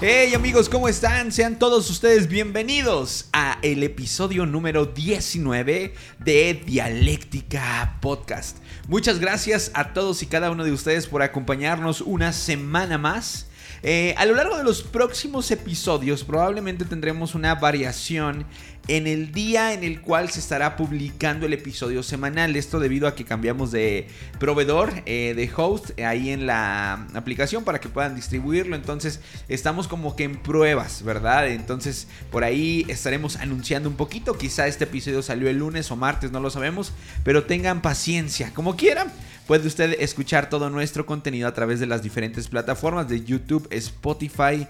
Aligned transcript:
Hey 0.00 0.32
amigos, 0.32 0.68
¿cómo 0.68 0.88
están? 0.88 1.32
Sean 1.32 1.58
todos 1.58 1.90
ustedes 1.90 2.28
bienvenidos 2.28 3.28
a 3.32 3.58
el 3.62 3.82
episodio 3.82 4.46
número 4.46 4.86
19 4.86 5.92
de 6.20 6.62
Dialéctica 6.64 7.98
Podcast. 8.00 8.58
Muchas 8.86 9.18
gracias 9.18 9.72
a 9.74 9.94
todos 9.94 10.22
y 10.22 10.26
cada 10.26 10.52
uno 10.52 10.62
de 10.62 10.70
ustedes 10.70 11.08
por 11.08 11.22
acompañarnos 11.22 12.00
una 12.00 12.32
semana 12.32 12.96
más 12.96 13.47
eh, 13.82 14.14
a 14.16 14.26
lo 14.26 14.34
largo 14.34 14.56
de 14.56 14.64
los 14.64 14.82
próximos 14.82 15.50
episodios 15.50 16.24
probablemente 16.24 16.84
tendremos 16.84 17.34
una 17.34 17.54
variación 17.54 18.46
en 18.88 19.06
el 19.06 19.32
día 19.32 19.74
en 19.74 19.84
el 19.84 20.00
cual 20.00 20.30
se 20.30 20.40
estará 20.40 20.76
publicando 20.76 21.44
el 21.46 21.52
episodio 21.52 22.02
semanal. 22.02 22.56
Esto 22.56 22.80
debido 22.80 23.06
a 23.06 23.14
que 23.14 23.24
cambiamos 23.24 23.70
de 23.70 24.08
proveedor, 24.40 25.02
eh, 25.04 25.34
de 25.36 25.50
host, 25.54 25.90
eh, 25.98 26.06
ahí 26.06 26.30
en 26.30 26.46
la 26.46 27.06
aplicación 27.14 27.64
para 27.64 27.80
que 27.80 27.90
puedan 27.90 28.16
distribuirlo. 28.16 28.74
Entonces 28.74 29.20
estamos 29.48 29.88
como 29.88 30.16
que 30.16 30.24
en 30.24 30.36
pruebas, 30.36 31.02
¿verdad? 31.02 31.48
Entonces 31.48 32.08
por 32.30 32.44
ahí 32.44 32.86
estaremos 32.88 33.36
anunciando 33.36 33.90
un 33.90 33.96
poquito. 33.96 34.38
Quizá 34.38 34.66
este 34.66 34.84
episodio 34.84 35.22
salió 35.22 35.50
el 35.50 35.58
lunes 35.58 35.90
o 35.90 35.96
martes, 35.96 36.32
no 36.32 36.40
lo 36.40 36.50
sabemos. 36.50 36.92
Pero 37.24 37.44
tengan 37.44 37.82
paciencia, 37.82 38.52
como 38.54 38.76
quieran. 38.76 39.12
Puede 39.48 39.66
usted 39.66 39.96
escuchar 40.00 40.50
todo 40.50 40.68
nuestro 40.68 41.06
contenido 41.06 41.48
a 41.48 41.54
través 41.54 41.80
de 41.80 41.86
las 41.86 42.02
diferentes 42.02 42.48
plataformas 42.48 43.08
de 43.08 43.24
YouTube, 43.24 43.66
Spotify, 43.70 44.68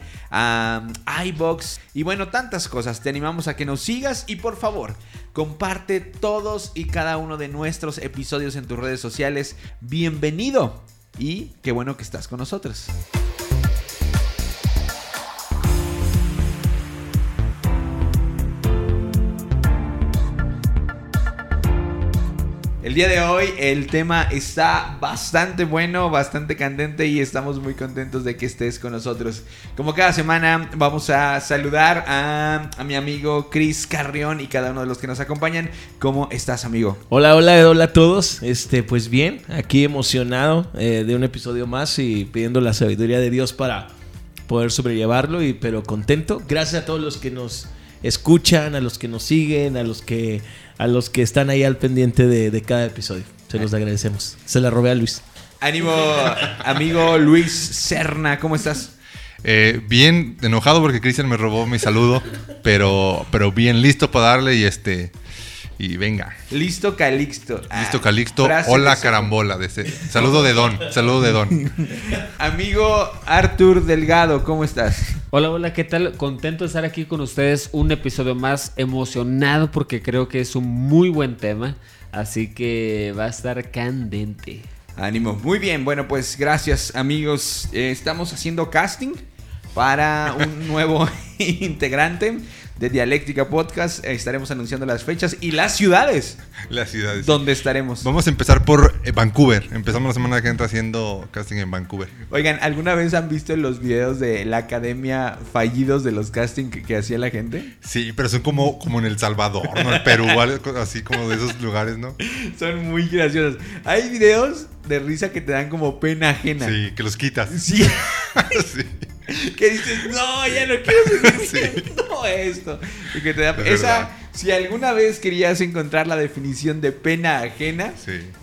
iBox 1.25 1.81
y 1.95 2.05
bueno, 2.05 2.29
tantas 2.29 2.69
cosas. 2.69 3.01
Te 3.01 3.09
animamos 3.09 3.49
a 3.49 3.57
que 3.57 3.67
nos 3.67 3.81
sigas 3.81 4.23
y 4.29 4.37
por 4.37 4.57
favor, 4.57 4.95
comparte 5.33 5.99
todos 5.99 6.71
y 6.77 6.85
cada 6.85 7.17
uno 7.17 7.37
de 7.37 7.49
nuestros 7.49 7.99
episodios 7.99 8.55
en 8.55 8.67
tus 8.67 8.79
redes 8.79 9.01
sociales. 9.01 9.57
Bienvenido 9.81 10.81
y 11.19 11.47
qué 11.61 11.73
bueno 11.73 11.97
que 11.97 12.05
estás 12.05 12.29
con 12.29 12.39
nosotros. 12.39 12.87
El 22.89 22.95
día 22.95 23.07
de 23.07 23.21
hoy 23.21 23.53
el 23.59 23.87
tema 23.87 24.23
está 24.23 24.97
bastante 24.99 25.67
bueno, 25.67 26.09
bastante 26.09 26.57
candente 26.57 27.07
y 27.07 27.21
estamos 27.21 27.61
muy 27.61 27.75
contentos 27.75 28.25
de 28.25 28.39
que 28.39 28.47
estés 28.47 28.79
con 28.79 28.93
nosotros. 28.93 29.43
Como 29.77 29.93
cada 29.93 30.15
semana 30.15 30.71
vamos 30.75 31.11
a 31.11 31.39
saludar 31.43 32.07
a, 32.09 32.71
mi 32.87 32.95
amigo 32.95 33.51
Chris 33.51 33.87
Carrión 33.87 34.41
y 34.41 34.47
cada 34.47 34.71
uno 34.71 34.81
de 34.81 34.87
los 34.87 34.97
que 34.97 35.07
nos 35.07 35.21
acompañan. 35.21 35.69
¿Cómo 35.99 36.31
estás 36.33 36.65
amigo? 36.65 36.97
Hola, 37.11 37.37
hola, 37.37 37.69
hola 37.69 37.85
a 37.85 37.93
todos. 37.93 38.43
Este, 38.43 38.83
pues 38.83 39.11
bien, 39.11 39.43
aquí 39.49 39.85
emocionado 39.85 40.67
eh, 40.79 41.05
de 41.07 41.15
un 41.15 41.25
episodio 41.25 41.67
más 41.67 41.99
y 41.99 42.25
pidiendo 42.25 42.63
la 42.63 42.73
sabiduría 42.73 43.21
de 43.21 43.29
Dios 43.29 43.53
para 43.53 43.89
poder 44.47 44.73
sobrellevarlo 44.73 45.43
y 45.43 45.53
pero 45.53 45.83
contento. 45.83 46.41
Gracias 46.49 46.85
a 46.85 46.87
todos 46.87 47.03
los 47.03 47.19
que 47.19 47.31
nos 47.31 47.69
escuchan, 48.03 48.75
a 48.75 48.81
los 48.81 48.99
que 48.99 49.09
nos 49.09 49.23
siguen, 49.23 49.77
a 49.77 49.83
los 49.83 50.03
que 50.03 50.41
a 50.79 50.87
los 50.87 51.11
que 51.11 51.23
están 51.23 51.51
ahí 51.51 51.65
al 51.65 51.77
pendiente 51.77 52.27
de, 52.27 52.63
cada 52.63 52.87
episodio. 52.87 53.25
Se 53.49 53.59
los 53.59 53.75
agradecemos. 53.75 54.37
Se 54.45 54.61
la 54.61 54.71
robé 54.71 54.91
a 54.91 54.95
Luis. 54.95 55.23
Ánimo, 55.61 55.93
amigo 56.65 57.19
Luis 57.19 57.53
Serna, 57.53 58.39
¿cómo 58.39 58.55
estás? 58.55 58.93
Eh, 59.43 59.81
bien 59.89 60.37
enojado 60.43 60.81
porque 60.81 61.01
Cristian 61.01 61.29
me 61.29 61.37
robó 61.37 61.67
mi 61.67 61.79
saludo, 61.79 62.23
pero, 62.63 63.27
pero 63.33 63.51
bien 63.51 63.83
listo 63.83 64.11
para 64.11 64.27
darle 64.27 64.55
y 64.55 64.65
este 64.65 65.11
y 65.79 65.97
venga. 65.97 66.37
Listo 66.51 66.97
Calixto. 66.97 67.63
Listo 67.79 68.01
Calixto. 68.01 68.49
Hola 68.67 68.97
carambola. 68.97 69.57
De 69.57 69.69
Saludo 69.69 70.43
de 70.43 70.53
Don. 70.53 70.77
Saludo 70.93 71.23
de 71.23 71.33
Don. 71.33 71.49
Amigo 72.39 73.11
Artur 73.27 73.85
Delgado, 73.85 74.43
¿cómo 74.45 74.65
estás? 74.65 75.15
Hola, 75.31 75.51
hola, 75.51 75.73
¿qué 75.73 75.85
tal? 75.85 76.17
Contento 76.17 76.65
de 76.65 76.69
estar 76.69 76.85
aquí 76.85 77.05
con 77.05 77.21
ustedes. 77.21 77.71
Un 77.73 77.93
episodio 77.93 78.35
más 78.35 78.73
emocionado 78.77 79.71
porque 79.71 80.03
creo 80.03 80.29
que 80.29 80.41
es 80.41 80.57
un 80.57 80.67
muy 80.67 81.11
buen 81.11 81.37
tema. 81.37 81.77
Así 82.11 82.53
que 82.53 83.15
va 83.17 83.27
a 83.27 83.29
estar 83.29 83.71
candente. 83.71 84.63
Ánimo. 84.97 85.35
Muy 85.35 85.61
bien, 85.61 85.85
bueno, 85.85 86.09
pues 86.09 86.37
gracias 86.37 86.97
amigos. 86.97 87.69
Eh, 87.73 87.91
estamos 87.93 88.33
haciendo 88.33 88.69
casting 88.69 89.13
para 89.75 90.35
un 90.39 90.69
nuevo 90.69 91.09
integrante 91.39 92.39
de 92.79 92.91
Dialéctica 92.91 93.49
Podcast. 93.49 94.05
Estaremos 94.05 94.51
anunciando 94.51 94.87
las 94.87 95.03
fechas 95.05 95.37
y 95.41 95.51
las 95.51 95.77
ciudades. 95.77 96.39
Las 96.71 96.91
ciudades. 96.91 97.27
Donde 97.27 97.53
estaremos. 97.53 98.05
Vamos 98.05 98.27
a 98.27 98.31
empezar 98.31 98.65
por 98.65 98.95
eh, 99.05 99.13
Vancouver. 99.13 99.69
Empezamos 99.73 100.09
la 100.09 100.15
semana 100.15 100.43
que 100.43 100.49
entra 100.49 100.67
haciendo 100.67 101.29
casting 101.33 101.57
en 101.57 101.71
Vancouver. 101.71 102.09
Oigan, 102.31 102.59
¿alguna 102.63 102.95
vez 102.95 103.15
han 103.15 103.29
visto 103.29 103.57
los 103.57 103.81
videos 103.81 104.21
de 104.21 104.45
la 104.45 104.59
academia 104.59 105.39
fallidos 105.53 106.05
de 106.05 106.13
los 106.13 106.31
castings 106.31 106.85
que, 106.85 106.97
hacía 106.97 107.19
la 107.19 107.31
gente? 107.31 107.77
Sí, 107.81 108.13
pero 108.15 108.29
son 108.29 108.43
como, 108.43 108.79
como 108.79 108.99
en 108.99 109.07
El 109.07 109.19
Salvador, 109.19 109.69
¿no? 109.83 109.93
El 109.93 110.03
Perú, 110.03 110.27
así 110.81 111.03
como 111.03 111.29
de 111.29 111.37
esos 111.37 111.61
lugares, 111.61 111.99
¿no? 111.99 112.15
Son 112.59 112.89
muy 112.89 113.09
graciosos. 113.09 113.61
Hay 113.85 114.09
videos 114.09 114.67
de 114.87 114.99
risa 114.99 115.31
que 115.31 115.41
te 115.41 115.53
dan 115.53 115.69
como 115.69 116.01
pena 116.01 116.31
ajena. 116.31 116.67
Sí, 116.67 116.93
que 116.97 117.03
los 117.03 117.17
quitas. 117.17 117.51
Sí. 117.51 117.85
sí. 118.65 118.85
Que 119.57 119.71
dices, 119.71 120.07
no, 120.11 120.47
ya 120.49 120.67
no 120.67 120.75
quiero 120.83 121.47
seguir 121.47 121.83
viendo 121.83 122.27
esto. 122.27 122.81
Y 123.15 123.21
que 123.21 123.35
te 123.35 123.43
da, 123.43 123.57
esa, 123.65 124.11
si 124.33 124.51
alguna 124.53 124.93
vez 124.93 125.19
querías 125.19 125.61
encontrar 125.61 126.07
la 126.07 126.17
definición 126.17 126.81
de 126.81 126.93
pena 126.93 127.41
ajena, 127.41 127.93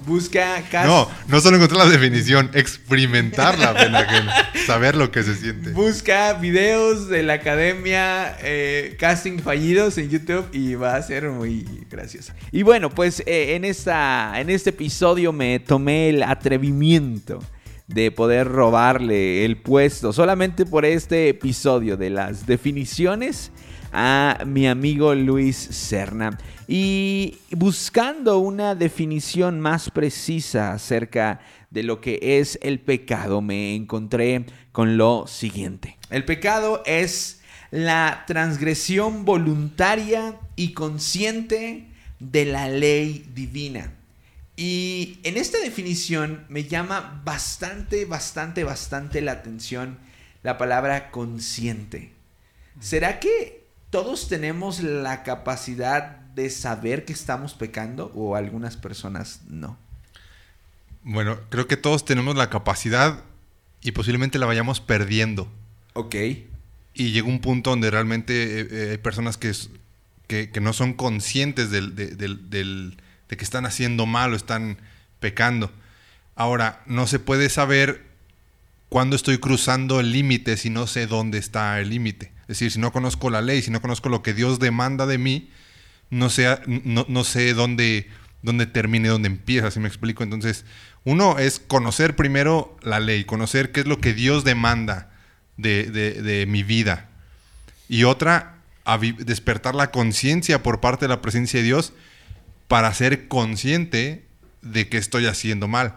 busca 0.05 0.61
No, 0.85 1.09
no 1.27 1.39
solo 1.39 1.55
encontrar 1.57 1.85
la 1.85 1.91
definición, 1.91 2.51
experimentar 2.53 3.57
la 3.57 3.73
pena 3.73 3.99
ajena, 3.99 4.33
saber 4.67 4.95
lo 4.95 5.09
que 5.09 5.23
se 5.23 5.35
siente. 5.35 5.71
Busca 5.71 6.33
videos 6.33 7.07
de 7.07 7.23
la 7.23 7.33
academia 7.33 8.37
eh, 8.41 8.95
casting 8.99 9.39
fallidos 9.39 9.97
en 9.97 10.09
YouTube 10.09 10.47
y 10.51 10.75
va 10.75 10.95
a 10.95 11.01
ser 11.01 11.29
muy 11.29 11.65
gracioso. 11.89 12.33
Y 12.51 12.63
bueno, 12.63 12.89
pues 12.89 13.23
eh, 13.25 13.55
en, 13.55 13.65
esta, 13.65 14.33
en 14.39 14.49
este 14.49 14.71
episodio 14.71 15.31
me 15.31 15.59
tomé 15.59 16.09
el 16.09 16.23
atrevimiento 16.23 17.39
de 17.87 18.11
poder 18.11 18.47
robarle 18.47 19.45
el 19.45 19.57
puesto 19.57 20.11
solamente 20.11 20.65
por 20.65 20.85
este 20.85 21.29
episodio 21.29 21.97
de 21.97 22.09
las 22.09 22.45
definiciones 22.45 23.51
a 23.91 24.43
mi 24.45 24.67
amigo 24.67 25.13
Luis 25.15 25.55
Serna. 25.55 26.37
Y 26.67 27.37
buscando 27.51 28.39
una 28.39 28.75
definición 28.75 29.61
más 29.61 29.89
precisa 29.89 30.73
acerca 30.73 31.39
de 31.69 31.83
lo 31.83 32.01
que 32.01 32.19
es 32.21 32.57
el 32.61 32.79
pecado, 32.79 33.41
me 33.41 33.75
encontré 33.75 34.45
con 34.71 34.97
lo 34.97 35.27
siguiente. 35.27 35.97
El 36.09 36.25
pecado 36.25 36.81
es 36.85 37.41
la 37.71 38.23
transgresión 38.27 39.25
voluntaria 39.25 40.39
y 40.55 40.73
consciente 40.73 41.87
de 42.19 42.45
la 42.45 42.67
ley 42.67 43.25
divina. 43.33 43.93
Y 44.57 45.19
en 45.23 45.37
esta 45.37 45.59
definición 45.59 46.45
me 46.47 46.63
llama 46.63 47.21
bastante, 47.25 48.05
bastante, 48.05 48.63
bastante 48.63 49.21
la 49.21 49.33
atención 49.33 49.97
la 50.43 50.57
palabra 50.57 51.11
consciente. 51.11 52.11
¿Será 52.79 53.19
que 53.19 53.65
todos 53.89 54.27
tenemos 54.27 54.81
la 54.81 55.23
capacidad 55.23 56.19
de 56.35 56.49
saber 56.49 57.03
que 57.03 57.13
estamos 57.13 57.53
pecando 57.53 58.11
o 58.13 58.35
algunas 58.35 58.77
personas 58.77 59.41
no? 59.47 59.77
Bueno, 61.03 61.39
creo 61.49 61.67
que 61.67 61.77
todos 61.77 62.05
tenemos 62.05 62.35
la 62.35 62.49
capacidad 62.49 63.23
y 63.81 63.91
posiblemente 63.91 64.39
la 64.39 64.45
vayamos 64.45 64.79
perdiendo. 64.79 65.51
Ok. 65.93 66.15
Y 66.93 67.11
llega 67.11 67.27
un 67.27 67.41
punto 67.41 67.71
donde 67.71 67.91
realmente 67.91 68.61
eh, 68.61 68.67
eh, 68.69 68.87
hay 68.91 68.97
personas 68.97 69.37
que, 69.37 69.51
que, 70.27 70.61
no 70.61 70.73
son 70.73 70.93
conscientes 70.93 71.71
del, 71.71 71.95
del 71.95 72.97
de 73.29 73.37
que 73.37 73.43
están 73.43 73.65
haciendo 73.65 74.05
mal 74.05 74.33
o 74.33 74.35
están 74.35 74.77
pecando. 75.19 75.71
Ahora, 76.35 76.83
no 76.85 77.07
se 77.07 77.19
puede 77.19 77.49
saber 77.49 78.03
cuándo 78.89 79.15
estoy 79.15 79.37
cruzando 79.37 79.99
el 79.99 80.11
límite 80.11 80.57
si 80.57 80.69
no 80.69 80.87
sé 80.87 81.07
dónde 81.07 81.37
está 81.37 81.79
el 81.79 81.89
límite. 81.89 82.31
Es 82.41 82.59
decir, 82.59 82.71
si 82.71 82.79
no 82.79 82.91
conozco 82.91 83.29
la 83.29 83.41
ley, 83.41 83.61
si 83.61 83.71
no 83.71 83.81
conozco 83.81 84.09
lo 84.09 84.21
que 84.21 84.33
Dios 84.33 84.59
demanda 84.59 85.05
de 85.05 85.17
mí, 85.17 85.49
no 86.09 86.29
sé, 86.29 86.59
no, 86.67 87.23
sé 87.23 87.53
dónde, 87.53 88.07
dónde 88.43 88.67
termine, 88.67 89.07
dónde 89.07 89.27
empieza, 89.27 89.71
si 89.71 89.79
me 89.79 89.87
explico. 89.87 90.23
Entonces, 90.23 90.65
uno 91.03 91.39
es 91.39 91.59
conocer 91.59 92.15
primero 92.15 92.77
la 92.83 92.99
ley, 92.99 93.25
conocer 93.25 93.71
qué 93.71 93.79
es 93.79 93.87
lo 93.87 93.99
que 93.99 94.13
Dios 94.13 94.43
demanda 94.43 95.11
de, 95.57 95.85
de 95.89 96.45
mi 96.45 96.61
vida. 96.61 97.09
Y 97.89 98.03
otra, 98.03 98.55
despertar 99.17 99.73
la 99.73 99.91
conciencia 99.91 100.61
por 100.61 100.79
parte 100.79 101.05
de 101.05 101.09
la 101.09 101.21
presencia 101.21 101.59
de 101.59 101.65
Dios 101.65 101.93
para 102.67 102.93
ser 102.93 103.27
consciente 103.27 104.25
de 104.61 104.89
que 104.89 104.97
estoy 104.97 105.27
haciendo 105.27 105.67
mal. 105.67 105.95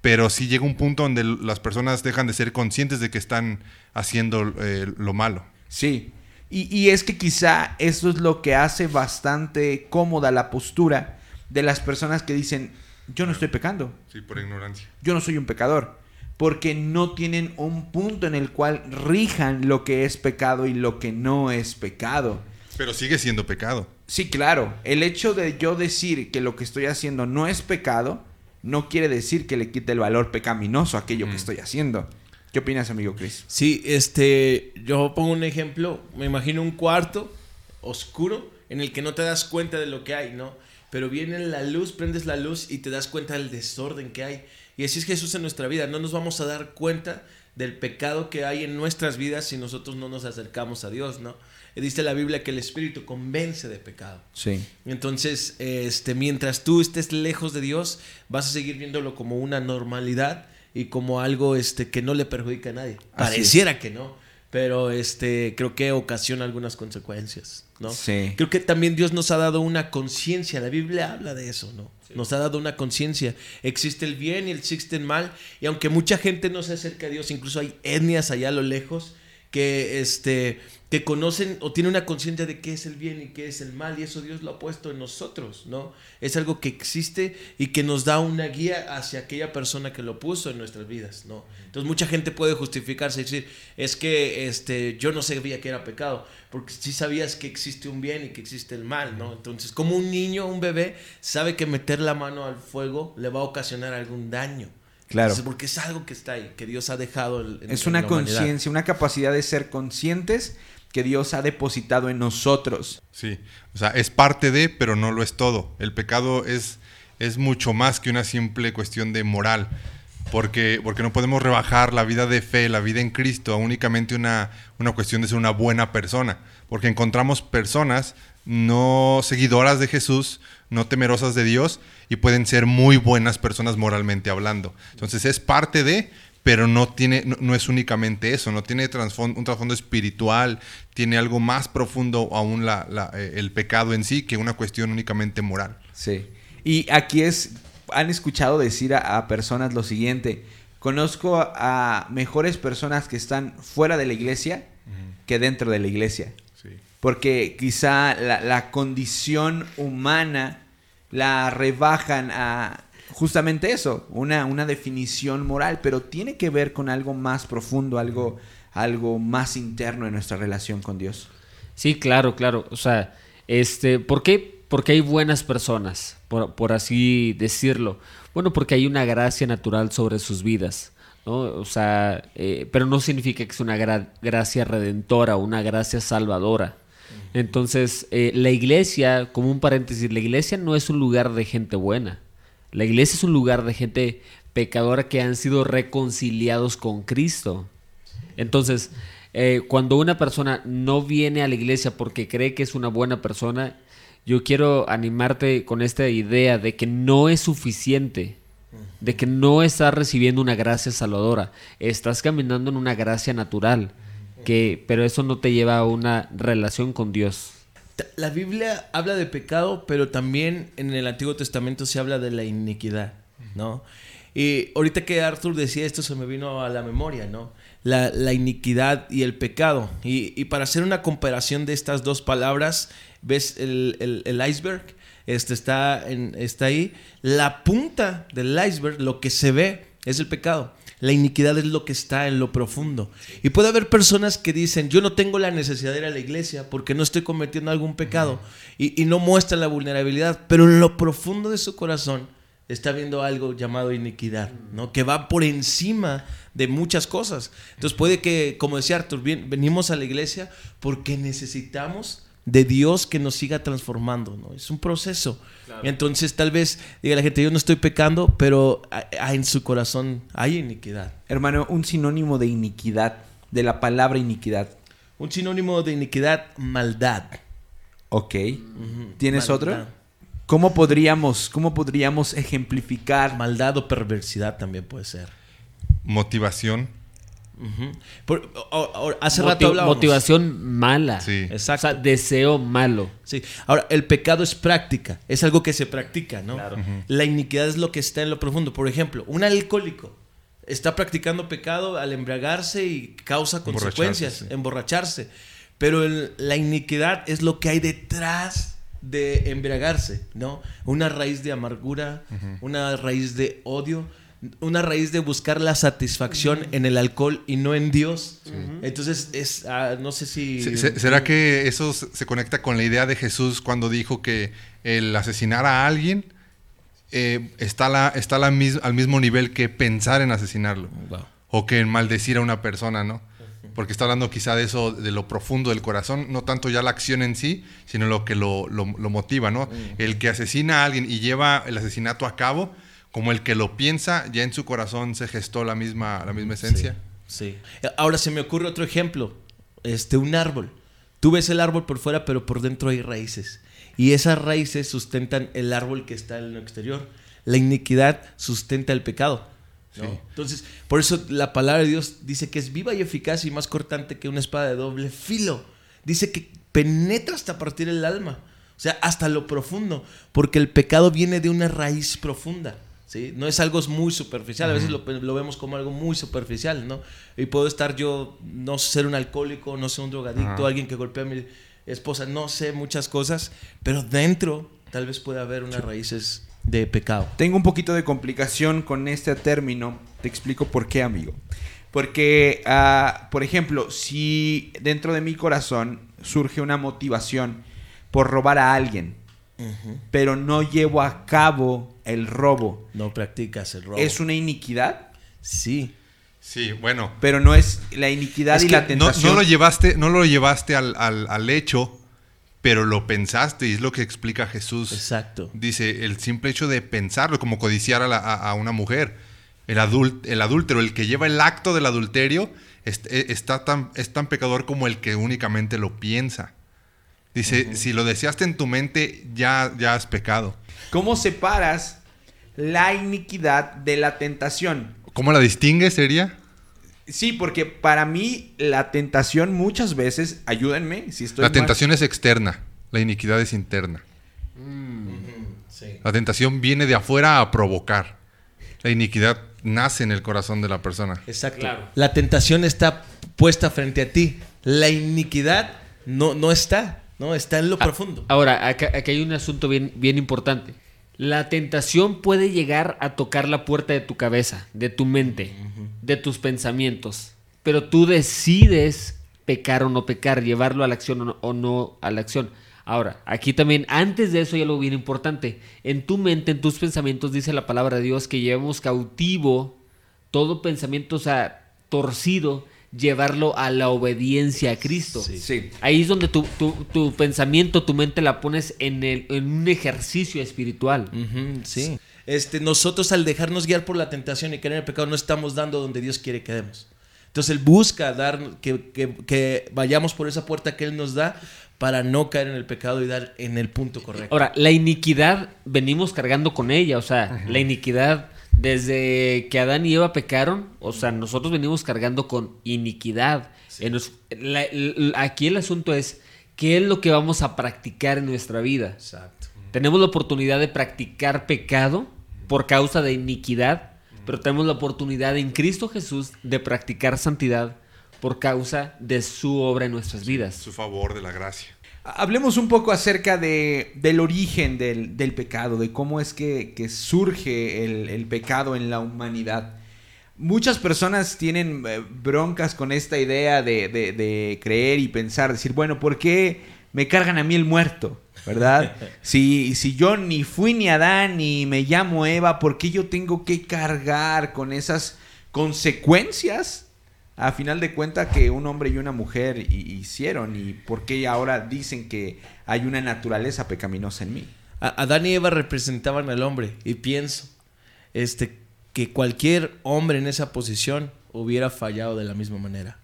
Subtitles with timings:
[0.00, 3.60] Pero sí llega un punto donde las personas dejan de ser conscientes de que están
[3.92, 5.44] haciendo eh, lo malo.
[5.68, 6.12] Sí.
[6.48, 11.18] Y, es que quizá eso es lo que hace bastante cómoda la postura
[11.50, 12.70] de las personas que dicen,
[13.12, 13.92] yo no estoy pecando.
[14.12, 14.86] Sí, por ignorancia.
[15.02, 15.98] Yo no soy un pecador.
[16.36, 20.98] porque no tienen un punto en el cual rijan lo que es pecado y lo
[20.98, 22.42] que no es pecado.
[22.76, 23.88] Pero sigue siendo pecado.
[24.06, 24.74] Sí, claro.
[24.84, 28.22] El hecho de yo decir que lo que estoy haciendo no es pecado,
[28.62, 32.08] no quiere decir que le quite el valor pecaminoso a aquello que estoy haciendo.
[32.52, 33.44] ¿Qué opinas, amigo Chris?
[33.48, 37.34] Sí, este, yo pongo un ejemplo, me imagino un cuarto
[37.82, 40.54] oscuro en el que no te das cuenta de lo que hay, ¿no?
[40.90, 44.44] Pero viene la luz, prendes la luz y te das cuenta del desorden que hay.
[44.76, 47.24] Y así es Jesús en nuestra vida, no nos vamos a dar cuenta
[47.56, 51.36] del pecado que hay en nuestras vidas si nosotros no nos acercamos a Dios, ¿no?
[51.76, 54.22] Dice la Biblia que el Espíritu convence de pecado.
[54.32, 54.64] Sí.
[54.86, 58.00] Entonces, este, mientras tú estés lejos de Dios,
[58.30, 62.70] vas a seguir viéndolo como una normalidad y como algo este, que no le perjudica
[62.70, 62.96] a nadie.
[63.16, 64.16] Pareciera que no,
[64.50, 67.66] pero este, creo que ocasiona algunas consecuencias.
[67.78, 67.90] ¿no?
[67.90, 68.32] Sí.
[68.36, 71.90] Creo que también Dios nos ha dado una conciencia, la Biblia habla de eso, ¿no?
[72.14, 73.34] Nos ha dado una conciencia.
[73.62, 77.10] Existe el bien y existe el mal, y aunque mucha gente no se acerca a
[77.10, 79.14] Dios, incluso hay etnias allá a lo lejos,
[79.50, 83.48] que este que conocen o tienen una conciencia de qué es el bien y qué
[83.48, 85.92] es el mal, y eso Dios lo ha puesto en nosotros, ¿no?
[86.20, 90.20] Es algo que existe y que nos da una guía hacia aquella persona que lo
[90.20, 91.44] puso en nuestras vidas, ¿no?
[91.64, 95.82] Entonces mucha gente puede justificarse y decir, es que este, yo no sabía que era
[95.82, 99.32] pecado, porque sí sabías que existe un bien y que existe el mal, ¿no?
[99.32, 103.40] Entonces, como un niño, un bebé, sabe que meter la mano al fuego le va
[103.40, 104.68] a ocasionar algún daño.
[105.08, 105.36] Claro.
[105.44, 107.40] porque es algo que está ahí, que Dios ha dejado.
[107.40, 110.56] En, es una conciencia, una capacidad de ser conscientes
[110.96, 113.02] que Dios ha depositado en nosotros.
[113.12, 113.38] Sí,
[113.74, 115.76] o sea, es parte de, pero no lo es todo.
[115.78, 116.78] El pecado es,
[117.18, 119.68] es mucho más que una simple cuestión de moral,
[120.32, 124.14] porque, porque no podemos rebajar la vida de fe, la vida en Cristo, a únicamente
[124.14, 128.14] una, una cuestión de ser una buena persona, porque encontramos personas
[128.46, 130.40] no seguidoras de Jesús,
[130.70, 131.78] no temerosas de Dios,
[132.08, 134.72] y pueden ser muy buenas personas moralmente hablando.
[134.92, 136.10] Entonces es parte de,
[136.46, 140.60] pero no, tiene, no, es únicamente eso, no tiene un trasfondo espiritual,
[140.94, 145.42] tiene algo más profundo aún la, eh, el pecado en sí que una cuestión únicamente
[145.42, 145.76] moral.
[145.92, 146.24] Sí.
[146.62, 147.54] Y aquí es,
[147.88, 150.44] han escuchado decir a, personas lo siguiente,
[150.78, 154.66] conozco a, mejores personas que están fuera de la iglesia
[155.26, 156.32] que dentro de la iglesia.
[156.62, 156.68] Sí.
[157.00, 160.62] Porque quizá la, la condición humana
[161.10, 167.14] la rebajan a justamente eso, una, una definición moral, pero tiene que ver con algo
[167.14, 168.36] más profundo, algo,
[168.72, 171.28] algo más interno en nuestra relación con Dios.
[171.74, 172.66] Sí, claro, claro.
[172.70, 173.14] O sea,
[173.46, 174.64] este, ¿por qué?
[174.68, 177.98] Porque hay buenas personas, por, así decirlo.
[178.34, 180.92] Bueno, porque hay una gracia natural sobre sus vidas.
[181.24, 181.38] ¿no?
[181.38, 186.76] O sea, eh, pero no significa que es una gracia redentora, una gracia salvadora.
[187.34, 191.76] Entonces, eh, la iglesia, como un paréntesis, la iglesia no es un lugar de gente
[191.76, 192.20] buena.
[192.76, 194.20] La iglesia es un lugar de gente
[194.52, 197.66] pecadora que han sido reconciliados con Cristo.
[198.36, 198.90] Entonces,
[199.32, 203.22] eh, cuando una persona no viene a la iglesia porque cree que es una buena
[203.22, 203.78] persona,
[204.26, 208.36] yo quiero animarte con esta idea de que no es suficiente,
[209.00, 213.92] de que no estás recibiendo una gracia salvadora, estás caminando en una gracia natural,
[214.44, 217.55] que, pero eso no te lleva a una relación con Dios.
[218.16, 222.44] La Biblia habla de pecado, pero también en el Antiguo Testamento se habla de la
[222.44, 223.14] iniquidad,
[223.54, 223.82] ¿no?
[224.34, 227.52] Y ahorita que Arthur decía esto se me vino a la memoria, ¿no?
[227.84, 229.88] La, iniquidad y el pecado.
[230.04, 232.90] Y, para hacer una comparación de estas dos palabras,
[233.22, 234.82] ¿ves el, el, iceberg?
[235.26, 236.92] Este está, en, está ahí.
[237.22, 240.74] La punta del iceberg, lo que se ve, es el pecado.
[241.00, 243.10] La iniquidad es lo que está en lo profundo.
[243.42, 246.18] Y puede haber personas que dicen, yo no tengo la necesidad de ir a la
[246.18, 248.40] iglesia porque no estoy cometiendo algún pecado
[248.78, 252.28] y, no muestra la vulnerabilidad, pero en lo profundo de su corazón
[252.68, 254.92] está viendo algo llamado iniquidad, ¿no?
[254.92, 256.24] Que va por encima
[256.54, 257.52] de muchas cosas.
[257.74, 260.50] Entonces puede que, como decía Arthur, bien, venimos a la iglesia
[260.80, 264.54] porque necesitamos de Dios que nos siga transformando, ¿no?
[264.54, 265.38] Es un proceso.
[265.82, 270.58] Entonces tal vez diga la gente, yo no estoy pecando, pero en su corazón hay
[270.58, 271.12] iniquidad.
[271.28, 273.18] Hermano, un sinónimo de iniquidad,
[273.50, 274.68] de la palabra iniquidad.
[275.18, 277.24] Un sinónimo de iniquidad, maldad.
[278.10, 278.36] Ok.
[279.18, 279.84] ¿Tienes otro?
[280.46, 283.36] ¿Cómo podríamos, ¿Cómo podríamos ejemplificar?
[283.36, 285.28] Maldad o perversidad también puede ser.
[286.04, 286.88] Motivación
[289.20, 291.20] hace rato Motivación mala.
[291.20, 291.46] Sí.
[291.50, 291.86] Exacto.
[291.86, 293.10] O sea, deseo malo.
[293.24, 293.42] Sí.
[293.66, 295.20] Ahora, el pecado es práctica.
[295.28, 296.58] Es algo que se practica, ¿no?
[297.08, 298.72] La iniquidad es lo que está en lo profundo.
[298.72, 300.16] Por ejemplo, un alcohólico
[300.66, 305.30] está practicando pecado al embriagarse y causa consecuencias, emborracharse.
[305.78, 306.08] Pero
[306.38, 310.62] la iniquidad es lo que hay detrás de embriagarse, ¿no?
[310.84, 312.24] Una raíz de amargura,
[312.60, 314.06] una raíz de odio
[314.60, 318.40] una raíz de buscar la satisfacción en el alcohol y no en Dios.
[318.82, 320.62] Entonces, es, ah, no sé si...
[320.62, 324.52] Se- se- ¿Será que eso se conecta con la idea de Jesús cuando dijo que
[324.84, 326.24] el asesinar a alguien
[327.12, 330.88] eh, está, la, está la mis- al mismo nivel que pensar en asesinarlo?
[331.08, 331.24] Wow.
[331.48, 333.20] O que en maldecir a una persona, ¿no?
[333.74, 336.90] Porque está hablando quizá de eso, de lo profundo del corazón, no tanto ya la
[336.90, 339.68] acción en sí, sino lo que lo, lo- lo motiva, ¿no?
[339.98, 342.74] El que asesina a alguien y lleva el asesinato a cabo,
[343.16, 346.52] como el que lo piensa, ya en su corazón se gestó la misma, la misma
[346.52, 346.96] esencia.
[347.26, 347.56] Sí.
[347.96, 349.32] Ahora se me ocurre otro ejemplo.
[349.84, 350.70] Este, un árbol.
[351.18, 353.60] Tú ves el árbol por fuera, pero por dentro hay raíces.
[353.96, 357.08] Y esas raíces sustentan el árbol que está en lo exterior.
[357.46, 359.48] La iniquidad sustenta el pecado.
[359.96, 360.04] ¿no?
[360.04, 360.10] Sí.
[360.28, 363.66] Entonces, por eso la palabra de Dios dice que es viva y eficaz y más
[363.66, 365.64] cortante que una espada de doble filo.
[366.04, 368.40] Dice que penetra hasta partir el alma.
[368.76, 370.04] O sea, hasta lo profundo.
[370.32, 372.76] Porque el pecado viene de una raíz profunda.
[373.06, 373.32] ¿Sí?
[373.34, 374.70] No es algo muy superficial.
[374.70, 377.00] A veces lo, lo vemos como algo muy superficial, ¿no?
[377.36, 380.66] Y puedo estar yo, no ser un alcohólico, no ser un drogadicto, Ajá.
[380.66, 381.46] alguien que golpea a mi
[381.86, 383.52] esposa, no sé muchas cosas.
[383.82, 387.28] Pero dentro tal vez pueda haber unas raíces de pecado.
[387.36, 389.98] Tengo un poquito de complicación con este término.
[390.20, 391.32] Te explico por qué, amigo.
[391.92, 397.62] Porque, ah, por ejemplo, si dentro de mi corazón surge una motivación
[398.10, 399.16] por robar a alguien,
[400.10, 403.98] pero no llevo a cabo el robo, No practicas el robo.
[403.98, 405.08] ¿es una iniquidad?
[405.40, 405.94] Sí.
[406.40, 407.12] Sí, bueno.
[407.20, 409.30] Pero no es la iniquidad Es y que la no, tentación.
[409.32, 412.00] no lo llevaste, no lo llevaste al, al- al hecho,
[412.62, 414.92] pero lo pensaste y es lo que explica Jesús.
[414.92, 415.50] Exacto.
[415.54, 419.16] Dice, el simple hecho de pensarlo, como codiciar a, la- a- a una mujer.
[419.66, 422.48] El, adul- el adúltero, el que lleva el acto del adulterio,
[422.84, 426.52] est- e- está tan, es tan pecador como el que únicamente lo piensa.
[427.34, 430.56] Dice, si lo deseaste en tu mente, ya, ya has pecado.
[430.90, 431.95] ¿Cómo separas
[432.56, 434.94] la iniquidad de la tentación?
[435.12, 436.36] ¿Cómo la distingues, sería?
[437.08, 441.52] Sí, porque para mí la tentación muchas veces, ayúdenme si estoy La mal.
[441.52, 442.60] tentación es externa,
[442.90, 444.02] la iniquidad es interna.
[445.68, 446.00] Sí.
[446.02, 448.16] La tentación viene de afuera a provocar.
[448.82, 451.20] La iniquidad nace en el corazón de la persona.
[451.26, 451.60] Exacto.
[451.60, 451.88] Claro.
[451.94, 453.04] La tentación está
[453.36, 454.38] puesta frente a ti.
[454.62, 455.72] La iniquidad
[456.06, 457.02] no, no está.
[457.18, 458.24] No, está en lo Ah, profundo.
[458.28, 460.74] Ahora, acá, acá hay un asunto bien, bien importante.
[461.18, 465.54] La tentación puede llegar a tocar la puerta de tu cabeza, de tu mente,
[466.02, 467.32] de tus pensamientos.
[467.62, 471.98] Pero tú decides pecar o no pecar, llevarlo a la acción o no, o no
[472.00, 472.50] a la acción.
[472.84, 475.60] Ahora, aquí también, antes de eso, hay algo bien importante.
[475.82, 479.76] En tu mente, en tus pensamientos, dice la palabra de Dios que llevemos cautivo
[480.30, 485.20] todo pensamiento, o sea, torcido, llevarlo a la obediencia a Cristo.
[485.22, 485.38] Sí.
[485.38, 485.70] Sí.
[485.80, 489.68] Ahí es donde tu, tu- tu pensamiento, tu mente la pones en, el- en un
[489.68, 491.10] ejercicio espiritual.
[491.64, 491.98] Sí.
[492.26, 495.54] Este, nosotros al dejarnos guiar por la tentación y caer en el pecado no estamos
[495.54, 496.88] dando donde Dios quiere que demos.
[497.28, 501.40] Entonces Él busca dar que, que- que vayamos por esa puerta que Él nos da
[501.78, 504.28] para no caer en el pecado y dar en el punto correcto.
[504.34, 509.94] Ahora, la iniquidad venimos cargando con ella, o sea, la iniquidad desde que Adán y
[509.94, 513.50] Eva pecaron, o sea, nosotros venimos cargando con iniquidad.
[513.80, 516.22] En nos- la- l- aquí el asunto es,
[516.56, 518.88] ¿qué es lo que vamos a practicar en nuestra vida?
[518.90, 519.48] Exacto.
[519.72, 522.06] Tenemos la oportunidad de practicar pecado
[522.48, 523.92] por causa de iniquidad,
[524.24, 527.76] pero tenemos la oportunidad en Cristo Jesús de practicar santidad
[528.20, 530.54] por causa de su obra en nuestras vidas.
[530.54, 531.75] Su favor de la gracia.
[532.14, 536.88] Hablemos un poco acerca de, del origen del, del pecado, de cómo es que, que
[536.88, 539.74] surge el, el pecado en la humanidad.
[540.36, 545.72] Muchas personas tienen eh, broncas con esta idea de, de- de creer y pensar, decir,
[545.72, 546.60] bueno, ¿por qué
[546.92, 548.20] me cargan a mí el muerto?
[548.44, 548.94] ¿Verdad?
[549.22, 553.44] Si, si yo ni fui ni Adán ni me llamo Eva, ¿por qué yo tengo
[553.44, 555.18] que cargar con esas
[555.50, 556.85] consecuencias
[557.36, 561.26] a final de cuentas que un hombre y una mujer hi- hicieron y por qué
[561.28, 564.46] ahora dicen que hay una naturaleza pecaminosa en mí.
[564.80, 567.48] A- Adán y Eva representaban al hombre y pienso
[568.14, 568.58] este,
[568.94, 572.98] que cualquier hombre en esa posición hubiera fallado de la misma manera.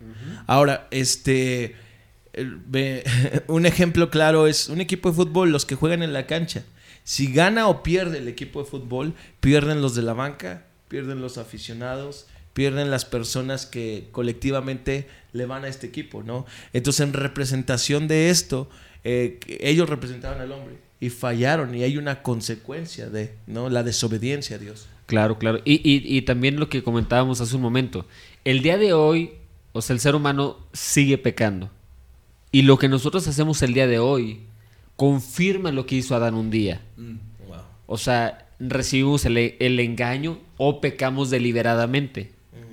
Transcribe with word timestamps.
Ahora, 0.46 0.88
este, 0.90 1.76
un 3.46 3.66
ejemplo 3.66 4.10
claro 4.10 4.46
es 4.46 4.68
un 4.68 4.80
equipo 4.80 5.10
de 5.10 5.16
fútbol, 5.16 5.50
los 5.52 5.66
que 5.66 5.74
juegan 5.74 6.02
en 6.02 6.12
la 6.12 6.26
cancha. 6.26 6.62
Si 7.04 7.32
gana 7.32 7.66
o 7.68 7.82
pierde 7.82 8.18
el 8.18 8.28
equipo 8.28 8.62
de 8.62 8.70
fútbol, 8.70 9.14
pierden 9.40 9.82
los 9.82 9.94
de 9.94 10.02
la 10.02 10.12
banca, 10.14 10.64
pierden 10.88 11.20
los 11.20 11.36
aficionados, 11.36 12.26
pierden 12.52 12.90
las 12.90 13.04
personas 13.04 13.66
que 13.66 14.08
colectivamente 14.12 15.06
le 15.32 15.46
van 15.46 15.64
a 15.64 15.68
este 15.68 15.86
equipo, 15.86 16.22
¿no? 16.22 16.44
Entonces, 16.72 17.00
en 17.06 17.12
representación 17.14 18.08
de 18.08 18.30
esto, 18.30 18.68
eh, 19.04 19.40
ellos 19.60 19.88
representaban 19.88 20.40
al 20.40 20.52
hombre 20.52 20.76
y 21.00 21.10
fallaron 21.10 21.74
y 21.74 21.82
hay 21.82 21.96
una 21.96 22.22
consecuencia 22.22 23.08
de, 23.08 23.34
¿no? 23.46 23.68
La 23.70 23.82
desobediencia 23.82 24.56
a 24.56 24.58
Dios. 24.58 24.86
Claro, 25.06 25.38
claro. 25.38 25.60
Y, 25.64 25.74
y- 25.88 26.16
y 26.16 26.22
también 26.22 26.58
lo 26.60 26.68
que 26.68 26.82
comentábamos 26.82 27.40
hace 27.40 27.56
un 27.56 27.62
momento. 27.62 28.06
El 28.44 28.62
día 28.62 28.78
de 28.78 28.92
hoy, 28.92 29.32
o 29.72 29.82
sea, 29.82 29.94
el 29.94 30.00
ser 30.00 30.14
humano 30.14 30.58
sigue 30.72 31.18
pecando. 31.18 31.70
Y 32.52 32.62
lo 32.62 32.78
que 32.78 32.88
nosotros 32.88 33.26
hacemos 33.28 33.62
el 33.62 33.72
día 33.74 33.86
de 33.86 33.98
hoy 33.98 34.40
confirma 34.96 35.72
lo 35.72 35.86
que 35.86 35.96
hizo 35.96 36.14
Adán 36.14 36.34
un 36.34 36.50
día. 36.50 36.82
O 37.86 37.98
sea, 37.98 38.46
recibimos 38.60 39.24
el, 39.24 39.36
el 39.58 39.80
engaño 39.80 40.38
o 40.56 40.80
pecamos 40.80 41.30
deliberadamente. 41.30 42.31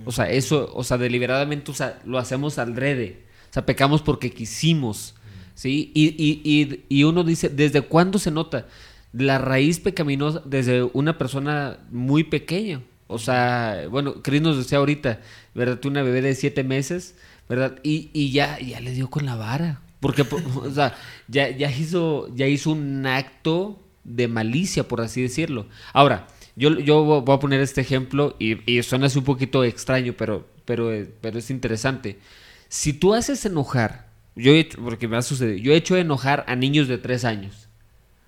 O 0.09 0.11
sea, 0.11 0.27
eso, 0.31 0.71
o 0.73 0.83
sea, 0.83 0.97
deliberadamente, 0.97 1.69
o 1.69 1.75
sea, 1.75 1.99
lo 2.03 2.17
hacemos 2.17 2.57
al 2.57 2.75
rede. 2.75 3.21
O 3.51 3.53
sea, 3.53 3.63
pecamos 3.67 4.01
porque 4.01 4.31
quisimos. 4.31 5.13
¿Sí? 5.53 5.91
Y, 5.93 6.07
y, 6.17 6.41
y, 6.43 6.85
y 6.89 7.03
uno 7.03 7.23
dice, 7.23 7.47
¿desde 7.49 7.81
cuándo 7.81 8.17
se 8.17 8.31
nota? 8.31 8.65
La 9.13 9.37
raíz 9.37 9.79
pecaminosa 9.79 10.41
desde 10.45 10.81
una 10.93 11.19
persona 11.19 11.77
muy 11.91 12.23
pequeña. 12.23 12.81
O 13.05 13.19
sea, 13.19 13.83
bueno, 13.91 14.23
Cris 14.23 14.41
nos 14.41 14.57
decía 14.57 14.79
ahorita, 14.79 15.19
¿verdad? 15.53 15.77
Tú 15.79 15.89
una 15.89 16.01
bebé 16.01 16.21
de 16.23 16.33
siete 16.33 16.63
meses, 16.63 17.13
¿verdad? 17.47 17.77
Y, 17.83 18.09
y 18.13 18.31
ya, 18.31 18.57
ya 18.59 18.79
le 18.79 18.93
dio 18.93 19.11
con 19.11 19.27
la 19.27 19.35
vara. 19.35 19.81
Porque, 19.99 20.23
po- 20.25 20.41
o 20.63 20.71
sea, 20.71 20.95
ya, 21.27 21.49
ya, 21.49 21.69
hizo, 21.69 22.33
ya 22.35 22.47
hizo 22.47 22.71
un 22.71 23.05
acto 23.05 23.79
de 24.03 24.27
malicia, 24.27 24.87
por 24.87 25.01
así 25.01 25.21
decirlo. 25.21 25.67
Ahora, 25.93 26.25
yo, 26.59 26.77
yo 26.77 27.21
voy 27.21 27.35
a 27.35 27.39
poner 27.39 27.61
este 27.61 27.79
ejemplo 27.79 28.35
y, 28.37 28.69
y 28.69 28.83
suena 28.83 29.05
así 29.05 29.17
un 29.17 29.23
poquito 29.23 29.63
extraño, 29.63 30.13
pero, 30.17 30.45
pero, 30.65 30.91
eh, 30.91 31.09
pero 31.21 31.39
es 31.39 31.49
interesante. 31.49 32.19
Si 32.67 32.91
tú 32.91 33.13
haces 33.13 33.45
enojar, 33.45 34.09
yo 34.35 34.51
he 34.51 34.59
hecho, 34.59 34.77
porque 34.83 35.07
me 35.07 35.15
ha 35.15 35.21
sucedido, 35.21 35.57
yo 35.57 35.71
he 35.71 35.77
hecho 35.77 35.95
enojar 35.95 36.43
a 36.47 36.57
niños 36.57 36.89
de 36.89 36.97
tres 36.97 37.23
años. 37.23 37.69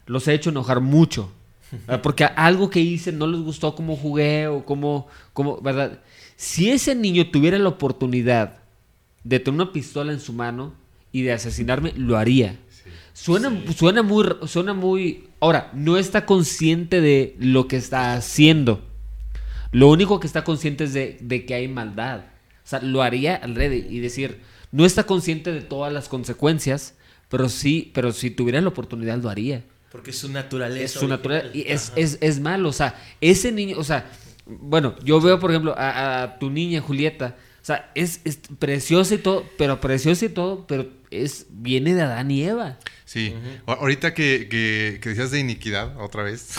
Los 0.05 0.29
he 0.29 0.33
hecho 0.33 0.50
enojar 0.50 0.79
mucho. 0.79 1.29
¿verdad? 1.71 2.01
Porque 2.03 2.23
algo 2.23 2.69
que 2.69 2.79
hice 2.79 3.11
no 3.11 3.27
les 3.27 3.41
gustó 3.41 3.75
cómo 3.75 3.97
jugué 3.97 4.47
o 4.47 4.65
cómo, 4.65 5.07
cómo, 5.33 5.59
¿verdad? 5.61 6.00
Si 6.38 6.69
ese 6.69 6.95
niño 6.95 7.29
tuviera 7.31 7.57
la 7.59 7.69
oportunidad 7.69 8.59
de 9.25 9.39
tener 9.39 9.61
una 9.61 9.73
pistola 9.73 10.13
en 10.13 10.21
su 10.21 10.31
mano 10.31 10.73
y 11.11 11.21
de 11.23 11.33
asesinarme, 11.33 11.93
lo 11.97 12.17
haría. 12.17 12.57
Suena, 13.13 13.51
suena 13.75 14.03
muy, 14.03 14.25
suena 14.47 14.73
muy. 14.73 15.27
Ahora, 15.41 15.71
no 15.74 15.98
está 15.98 16.25
consciente 16.27 17.01
de 17.01 17.36
lo 17.39 17.67
que 17.67 17.75
está 17.75 18.13
haciendo. 18.13 18.81
Lo 19.71 19.89
único 19.89 20.19
que 20.19 20.27
está 20.27 20.43
consciente 20.43 20.83
es 20.83 20.93
de, 20.93 21.17
de 21.19 21.45
que 21.45 21.55
hay 21.55 21.67
maldad. 21.67 22.19
O 22.63 22.67
sea, 22.67 22.79
lo 22.81 23.01
haría 23.01 23.38
al 23.38 23.60
y 23.60 24.00
decir, 24.00 24.39
no 24.71 24.86
está 24.86 25.05
consciente 25.05 25.51
de 25.51 25.62
todas 25.62 25.91
las 25.91 26.10
consecuencias, 26.10 26.93
pero 27.27 27.50
sí, 27.50 27.91
pero 27.93 28.12
si 28.12 28.29
tuviera 28.29 28.62
la 28.62 28.67
oportunidad 28.67 29.17
lo 29.17 29.29
haría. 29.29 29.63
Porque 29.91 30.12
es 30.12 30.19
su 30.19 30.29
naturaleza. 30.29 30.86
Es 30.86 30.91
su 30.91 31.07
natural 31.07 31.48
original. 31.48 31.67
y 31.67 31.74
es, 31.74 31.91
es, 31.95 32.19
es 32.21 32.39
malo. 32.39 32.69
O 32.69 32.74
sea, 32.74 32.95
ese 33.19 33.51
niño, 33.51 33.77
o 33.79 33.83
sea, 33.83 34.12
bueno, 34.45 34.95
yo 35.03 35.19
veo, 35.19 35.39
por 35.39 35.50
ejemplo, 35.50 35.74
a, 35.75 36.21
a 36.21 36.39
tu 36.39 36.51
niña 36.51 36.81
Julieta. 36.81 37.36
O 37.62 37.65
sea, 37.65 37.91
es, 37.95 38.21
es 38.25 38.39
preciosa 38.60 39.15
y 39.15 39.17
todo, 39.17 39.43
pero 39.57 39.81
preciosa 39.81 40.25
y 40.25 40.29
todo, 40.29 40.67
pero 40.67 40.88
es 41.12 41.46
viene 41.50 41.94
de 41.94 42.01
Adán 42.01 42.32
y 42.32 42.44
Eva. 42.44 42.77
Sí. 43.06 43.36
Ahorita 43.68 44.13
que, 44.13 44.48
que- 44.50 45.00
que 45.01 45.10
decías 45.10 45.32
de 45.32 45.39
iniquidad, 45.39 45.98
otra 46.00 46.24
vez. 46.24 46.56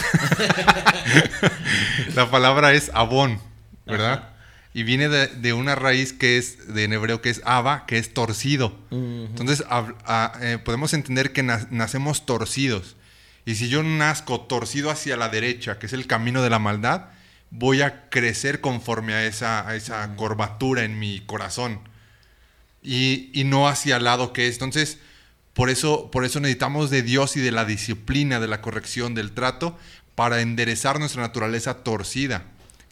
la 2.15 2.31
palabra 2.31 2.73
es 2.73 2.91
abón, 2.95 3.39
¿verdad? 3.87 4.29
Y 4.75 4.85
viene 4.85 5.09
de, 5.09 5.27
de 5.27 5.53
una 5.53 5.75
raíz 5.75 6.13
que 6.13 6.39
es, 6.39 6.73
de 6.75 6.85
en 6.85 6.93
hebreo, 6.95 7.21
que 7.21 7.31
es 7.31 7.43
aba, 7.45 7.85
que 7.87 7.99
es 7.99 8.15
torcido. 8.15 8.79
Entonces, 8.91 9.65
a- 9.69 10.33
eh, 10.41 10.59
podemos 10.59 10.95
entender 10.95 11.33
que 11.33 11.43
na- 11.43 11.67
nacemos 11.71 12.25
torcidos. 12.25 12.97
Y 13.45 13.57
si 13.57 13.69
yo 13.69 13.83
nazco 13.83 14.41
torcido 14.43 14.91
hacia 14.91 15.17
la 15.17 15.29
derecha, 15.29 15.79
que 15.79 15.87
es 15.87 15.93
el 15.93 16.07
camino 16.07 16.43
de 16.43 16.51
la 16.51 16.59
maldad, 16.59 17.07
voy 17.51 17.83
a 17.83 18.09
crecer 18.09 18.61
conforme 18.61 19.13
a 19.15 19.27
esa, 19.27 19.69
a 19.69 19.75
esa 19.75 20.09
curvatura 20.17 20.85
en 20.85 20.99
mi 20.99 21.21
corazón 21.21 21.81
y, 22.83 23.31
y 23.33 23.45
no 23.45 23.69
hacia 23.69 23.97
el 23.97 24.05
lado 24.05 24.33
que 24.33 24.49
es. 24.49 24.55
Entonces, 24.55 24.99
por 25.55 25.69
eso, 25.69 26.11
por 26.11 26.25
eso 26.25 26.41
necesitamos 26.41 26.91
de 26.91 27.03
Dios 27.03 27.37
y 27.37 27.41
de 27.41 27.53
la 27.53 27.65
disciplina, 27.65 28.41
de 28.41 28.49
la 28.49 28.63
corrección, 28.63 29.15
del 29.15 29.33
trato, 29.33 29.77
para 30.15 30.41
enderezar 30.41 30.99
nuestra 30.99 31.23
naturaleza 31.23 31.83
torcida, 31.83 32.45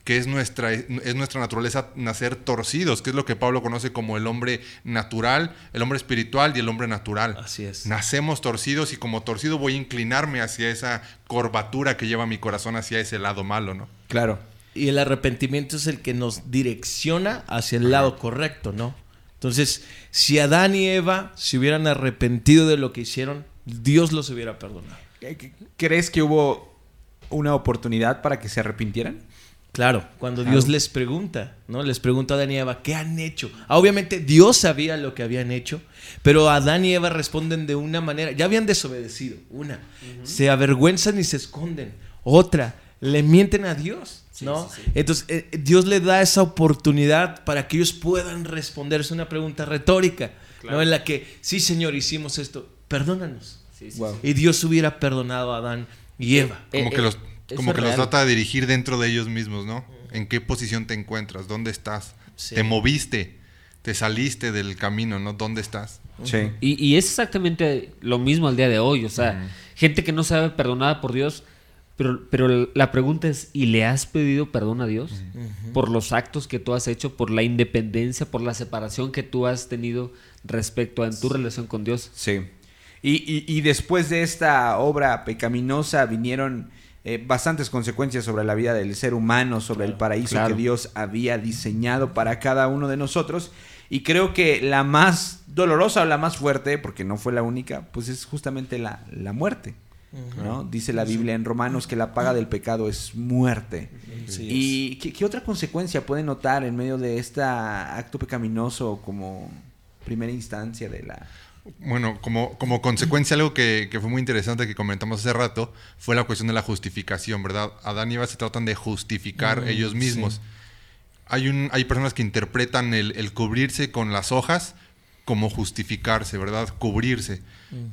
que 0.04 0.18
es 0.18 0.26
nuestra, 0.26 0.72
es 0.72 1.14
nuestra 1.14 1.40
naturaleza 1.40 1.88
nacer 1.94 2.36
torcidos, 2.36 3.00
que 3.00 3.10
es 3.10 3.16
lo 3.16 3.24
que 3.24 3.36
Pablo 3.36 3.62
conoce 3.62 3.92
como 3.92 4.16
el 4.16 4.26
hombre 4.26 4.60
natural, 4.84 5.54
el 5.72 5.82
hombre 5.82 5.96
espiritual 5.96 6.54
y 6.54 6.60
el 6.60 6.68
hombre 6.68 6.86
natural. 6.86 7.36
Así 7.42 7.64
es. 7.64 7.86
Nacemos 7.86 8.40
torcidos 8.40 8.92
y 8.92 8.96
como 8.96 9.22
torcido 9.22 9.58
voy 9.58 9.74
a 9.74 9.76
inclinarme 9.76 10.40
hacia 10.40 10.70
esa 10.70 11.02
curvatura 11.28 11.96
que 11.96 12.06
lleva 12.06 12.26
mi 12.26 12.38
corazón 12.38 12.76
hacia 12.76 13.00
ese 13.00 13.18
lado 13.18 13.44
malo, 13.44 13.74
¿no? 13.74 13.88
Claro. 14.08 14.38
Y 14.74 14.88
el 14.88 14.98
arrepentimiento 14.98 15.76
es 15.76 15.86
el 15.86 16.00
que 16.00 16.14
nos 16.14 16.50
direcciona 16.50 17.44
hacia 17.48 17.78
el 17.78 17.90
lado 17.90 18.18
correcto, 18.18 18.72
¿no? 18.72 18.94
Entonces, 19.40 19.84
si 20.10 20.38
Adán 20.38 20.74
y 20.74 20.86
Eva 20.86 21.32
se 21.34 21.56
hubieran 21.56 21.86
arrepentido 21.86 22.68
de 22.68 22.76
lo 22.76 22.92
que 22.92 23.00
hicieron, 23.00 23.46
Dios 23.64 24.12
los 24.12 24.28
hubiera 24.28 24.58
perdonado. 24.58 24.98
¿Crees 25.78 26.10
que 26.10 26.20
hubo 26.20 26.78
una 27.30 27.54
oportunidad 27.54 28.20
para 28.20 28.38
que 28.38 28.50
se 28.50 28.60
arrepintieran? 28.60 29.20
Claro, 29.72 30.04
cuando 30.18 30.42
Claro. 30.42 30.56
Dios 30.58 30.68
les 30.68 30.90
pregunta, 30.90 31.56
¿no? 31.68 31.82
Les 31.82 32.00
pregunta 32.00 32.34
a 32.34 32.36
Adán 32.36 32.50
y 32.50 32.58
Eva, 32.58 32.82
¿qué 32.82 32.94
han 32.94 33.18
hecho? 33.18 33.50
Ah, 33.66 33.78
obviamente 33.78 34.20
Dios 34.20 34.58
sabía 34.58 34.98
lo 34.98 35.14
que 35.14 35.22
habían 35.22 35.50
hecho, 35.52 35.80
pero 36.22 36.50
Adán 36.50 36.84
y 36.84 36.92
Eva 36.92 37.08
responden 37.08 37.66
de 37.66 37.76
una 37.76 38.02
manera, 38.02 38.32
ya 38.32 38.44
habían 38.44 38.66
desobedecido, 38.66 39.38
una, 39.48 39.80
se 40.22 40.50
avergüenzan 40.50 41.18
y 41.18 41.24
se 41.24 41.38
esconden, 41.38 41.94
otra, 42.24 42.74
le 43.00 43.22
mienten 43.22 43.64
a 43.64 43.74
Dios, 43.74 44.19
¿no? 44.42 44.68
Entonces 44.94 45.24
eh, 45.28 45.48
Dios 45.58 45.86
le 45.86 46.00
da 46.00 46.22
esa 46.22 46.42
oportunidad 46.42 47.44
para 47.44 47.68
que 47.68 47.76
ellos 47.76 47.92
puedan 47.92 48.44
responder, 48.44 49.00
es 49.00 49.10
una 49.10 49.28
pregunta 49.28 49.64
retórica, 49.64 50.32
¿no? 50.62 50.82
En 50.82 50.90
la 50.90 51.04
que, 51.04 51.38
sí 51.40 51.60
Señor, 51.60 51.94
hicimos 51.94 52.38
esto, 52.38 52.68
perdónanos. 52.88 53.60
Wow. 53.96 54.18
Y 54.22 54.34
Dios 54.34 54.62
hubiera 54.64 55.00
perdonado 55.00 55.54
a 55.54 55.58
Adán 55.58 55.86
y 56.18 56.36
Eva. 56.36 56.60
Eh, 56.72 56.80
Como 56.80 56.90
que 56.90 56.96
eh, 56.96 57.02
los, 57.02 57.18
como 57.56 57.72
que 57.72 57.80
los 57.80 57.94
trata 57.94 58.24
de 58.24 58.30
dirigir 58.30 58.66
dentro 58.66 58.98
de 58.98 59.08
ellos 59.08 59.28
mismos, 59.28 59.64
¿no? 59.64 59.84
¿En 60.12 60.26
qué 60.26 60.40
posición 60.40 60.86
te 60.86 60.94
encuentras? 60.94 61.48
¿Dónde 61.48 61.70
estás? 61.70 62.14
Sí. 62.36 62.56
¿Te 62.56 62.62
moviste? 62.62 63.38
¿Te 63.82 63.94
saliste 63.94 64.52
del 64.52 64.76
camino, 64.76 65.18
no? 65.18 65.32
¿Dónde 65.32 65.62
estás? 65.62 66.00
Sí. 66.24 66.50
Y, 66.60 66.84
y 66.84 66.96
es 66.96 67.06
exactamente 67.06 67.94
lo 68.02 68.18
mismo 68.18 68.48
al 68.48 68.56
día 68.56 68.68
de 68.68 68.78
hoy. 68.78 69.06
O 69.06 69.08
sea, 69.08 69.48
gente 69.74 70.04
que 70.04 70.12
no 70.12 70.22
sabe 70.24 70.50
perdonada 70.50 71.00
por 71.00 71.14
Dios. 71.14 71.44
Pero, 72.00 72.20
pero 72.30 72.68
la 72.72 72.90
pregunta 72.92 73.28
es, 73.28 73.50
¿y 73.52 73.66
le 73.66 73.84
has 73.84 74.06
pedido 74.06 74.50
perdón 74.50 74.80
a 74.80 74.86
Dios? 74.86 75.22
Por 75.74 75.90
los 75.90 76.12
actos 76.12 76.48
que 76.48 76.58
tú 76.58 76.72
has 76.72 76.88
hecho, 76.88 77.14
por 77.14 77.28
la 77.30 77.42
independencia, 77.42 78.24
por 78.24 78.40
la 78.40 78.54
separación 78.54 79.12
que 79.12 79.22
tú 79.22 79.46
has 79.46 79.68
tenido 79.68 80.10
respecto 80.42 81.02
a 81.02 81.08
en 81.08 81.20
tu 81.20 81.28
relación 81.28 81.66
con 81.66 81.84
Dios. 81.84 82.10
Sí. 82.14 82.40
Y, 83.02 83.16
y- 83.30 83.44
y 83.46 83.60
después 83.60 84.08
de 84.08 84.22
esta 84.22 84.78
obra 84.78 85.26
pecaminosa 85.26 86.06
vinieron 86.06 86.70
eh, 87.04 87.22
bastantes 87.26 87.68
consecuencias 87.68 88.24
sobre 88.24 88.44
la 88.44 88.54
vida 88.54 88.72
del 88.72 88.94
ser 88.96 89.12
humano, 89.12 89.60
sobre 89.60 89.84
el 89.84 89.92
paraíso 89.92 90.36
claro. 90.36 90.56
que 90.56 90.62
Dios 90.62 90.90
había 90.94 91.36
diseñado 91.36 92.14
para 92.14 92.38
cada 92.40 92.66
uno 92.68 92.88
de 92.88 92.96
nosotros. 92.96 93.52
Y 93.90 94.04
creo 94.04 94.32
que 94.32 94.62
la 94.62 94.84
más 94.84 95.42
dolorosa 95.48 96.00
o 96.00 96.04
la 96.06 96.16
más 96.16 96.38
fuerte, 96.38 96.78
porque 96.78 97.04
no 97.04 97.18
fue 97.18 97.34
la 97.34 97.42
única, 97.42 97.88
pues 97.92 98.08
es 98.08 98.24
justamente 98.24 98.78
la, 98.78 99.04
la 99.12 99.34
muerte. 99.34 99.74
¿No? 100.36 100.64
Dice 100.64 100.92
la 100.92 101.04
Biblia 101.04 101.34
en 101.34 101.44
Romanos 101.44 101.86
que 101.86 101.96
la 101.96 102.14
paga 102.14 102.34
del 102.34 102.48
pecado 102.48 102.88
es 102.88 103.14
muerte. 103.14 103.90
Sí 104.26 104.46
¿Y 104.50 104.96
qué, 104.96 105.12
qué 105.12 105.24
otra 105.24 105.42
consecuencia 105.42 106.04
puede 106.04 106.22
notar 106.22 106.64
en 106.64 106.76
medio 106.76 106.98
de 106.98 107.18
este 107.18 107.42
acto 107.42 108.18
pecaminoso 108.18 109.00
como 109.04 109.50
primera 110.04 110.32
instancia 110.32 110.88
de 110.88 111.02
la... 111.04 111.26
Bueno, 111.78 112.18
como, 112.22 112.58
como 112.58 112.80
consecuencia, 112.80 113.34
algo 113.34 113.54
que, 113.54 113.88
que 113.90 114.00
fue 114.00 114.08
muy 114.08 114.18
interesante 114.18 114.66
que 114.66 114.74
comentamos 114.74 115.20
hace 115.20 115.32
rato 115.32 115.72
fue 115.98 116.16
la 116.16 116.24
cuestión 116.24 116.48
de 116.48 116.54
la 116.54 116.62
justificación, 116.62 117.42
¿verdad? 117.42 117.70
Adán 117.84 118.10
y 118.10 118.14
Eva 118.14 118.26
se 118.26 118.36
tratan 118.36 118.64
de 118.64 118.74
justificar 118.74 119.60
Mm, 119.60 119.68
ellos 119.68 119.94
mismos. 119.94 120.40
Hay, 121.26 121.48
un, 121.48 121.68
hay 121.72 121.84
personas 121.84 122.14
que 122.14 122.22
interpretan 122.22 122.94
el, 122.94 123.12
el 123.16 123.32
cubrirse 123.32 123.92
con 123.92 124.12
las 124.12 124.32
hojas 124.32 124.74
como 125.30 125.48
justificarse, 125.48 126.38
¿verdad? 126.38 126.74
Cubrirse. 126.80 127.40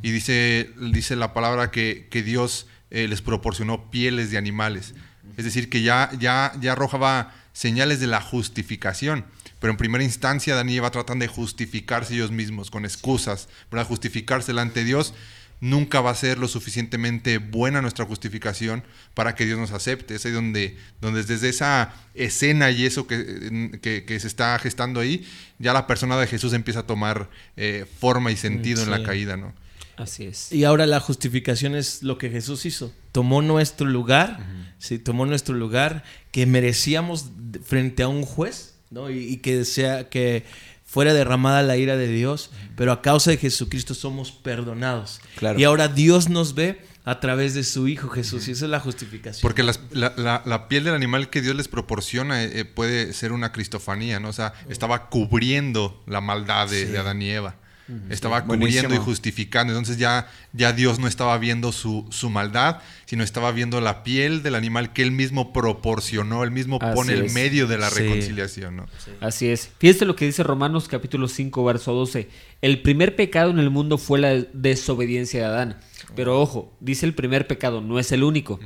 Y 0.01 0.09
dice, 0.09 0.71
dice 0.91 1.15
la 1.15 1.35
palabra 1.35 1.69
que, 1.69 2.07
que 2.09 2.23
Dios 2.23 2.65
eh, 2.89 3.07
les 3.07 3.21
proporcionó 3.21 3.91
pieles 3.91 4.31
de 4.31 4.39
animales. 4.39 4.95
Es 5.37 5.45
decir, 5.45 5.69
que 5.69 5.83
ya, 5.83 6.09
ya, 6.17 6.51
ya 6.59 6.71
arrojaba 6.71 7.35
señales 7.53 7.99
de 7.99 8.07
la 8.07 8.21
justificación. 8.21 9.23
Pero 9.59 9.69
en 9.69 9.77
primera 9.77 10.03
instancia, 10.03 10.55
Adán 10.55 10.67
y 10.69 10.77
Eva 10.77 10.89
tratan 10.89 11.19
de 11.19 11.27
justificarse 11.27 12.15
ellos 12.15 12.31
mismos 12.31 12.71
con 12.71 12.85
excusas, 12.85 13.49
¿verdad? 13.69 13.85
Justificarse 13.85 14.47
delante 14.47 14.79
de 14.79 14.87
Dios. 14.87 15.13
Nunca 15.59 16.01
va 16.01 16.11
a 16.11 16.15
ser 16.15 16.37
lo 16.37 16.47
suficientemente 16.47 17.39
buena 17.39 17.81
nuestra 17.81 18.05
justificación 18.05 18.83
para 19.15 19.33
que 19.33 19.45
Dios 19.45 19.57
nos 19.57 19.71
acepte. 19.71 20.13
Es 20.15 20.25
ahí 20.25 20.31
donde, 20.31 20.77
donde 21.01 21.23
desde 21.23 21.49
esa 21.49 21.93
escena 22.13 22.69
y 22.69 22.85
eso 22.85 23.07
que, 23.07 23.79
que- 23.81 24.05
que 24.05 24.19
se 24.19 24.27
está 24.27 24.57
gestando 24.59 24.99
ahí, 24.99 25.25
ya 25.57 25.73
la 25.73 25.87
persona 25.87 26.15
de 26.19 26.27
Jesús 26.27 26.53
empieza 26.53 26.81
a 26.81 26.85
tomar 26.87 27.29
eh, 27.55 27.85
forma 27.99 28.31
y 28.31 28.37
sentido 28.37 28.83
en 28.83 28.91
la 28.91 28.97
caída, 29.03 29.35
¿no? 29.37 29.53
Así 29.97 30.25
es. 30.25 30.51
Y 30.51 30.63
ahora 30.63 30.85
la 30.85 30.99
justificación 30.99 31.73
es 31.75 32.03
lo 32.03 32.19
que 32.19 32.29
Jesús 32.29 32.67
hizo. 32.67 32.93
Tomó 33.11 33.41
nuestro 33.41 33.87
lugar, 33.87 34.39
sí, 34.77 34.99
tomó 34.99 35.25
nuestro 35.25 35.55
lugar 35.55 36.03
que 36.31 36.45
merecíamos 36.45 37.31
frente 37.65 38.03
a 38.03 38.07
un 38.07 38.21
juez, 38.21 38.75
¿no? 38.91 39.09
Y, 39.09 39.17
y 39.23 39.37
que 39.37 39.65
sea 39.65 40.07
que 40.07 40.45
fuera 40.97 41.13
derramada 41.13 41.61
la 41.61 41.77
ira 41.77 41.95
de 41.95 42.07
Dios, 42.07 42.49
pero 42.75 42.91
a 42.91 43.03
causa 43.03 43.29
de 43.29 43.37
Jesucristo 43.37 43.93
somos 43.93 44.31
perdonados. 44.31 45.21
Claro. 45.35 45.59
Y 45.59 45.63
ahora 45.63 45.89
Dios 45.89 46.27
nos 46.27 46.55
ve 46.55 46.81
a 47.05 47.19
través 47.19 47.53
de 47.53 47.63
su 47.63 47.87
Hijo 47.87 48.09
Jesús. 48.09 48.47
Y 48.47 48.51
esa 48.53 48.65
es 48.65 48.71
la 48.71 48.79
justificación. 48.79 49.43
Porque 49.43 49.61
las- 49.61 49.79
la, 49.91 50.15
la- 50.17 50.41
la 50.43 50.67
piel 50.67 50.85
del 50.85 50.95
animal 50.95 51.29
que 51.29 51.43
Dios 51.43 51.55
les 51.55 51.67
proporciona 51.67 52.43
eh, 52.43 52.61
eh, 52.61 52.65
puede 52.65 53.13
ser 53.13 53.31
una 53.31 53.51
cristofanía, 53.51 54.19
¿no? 54.19 54.29
O 54.29 54.33
sea, 54.33 54.53
estaba 54.69 55.07
cubriendo 55.09 56.01
la 56.07 56.19
maldad 56.19 56.67
de, 56.67 56.87
de 56.87 56.97
Adán 56.97 57.21
y 57.21 57.29
Eva. 57.29 57.57
Estaba 58.09 58.43
cubriendo 58.43 58.65
Buenísimo. 58.65 58.93
y 58.95 58.97
justificando. 58.97 59.71
Entonces 59.73 59.97
ya, 59.97 60.27
ya 60.53 60.73
Dios 60.73 60.99
no 60.99 61.07
estaba 61.07 61.37
viendo 61.37 61.71
su, 61.71 62.05
su 62.09 62.29
maldad, 62.29 62.79
sino 63.05 63.23
estaba 63.23 63.51
viendo 63.53 63.79
la 63.79 64.03
piel 64.03 64.43
del 64.43 64.55
animal 64.55 64.91
que 64.91 65.03
él 65.03 65.11
mismo 65.11 65.53
proporcionó, 65.53 66.43
él 66.43 66.51
mismo 66.51 66.79
Así 66.81 66.95
pone 66.95 67.13
el 67.13 67.31
medio 67.31 67.65
de 67.67 67.77
la 67.77 67.89
Sí. 67.89 67.99
reconciliación, 68.03 68.75
¿no? 68.75 68.85
Así 69.21 69.47
es. 69.47 69.69
Fíjate 69.79 70.05
lo 70.05 70.15
que 70.15 70.25
dice 70.25 70.43
Romanos 70.43 70.87
capítulo 70.89 71.27
5, 71.29 71.63
verso 71.63 71.93
12. 71.93 72.27
El 72.61 72.81
primer 72.81 73.15
pecado 73.15 73.51
en 73.51 73.59
el 73.59 73.69
mundo 73.69 73.97
fue 73.97 74.19
la 74.19 74.33
desobediencia 74.53 75.39
de 75.39 75.45
Adán. 75.45 75.77
Pero 76.15 76.41
ojo, 76.41 76.73
dice 76.79 77.05
el 77.05 77.13
primer 77.13 77.47
pecado, 77.47 77.79
no 77.81 77.99
es 77.99 78.11
el 78.11 78.23
único, 78.23 78.59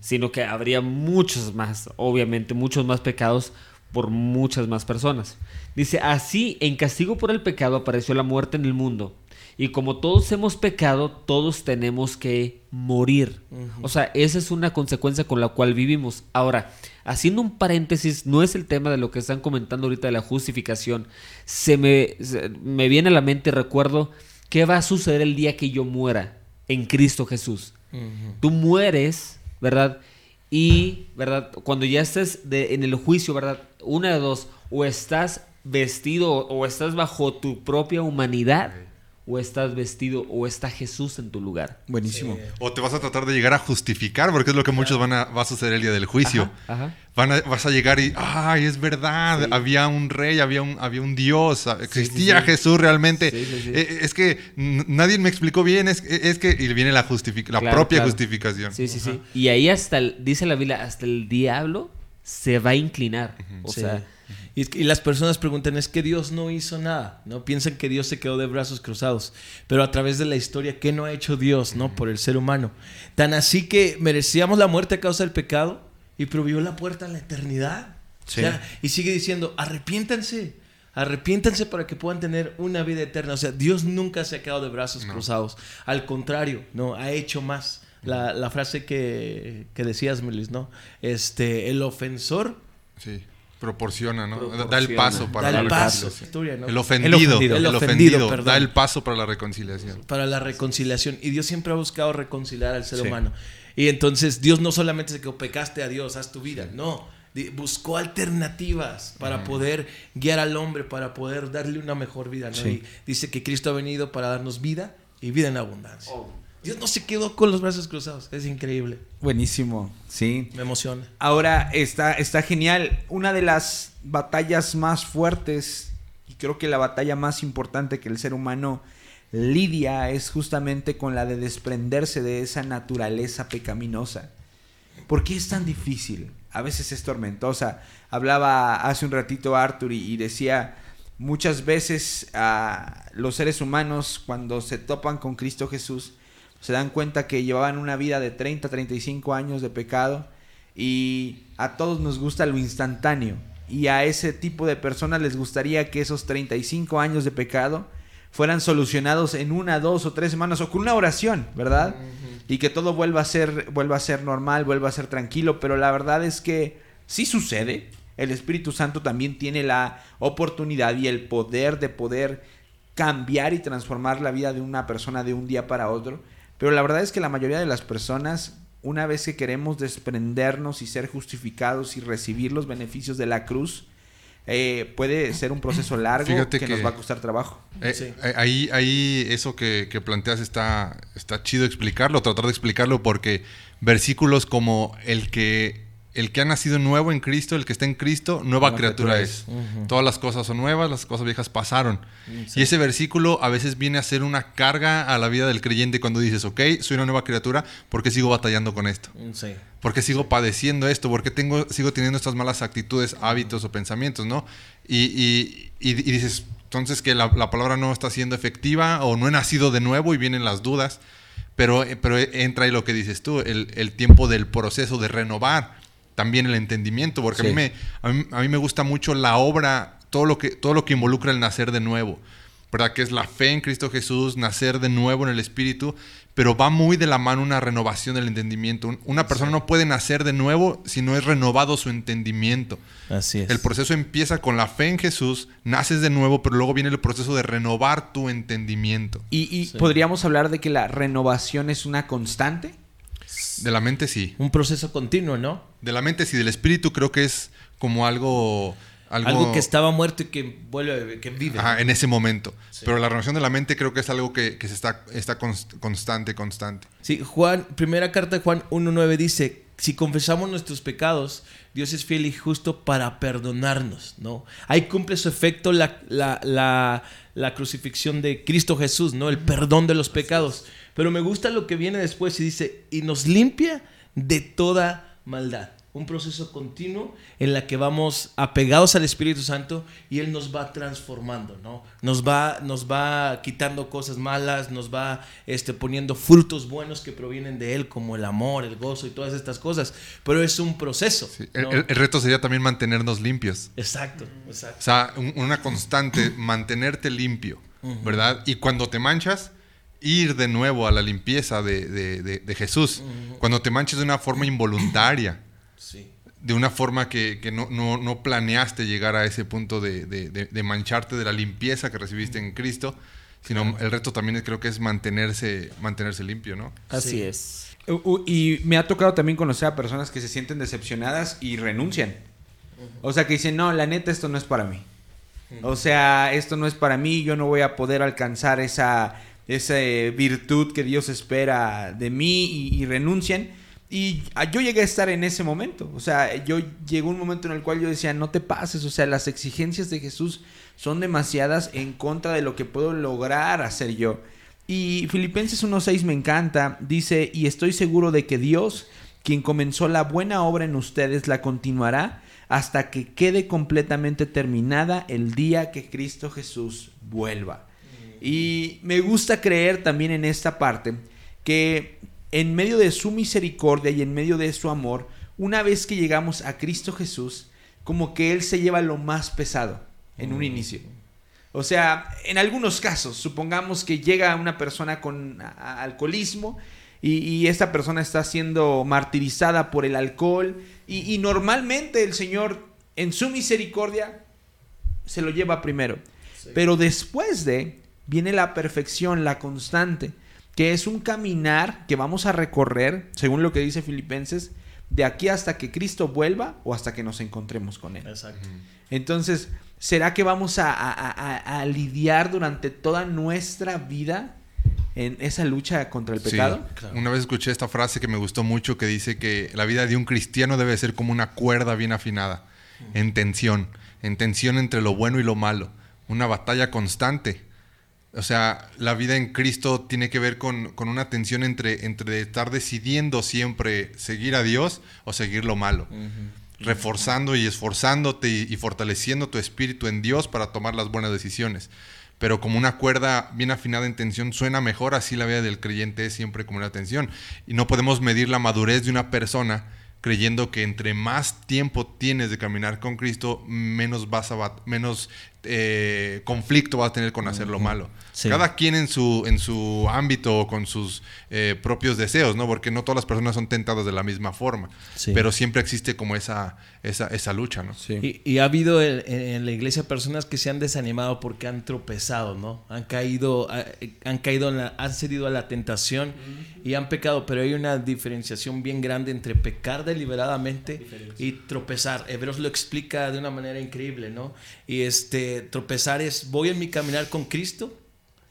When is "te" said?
42.72-42.80, 308.88-308.98, 313.62-313.70, 348.30-348.40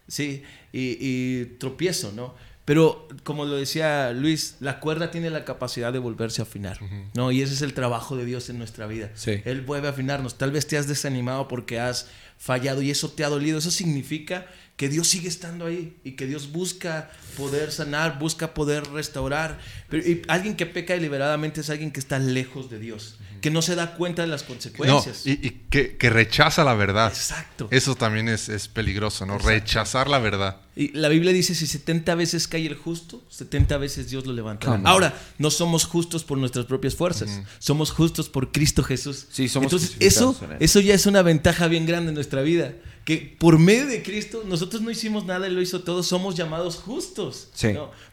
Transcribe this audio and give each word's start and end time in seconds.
¿sí? 0.07 0.43
Y, 0.73 1.45
tropiezo, 1.59 2.11
¿no? 2.11 2.33
Pero 2.63 3.07
como 3.23 3.43
lo 3.45 3.55
decía 3.55 4.11
Luis, 4.11 4.55
la 4.59 4.79
cuerda 4.79 5.11
tiene 5.11 5.29
la 5.29 5.43
capacidad 5.43 5.91
de 5.91 5.99
volverse 5.99 6.41
a 6.41 6.43
afinar, 6.43 6.79
¿no? 7.13 7.31
Y 7.31 7.41
ese 7.41 7.53
es 7.53 7.61
el 7.61 7.73
trabajo 7.73 8.15
de 8.15 8.23
Dios 8.23 8.49
en 8.49 8.57
nuestra 8.59 8.87
vida. 8.87 9.11
Él 9.45 9.61
vuelve 9.61 9.87
a 9.87 9.91
afinarnos. 9.91 10.37
Tal 10.37 10.51
vez 10.51 10.67
te 10.67 10.77
has 10.77 10.87
desanimado 10.87 11.47
porque 11.47 11.79
has 11.79 12.07
fallado 12.37 12.81
y 12.81 12.91
eso 12.91 13.09
te 13.11 13.23
ha 13.25 13.29
dolido. 13.29 13.57
Eso 13.57 13.71
significa 13.71 14.45
que 14.81 14.89
Dios 14.89 15.09
sigue 15.09 15.27
estando 15.27 15.67
ahí 15.67 15.95
y 16.03 16.13
que 16.13 16.25
Dios 16.25 16.51
busca 16.51 17.11
poder 17.37 17.71
sanar, 17.71 18.17
busca 18.17 18.55
poder 18.55 18.83
restaurar. 18.87 19.59
Pero 19.91 20.03
alguien 20.27 20.55
que 20.55 20.65
peca 20.65 20.95
deliberadamente 20.95 21.61
es 21.61 21.69
alguien 21.69 21.91
que 21.91 21.99
está 21.99 22.17
lejos 22.17 22.71
de 22.71 22.79
Dios 22.79 23.19
que 23.41 23.49
no 23.49 23.61
se 23.61 23.75
da 23.75 23.95
cuenta 23.95 24.21
de 24.21 24.27
las 24.27 24.43
consecuencias. 24.43 25.25
y, 25.25 25.37
que, 25.69 26.09
rechaza 26.09 26.63
la 26.63 26.75
verdad. 26.75 27.11
Exacto. 27.11 27.67
Eso 27.71 27.95
también 27.95 28.29
es, 28.29 28.67
peligroso, 28.67 29.25
¿no? 29.25 29.37
Rechazar 29.39 30.07
la 30.07 30.19
verdad. 30.19 30.57
Y 30.75 30.89
la 30.93 31.09
Biblia 31.09 31.33
dice, 31.33 31.53
si 31.55 31.67
70 31.67 32.15
veces 32.15 32.47
cae 32.47 32.65
el 32.65 32.75
justo, 32.75 33.23
70 33.29 33.77
veces 33.77 34.09
Dios 34.09 34.25
lo 34.25 34.33
levanta. 34.33 34.79
Ahora, 34.85 35.13
no 35.37 35.51
somos 35.51 35.85
justos 35.85 36.23
por 36.23 36.37
nuestras 36.37 36.65
propias 36.65 36.95
fuerzas, 36.95 37.41
somos 37.59 37.91
justos 37.91 38.29
por 38.29 38.51
Cristo 38.51 38.83
Jesús. 38.83 39.27
Sí, 39.31 39.49
somos 39.49 39.73
Entonces, 39.73 39.97
eso, 39.99 40.39
eso 40.59 40.79
ya 40.79 40.93
es 40.93 41.05
una 41.07 41.23
ventaja 41.23 41.67
bien 41.67 41.85
grande 41.85 42.09
en 42.09 42.15
nuestra 42.15 42.41
vida 42.41 42.73
que 43.05 43.35
por 43.39 43.57
medio 43.57 43.87
de 43.87 44.03
Cristo 44.03 44.43
nosotros 44.45 44.81
no 44.81 44.91
hicimos 44.91 45.25
nada, 45.25 45.47
Él 45.47 45.55
lo 45.55 45.61
hizo 45.61 45.81
todo, 45.81 46.03
somos 46.03 46.35
llamados 46.35 46.77
justos 46.77 47.49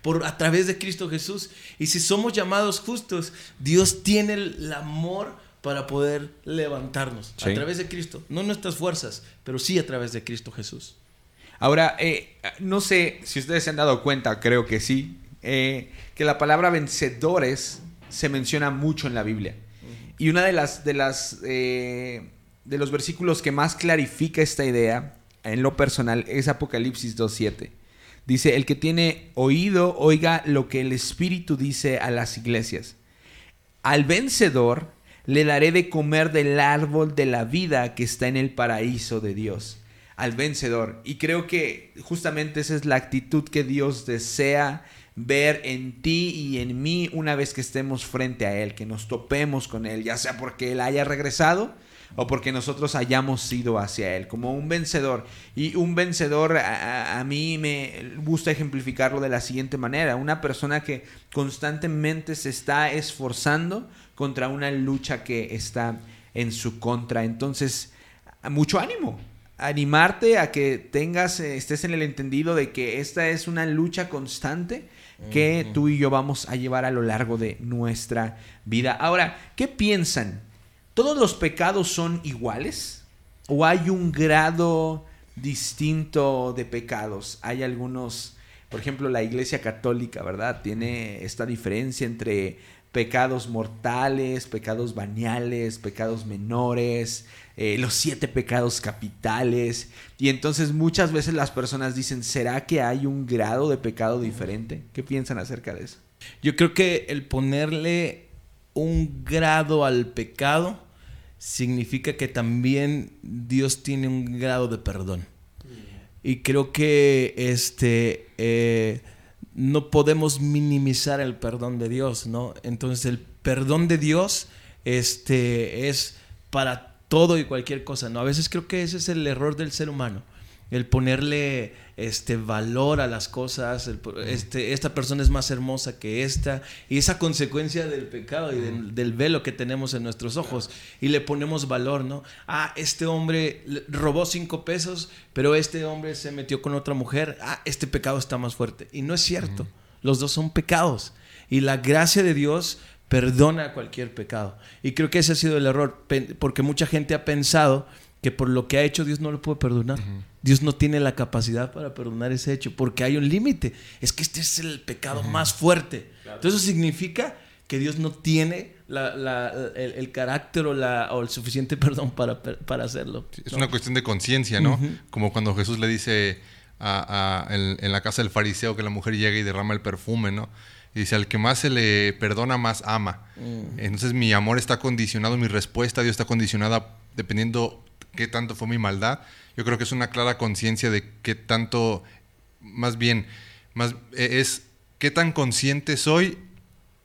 por, 0.03 0.25
a 0.25 0.39
través 0.39 0.67
de 0.67 0.79
Cristo 0.79 1.09
Jesús. 1.09 1.51
Y 1.79 1.87
si 1.87 2.01
somos 2.01 2.33
llamados 2.33 2.81
justos, 2.81 3.33
Dios 3.59 4.03
tiene 4.03 4.35
el 4.35 4.73
amor 4.73 5.35
para 5.63 5.87
poder 5.87 6.31
levantarnos 6.45 7.35
a 7.43 7.53
través 7.53 7.79
de 7.79 7.89
Cristo, 7.89 8.23
no 8.29 8.43
nuestras 8.43 8.77
fuerzas, 8.77 9.23
pero 9.45 9.59
sí 9.59 9.79
a 9.79 9.87
través 9.87 10.13
de 10.13 10.25
Cristo 10.25 10.51
Jesús. 10.51 10.97
Ahora, 11.59 11.97
eh, 11.99 12.37
no 12.61 12.81
sé 12.81 13.21
si 13.25 13.41
ustedes 13.41 13.65
se 13.65 13.71
han 13.71 13.77
dado 13.77 14.03
cuenta, 14.03 14.39
creo 14.41 14.65
que 14.65 14.81
sí, 14.81 15.19
eh, 15.43 15.93
que 16.15 16.25
la 16.25 16.39
palabra 16.39 16.71
vencedores 16.71 17.81
se 18.09 18.29
menciona 18.29 18.71
mucho 18.71 19.07
en 19.07 19.15
la 19.15 19.23
Biblia. 19.23 19.55
Y 20.19 20.31
una 20.31 20.45
de 20.45 20.53
las, 20.53 20.85
de 20.85 20.95
las 20.95 21.39
eh, 21.45 22.29
de 22.69 22.77
los 22.77 22.91
versículos 22.91 23.41
que 23.41 23.51
más 23.51 23.75
clarifica 23.75 24.43
esta 24.43 24.65
idea, 24.65 25.15
en 25.43 25.63
lo 25.63 25.75
personal, 25.77 26.27
es 26.29 26.49
Apocalipsis 26.49 27.17
2.7. 27.17 27.71
Dice, 28.27 28.57
el 28.57 28.67
que 28.67 28.75
tiene 28.75 29.31
oído, 29.35 29.97
oiga 29.97 30.43
lo 30.45 30.69
que 30.69 30.83
el 30.83 30.93
Espíritu 30.93 31.57
dice 31.57 31.97
a 31.99 32.11
las 32.11 32.37
iglesias. 32.37 32.97
Al 33.83 34.05
vencedor 34.05 34.93
le 35.25 35.45
daré 35.45 35.73
de 35.73 35.89
comer 35.89 36.31
del 36.31 36.61
árbol 36.61 37.15
de 37.15 37.25
la 37.25 37.45
vida 37.45 37.95
que 37.95 38.05
está 38.05 38.29
en 38.29 38.37
el 38.37 38.51
paraíso 38.51 39.21
de 39.21 39.33
Dios. 39.33 39.79
Al 40.17 40.33
vencedor. 40.33 41.01
Y 41.05 41.15
creo 41.15 41.47
que 41.47 41.95
justamente 42.03 42.61
esa 42.61 42.77
es 42.77 42.85
la 42.85 42.97
actitud 42.97 43.45
que 43.45 43.65
Dios 43.65 44.05
desea 44.05 44.85
ver 45.17 45.63
en 45.65 46.03
ti 46.03 46.31
y 46.35 46.59
en 46.59 46.83
mí 46.83 47.09
una 47.15 47.35
vez 47.35 47.55
que 47.55 47.63
estemos 47.63 48.05
frente 48.05 48.45
a 48.45 48.59
Él, 48.59 48.75
que 48.75 48.85
nos 48.85 49.09
topemos 49.09 49.69
con 49.69 49.87
Él, 49.87 50.05
ya 50.05 50.19
sea 50.19 50.37
porque 50.37 50.73
Él 50.73 50.83
haya 50.83 51.05
regresado 51.05 51.75
o 52.17 52.27
porque 52.27 52.53
nosotros 52.53 52.95
hayamos 52.95 53.53
ido 53.53 53.79
hacia 53.79 54.17
Él, 54.17 54.29
como 54.29 54.53
un 54.53 54.69
vencedor. 54.69 55.27
Y 55.55 55.77
un 55.77 55.95
vencedor 55.95 56.57
a, 56.57 57.19
a, 57.19 57.25
mí 57.25 57.59
me 57.59 58.13
gusta 58.19 58.51
ejemplificarlo 58.51 59.21
de 59.21 59.29
la 59.29 59.41
siguiente 59.41 59.77
manera, 59.77 60.17
una 60.17 60.41
persona 60.41 60.83
que 60.83 61.05
constantemente 61.33 62.35
se 62.35 62.51
está 62.51 62.91
esforzando 62.91 63.89
contra 64.15 64.49
una 64.49 64.71
lucha 64.71 65.23
que 65.23 65.55
está 65.55 66.01
en 66.35 66.53
su 66.53 66.81
contra. 66.81 67.25
Entonces, 67.25 67.93
mucho 68.51 68.79
ánimo, 68.79 69.19
animarte 69.59 70.39
a 70.39 70.51
que 70.51 70.79
tengas, 70.79 71.41
estés 71.41 71.85
en 71.85 71.93
el 71.93 72.03
entendido 72.03 72.55
de 72.55 72.71
que 72.71 73.01
esta 73.01 73.29
es 73.29 73.49
una 73.49 73.67
lucha 73.67 74.09
constante 74.09 74.89
que 75.33 75.67
tú 75.75 75.89
y 75.89 75.99
yo 75.99 76.11
vamos 76.11 76.49
a 76.49 76.55
llevar 76.55 76.85
a 76.85 76.93
lo 76.93 77.03
largo 77.03 77.37
de 77.37 77.57
nuestra 77.61 78.39
vida. 78.65 78.93
Ahora, 78.93 79.37
¿qué 79.57 79.67
piensan? 79.67 80.43
¿Todos 80.99 81.17
los 81.17 81.35
pecados 81.35 81.93
son 81.93 82.21
iguales? 82.25 83.05
¿O 83.47 83.65
hay 83.65 83.89
un 83.89 84.11
grado 84.11 85.07
distinto 85.37 86.53
de 86.57 86.65
pecados? 86.65 87.39
Hay 87.41 87.63
algunos, 87.63 88.37
por 88.69 88.81
ejemplo, 88.81 89.09
la 89.09 89.23
Iglesia 89.23 89.61
Católica, 89.61 90.25
¿verdad? 90.25 90.61
Tiene 90.61 91.23
esta 91.25 91.47
diferencia 91.47 92.05
entre 92.05 92.59
pecados 92.91 93.49
mortales, 93.49 94.49
pecados 94.49 94.97
veniales, 94.97 95.79
pecados 95.79 96.27
menores, 96.27 97.27
eh, 97.57 97.77
los 97.79 97.95
siete 97.95 98.27
pecados 98.27 98.81
capitales. 98.81 99.91
Y 100.19 100.31
entonces 100.31 100.73
muchas 100.73 101.13
veces 101.13 101.33
las 101.33 101.53
personas 101.53 101.95
dicen, 101.95 102.25
¿será 102.25 102.67
que 102.67 102.83
hay 102.83 103.07
un 103.07 103.25
grado 103.25 103.69
de 103.69 103.77
pecado 103.77 104.21
diferente? 104.21 104.83
¿Qué 104.93 105.05
piensan 105.05 105.39
acerca 105.39 105.73
de 105.75 105.85
eso? 105.85 105.99
Yo 106.43 106.57
creo 106.57 106.75
que 106.75 107.07
el 107.09 107.25
ponerle 107.25 108.31
un 108.75 109.23
grado 109.25 109.85
al 109.85 110.07
pecado 110.07 110.88
significa 111.39 112.17
que 112.17 112.29
también 112.29 113.13
Dios 113.23 113.83
tiene 113.83 114.09
un 114.09 114.39
grado 114.39 114.69
de 114.69 114.79
perdón. 114.79 115.27
Y 116.23 116.39
creo 116.39 116.73
que 116.73 117.35
este... 117.37 118.29
Eh, 118.39 119.01
no 119.55 119.91
podemos 119.91 120.41
minimizar 120.41 121.21
el 121.21 121.35
perdón 121.35 121.81
de 121.81 121.89
Dios, 121.89 122.29
¿no? 122.29 122.55
Entonces 122.63 123.07
el 123.07 123.19
perdón 123.19 123.89
de 123.89 123.99
Dios 123.99 124.47
este, 124.85 125.89
es 125.89 126.17
para 126.51 126.95
todo 127.09 127.39
y 127.39 127.45
cualquier 127.45 127.83
cosa, 127.83 128.09
¿no? 128.09 128.21
A 128.21 128.25
veces 128.25 128.49
creo 128.49 128.69
que 128.69 128.85
ese 128.85 128.99
es 128.99 129.09
el 129.09 129.27
error 129.27 129.57
del 129.57 129.73
ser 129.73 129.91
humano 129.91 130.23
el 130.71 130.87
ponerle 130.87 131.73
este 131.99 132.37
valor 132.37 133.01
a 133.01 133.09
las 133.09 133.29
cosas, 133.29 133.91
este, 134.25 134.73
esta 134.73 134.95
persona 134.95 135.21
es 135.21 135.31
más 135.31 135.51
hermosa 135.51 135.99
que 135.99 136.23
esta, 136.23 136.63
y 136.89 136.97
esa 136.97 137.19
consecuencia 137.19 137.89
del 137.89 138.07
pecado 138.07 138.53
y 138.53 138.61
del, 138.61 139.13
velo 139.13 139.43
que 139.43 139.51
tenemos 139.51 139.95
en 139.95 140.05
nuestros 140.05 140.37
ojos, 140.37 140.71
y 141.01 141.09
le 141.09 141.21
ponemos 141.21 141.67
valor, 141.67 142.05
¿no? 142.05 142.23
Ah, 142.47 142.73
este 142.77 143.05
hombre 143.05 143.65
robó 143.89 144.27
cinco 144.27 144.65
pesos, 144.65 145.11
pero 145.33 145.57
este 145.57 145.85
hombre 145.85 146.15
se 146.15 146.31
metió 146.31 146.63
con 146.63 146.75
otra 146.75 146.95
mujer, 146.95 147.37
ah, 147.43 147.61
este 147.65 147.89
pecado 147.89 148.19
está 148.19 148.39
más 148.39 148.55
fuerte, 148.55 148.87
y 148.93 149.03
no 149.03 149.13
es 149.13 149.21
cierto, 149.21 149.67
los 150.01 150.21
dos 150.21 150.31
son 150.31 150.51
pecados, 150.51 151.15
y 151.51 151.63
la 151.63 151.79
gracia 151.79 152.23
de 152.23 152.33
Dios 152.33 152.79
perdona 153.09 153.73
cualquier 153.73 154.15
pecado, 154.15 154.57
y 154.85 154.93
creo 154.93 155.11
que 155.11 155.19
ese 155.19 155.33
ha 155.33 155.35
sido 155.35 155.57
el 155.57 155.67
error, 155.67 156.07
porque 156.39 156.63
mucha 156.63 156.87
gente 156.87 157.15
ha 157.15 157.25
pensado, 157.25 157.89
que 158.21 158.31
por 158.31 158.49
lo 158.49 158.67
que 158.69 158.79
ha 158.79 158.83
hecho 158.83 159.05
Dios 159.05 159.21
no 159.21 159.31
lo 159.31 159.41
puede 159.41 159.59
perdonar. 159.59 159.99
Dios 160.43 160.63
no 160.63 160.75
tiene 160.75 161.01
la 161.01 161.15
capacidad 161.15 161.73
para 161.73 161.95
perdonar 161.95 162.33
ese 162.33 162.53
hecho 162.53 162.75
porque 162.75 163.05
hay 163.05 163.17
un 163.17 163.29
límite. 163.29 163.75
Es 164.01 164.13
que 164.13 164.23
este 164.23 164.41
es 164.41 164.59
el 164.59 164.81
pecado 164.81 165.23
más 165.23 165.53
fuerte. 165.53 166.11
Entonces 166.25 166.55
eso 166.55 166.67
significa 166.67 167.37
que 167.67 167.79
Dios 167.79 167.99
no 167.99 168.11
tiene 168.11 168.75
el, 168.89 170.11
carácter 170.13 170.67
o, 170.67 170.75
la, 170.75 171.09
o 171.13 171.23
el 171.23 171.29
suficiente 171.29 171.77
perdón 171.79 172.11
para, 172.11 172.43
para 172.43 172.85
hacerlo. 172.85 173.29
Es 173.45 173.53
una 173.53 173.69
cuestión 173.69 173.95
de 173.95 174.03
conciencia, 174.03 174.61
¿no? 174.61 174.79
Como 175.11 175.33
cuando 175.33 175.55
Jesús 175.55 175.79
le 175.79 175.87
dice 175.87 176.41
a, 176.81 177.47
en, 177.51 177.93
la 177.93 178.01
casa 178.01 178.23
del 178.23 178.31
fariseo 178.31 178.77
que 178.77 178.83
la 178.83 178.91
mujer 178.91 179.17
llega 179.17 179.37
y 179.37 179.43
derrama 179.43 179.75
el 179.75 179.81
perfume, 179.81 180.33
¿no? 180.33 180.49
Y 180.95 181.01
dice, 181.01 181.15
al 181.15 181.29
que 181.29 181.37
más 181.37 181.59
se 181.59 181.71
le 181.71 182.15
perdona, 182.15 182.57
más 182.57 182.83
ama. 182.87 183.27
Mm. 183.37 183.79
Entonces 183.79 184.15
mi 184.15 184.33
amor 184.33 184.59
está 184.59 184.79
condicionado, 184.79 185.37
mi 185.37 185.47
respuesta 185.47 186.01
a 186.01 186.05
Dios 186.05 186.13
está 186.13 186.25
condicionada 186.25 186.97
dependiendo 187.15 187.85
qué 188.19 188.27
tanto 188.27 188.57
fue 188.57 188.67
mi 188.67 188.79
maldad. 188.79 189.21
Yo 189.57 189.65
creo 189.65 189.79
que 189.79 189.85
es 189.85 189.93
una 189.93 190.11
clara 190.11 190.39
conciencia 190.39 190.91
de 190.91 191.09
qué 191.23 191.37
tanto, 191.37 192.03
más 192.61 192.99
bien, 192.99 193.27
más, 193.75 193.95
e, 194.13 194.41
es 194.41 194.63
qué 194.99 195.13
tan 195.13 195.31
consciente 195.31 195.97
soy 195.97 196.37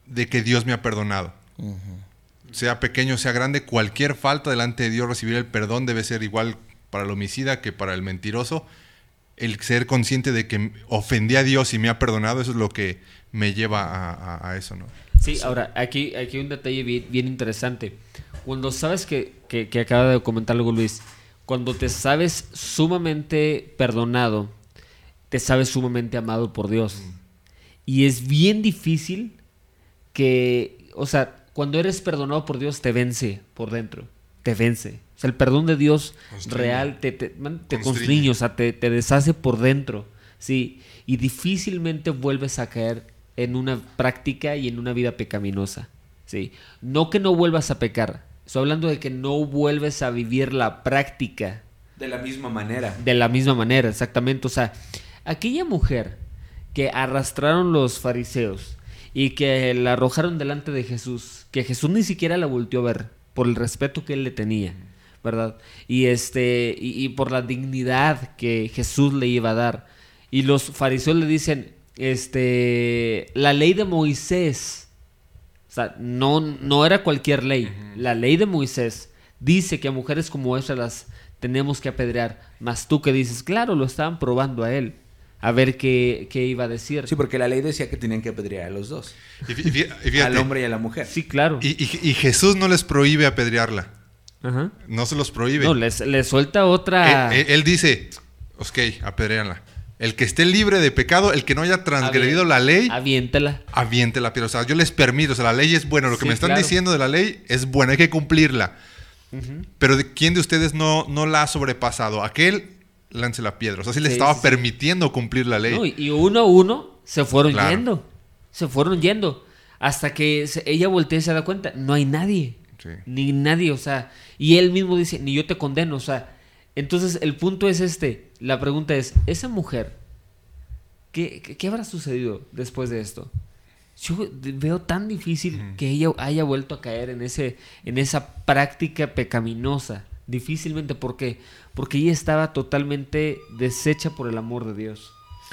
de 0.07 0.27
que 0.27 0.41
Dios 0.41 0.65
me 0.65 0.73
ha 0.73 0.81
perdonado. 0.81 1.31
Sea 2.51 2.79
pequeño, 2.79 3.19
sea 3.19 3.31
grande, 3.31 3.61
cualquier 3.61 4.15
falta 4.15 4.49
delante 4.49 4.81
de 4.81 4.89
Dios, 4.89 5.07
recibir 5.07 5.35
el 5.35 5.45
perdón 5.45 5.85
debe 5.85 6.03
ser 6.03 6.23
igual 6.23 6.57
para 6.89 7.03
el 7.03 7.11
homicida 7.11 7.61
que 7.61 7.71
para 7.71 7.93
el 7.93 8.01
mentiroso. 8.01 8.65
El 9.37 9.59
ser 9.59 9.85
consciente 9.85 10.31
de 10.31 10.47
que 10.47 10.71
ofendí 10.87 11.35
a 11.35 11.43
Dios 11.43 11.75
y 11.75 11.77
me 11.77 11.89
ha 11.89 11.99
perdonado, 11.99 12.41
eso 12.41 12.51
es 12.51 12.57
lo 12.57 12.69
que 12.69 13.01
me 13.31 13.53
lleva 13.53 14.41
a, 14.49 14.57
eso, 14.57 14.75
¿no? 14.75 14.87
Sí, 15.21 15.37
ahora, 15.43 15.71
aquí, 15.75 16.15
aquí 16.15 16.37
hay 16.37 16.43
un 16.43 16.49
detalle 16.49 16.81
bien 16.81 17.27
interesante. 17.27 17.93
Cuando 18.45 18.71
sabes 18.71 19.05
que, 19.05 19.42
que, 19.69 19.79
acaba 19.79 20.09
de 20.09 20.19
comentar 20.21 20.55
algo 20.55 20.71
Luis, 20.71 21.01
cuando 21.45 21.75
te 21.75 21.89
sabes 21.89 22.49
sumamente 22.53 23.73
perdonado, 23.77 24.49
te 25.29 25.39
sabes 25.39 25.69
sumamente 25.69 26.17
amado 26.17 26.53
por 26.53 26.69
Dios. 26.69 27.03
Y 27.85 28.05
es 28.05 28.27
bien 28.27 28.61
difícil 28.61 29.37
que, 30.13 30.89
o 30.95 31.05
sea, 31.05 31.45
cuando 31.53 31.79
eres 31.79 32.01
perdonado 32.01 32.45
por 32.45 32.57
Dios, 32.57 32.81
te 32.81 32.91
vence 32.91 33.41
por 33.53 33.69
dentro, 33.69 34.07
te 34.41 34.55
vence. 34.55 34.99
O 35.15 35.19
sea, 35.19 35.27
el 35.27 35.35
perdón 35.35 35.67
de 35.67 35.75
Dios 35.75 36.15
real 36.47 36.99
te, 36.99 37.11
te, 37.11 37.29
te 37.67 37.81
constriñe, 37.81 38.31
o 38.31 38.33
sea, 38.33 38.55
te, 38.55 38.73
te, 38.73 38.89
deshace 38.89 39.33
por 39.33 39.59
dentro, 39.59 40.05
¿sí? 40.39 40.81
Y 41.05 41.17
difícilmente 41.17 42.09
vuelves 42.09 42.57
a 42.57 42.69
caer 42.69 43.05
en 43.37 43.55
una 43.55 43.79
práctica 43.97 44.55
y 44.55 44.67
en 44.67 44.79
una 44.79 44.93
vida 44.93 45.17
pecaminosa, 45.17 45.89
¿sí? 46.25 46.51
No 46.81 47.09
que 47.09 47.19
no 47.19 47.35
vuelvas 47.35 47.69
a 47.69 47.79
pecar, 47.79 48.32
Estoy 48.45 48.61
hablando 48.61 48.87
de 48.87 48.99
que 48.99 49.09
no 49.09 49.45
vuelves 49.45 50.01
a 50.01 50.09
vivir 50.09 50.53
la 50.53 50.83
práctica. 50.83 51.63
De 51.97 52.07
la 52.07 52.17
misma 52.17 52.49
manera. 52.49 52.95
De 53.03 53.13
la 53.13 53.29
misma 53.29 53.55
manera, 53.55 53.89
exactamente. 53.89 54.47
O 54.47 54.49
sea, 54.49 54.73
aquella 55.23 55.65
mujer 55.65 56.17
que 56.73 56.89
arrastraron 56.89 57.71
los 57.71 57.99
fariseos 57.99 58.77
y 59.13 59.31
que 59.31 59.73
la 59.73 59.93
arrojaron 59.93 60.37
delante 60.37 60.71
de 60.71 60.83
Jesús, 60.83 61.45
que 61.51 61.63
Jesús 61.63 61.89
ni 61.89 62.03
siquiera 62.03 62.37
la 62.37 62.47
volteó 62.47 62.81
a 62.81 62.83
ver 62.83 63.09
por 63.33 63.47
el 63.47 63.55
respeto 63.55 64.05
que 64.05 64.13
él 64.13 64.23
le 64.23 64.31
tenía, 64.31 64.73
¿verdad? 65.23 65.57
Y 65.87 66.05
este 66.05 66.75
y, 66.77 67.03
y 67.03 67.09
por 67.09 67.31
la 67.31 67.41
dignidad 67.41 68.35
que 68.35 68.69
Jesús 68.73 69.13
le 69.13 69.27
iba 69.27 69.51
a 69.51 69.55
dar. 69.55 69.87
Y 70.31 70.41
los 70.41 70.63
fariseos 70.63 71.15
le 71.15 71.27
dicen, 71.27 71.75
este, 71.97 73.27
la 73.35 73.53
ley 73.53 73.73
de 73.73 73.85
Moisés 73.85 74.89
o 75.73 75.75
sea, 75.75 75.95
no, 75.97 76.39
no 76.39 76.85
era 76.85 77.01
cualquier 77.01 77.43
ley. 77.43 77.67
La 77.95 78.13
ley 78.13 78.37
de 78.37 78.45
Moisés 78.45 79.09
dice 79.39 79.79
que 79.79 79.87
a 79.87 79.91
mujeres 79.91 80.29
como 80.29 80.55
esas 80.55 80.77
las 80.77 81.07
tenemos 81.39 81.81
que 81.81 81.89
apedrear. 81.89 82.39
Más 82.59 82.87
tú 82.87 83.01
que 83.01 83.11
dices, 83.11 83.41
claro, 83.41 83.73
lo 83.73 83.83
estaban 83.83 84.19
probando 84.19 84.63
a 84.63 84.71
él. 84.71 84.93
A 85.39 85.51
ver 85.51 85.75
qué, 85.75 86.29
iba 86.31 86.65
a 86.65 86.67
decir. 86.67 87.07
Sí, 87.07 87.15
porque 87.15 87.39
la 87.39 87.47
ley 87.47 87.61
decía 87.61 87.89
que 87.89 87.97
tenían 87.97 88.21
que 88.21 88.29
apedrear 88.29 88.67
a 88.67 88.69
los 88.69 88.89
dos. 88.89 89.15
al 90.23 90.37
hombre 90.37 90.61
y 90.61 90.63
a 90.65 90.69
la 90.69 90.77
mujer. 90.77 91.07
Sí, 91.07 91.23
claro. 91.23 91.57
Y, 91.63 91.73
Jesús 92.13 92.55
no 92.55 92.67
les 92.67 92.83
prohíbe 92.83 93.25
apedrearla. 93.25 93.87
No 94.87 95.07
se 95.07 95.15
los 95.15 95.31
prohíbe. 95.31 95.65
No, 95.65 95.73
les, 95.73 96.03
suelta 96.27 96.67
otra. 96.67 97.33
Él, 97.35 97.47
él 97.49 97.63
dice, 97.63 98.11
ok, 98.59 99.01
apedreanla. 99.01 99.63
El 100.03 100.15
que 100.15 100.25
esté 100.25 100.43
libre 100.43 100.81
de 100.81 100.91
pecado, 100.91 101.31
el 101.31 101.45
que 101.45 101.55
no 101.55 101.61
haya 101.61 101.85
transgredido 101.85 102.43
la 102.43 102.59
ley, 102.59 102.89
aviéntela. 102.91 103.61
Aviéntela, 103.71 104.33
pero 104.33 104.47
o 104.47 104.49
sea, 104.49 104.65
yo 104.65 104.75
les 104.75 104.91
permito, 104.91 105.31
o 105.31 105.35
sea, 105.37 105.45
la 105.45 105.53
ley 105.53 105.73
es 105.73 105.87
buena, 105.87 106.09
lo 106.09 106.17
que 106.17 106.25
me 106.25 106.33
están 106.33 106.55
diciendo 106.55 106.91
de 106.91 106.97
la 106.97 107.07
ley 107.07 107.41
es 107.47 107.67
buena, 107.67 107.93
hay 107.93 107.97
que 107.97 108.09
cumplirla. 108.09 108.75
Pero 109.77 109.95
de, 109.95 110.11
¿quién 110.11 110.33
de 110.33 110.41
ustedes 110.41 110.73
no, 110.73 111.05
no 111.07 111.25
la 111.25 111.43
ha 111.43 111.47
sobrepasado? 111.47 112.21
Aquel 112.21 112.71
lance 113.11 113.41
la 113.41 113.57
piedra, 113.57 113.79
o 113.79 113.85
sea, 113.85 113.93
si 113.93 114.01
le 114.01 114.09
estaba 114.09 114.41
permitiendo 114.41 115.13
cumplir 115.13 115.47
la 115.47 115.57
ley. 115.57 115.93
y 115.97 116.09
uno 116.09 116.41
a 116.41 116.43
uno 116.43 116.99
se 117.05 117.23
fueron 117.23 117.53
yendo, 117.53 118.05
se 118.51 118.67
fueron 118.67 119.01
yendo, 119.01 119.45
hasta 119.79 120.13
que 120.13 120.49
ella 120.65 120.89
voltea 120.89 121.19
y 121.19 121.21
se 121.21 121.31
da 121.31 121.45
cuenta, 121.45 121.71
no 121.77 121.93
hay 121.93 122.03
nadie. 122.03 122.57
Sí. 122.77 122.89
Ni 123.05 123.31
nadie, 123.31 123.71
o 123.71 123.77
sea, 123.77 124.11
y 124.37 124.57
él 124.57 124.73
mismo 124.73 124.97
dice, 124.97 125.17
ni 125.19 125.33
yo 125.33 125.45
te 125.45 125.57
condeno, 125.57 125.95
o 125.95 126.01
sea, 126.01 126.35
entonces 126.75 127.19
el 127.21 127.37
punto 127.37 127.69
es 127.69 127.79
este, 127.79 128.32
la 128.45 128.59
pregunta 128.59 128.93
es, 128.95 129.13
esa 129.25 129.47
mujer, 129.47 129.97
¿qué, 131.11 131.41
qué, 131.41 131.57
qué 131.57 131.67
habrá 131.67 131.83
sucedido 131.83 132.41
después 132.51 132.89
de 132.89 132.99
esto? 132.99 133.31
Yo 134.01 134.17
veo 134.31 134.81
tan 134.81 135.07
difícil 135.07 135.75
que 135.77 135.89
ella 135.89 136.09
haya 136.17 136.43
vuelto 136.43 136.75
a 136.75 136.81
caer 136.81 137.09
en, 137.09 137.21
ese, 137.21 137.57
en 137.85 137.97
esa 137.97 138.35
práctica 138.45 139.13
pecaminosa, 139.13 140.03
difícilmente, 140.27 140.95
porque 140.95 141.39
Porque 141.73 141.97
ella 141.97 142.11
estaba 142.11 142.53
totalmente 142.53 143.39
deshecha 143.57 144.11
por 144.11 144.27
el 144.29 144.37
amor 144.37 144.65
de 144.65 144.73
Dios. 144.73 145.11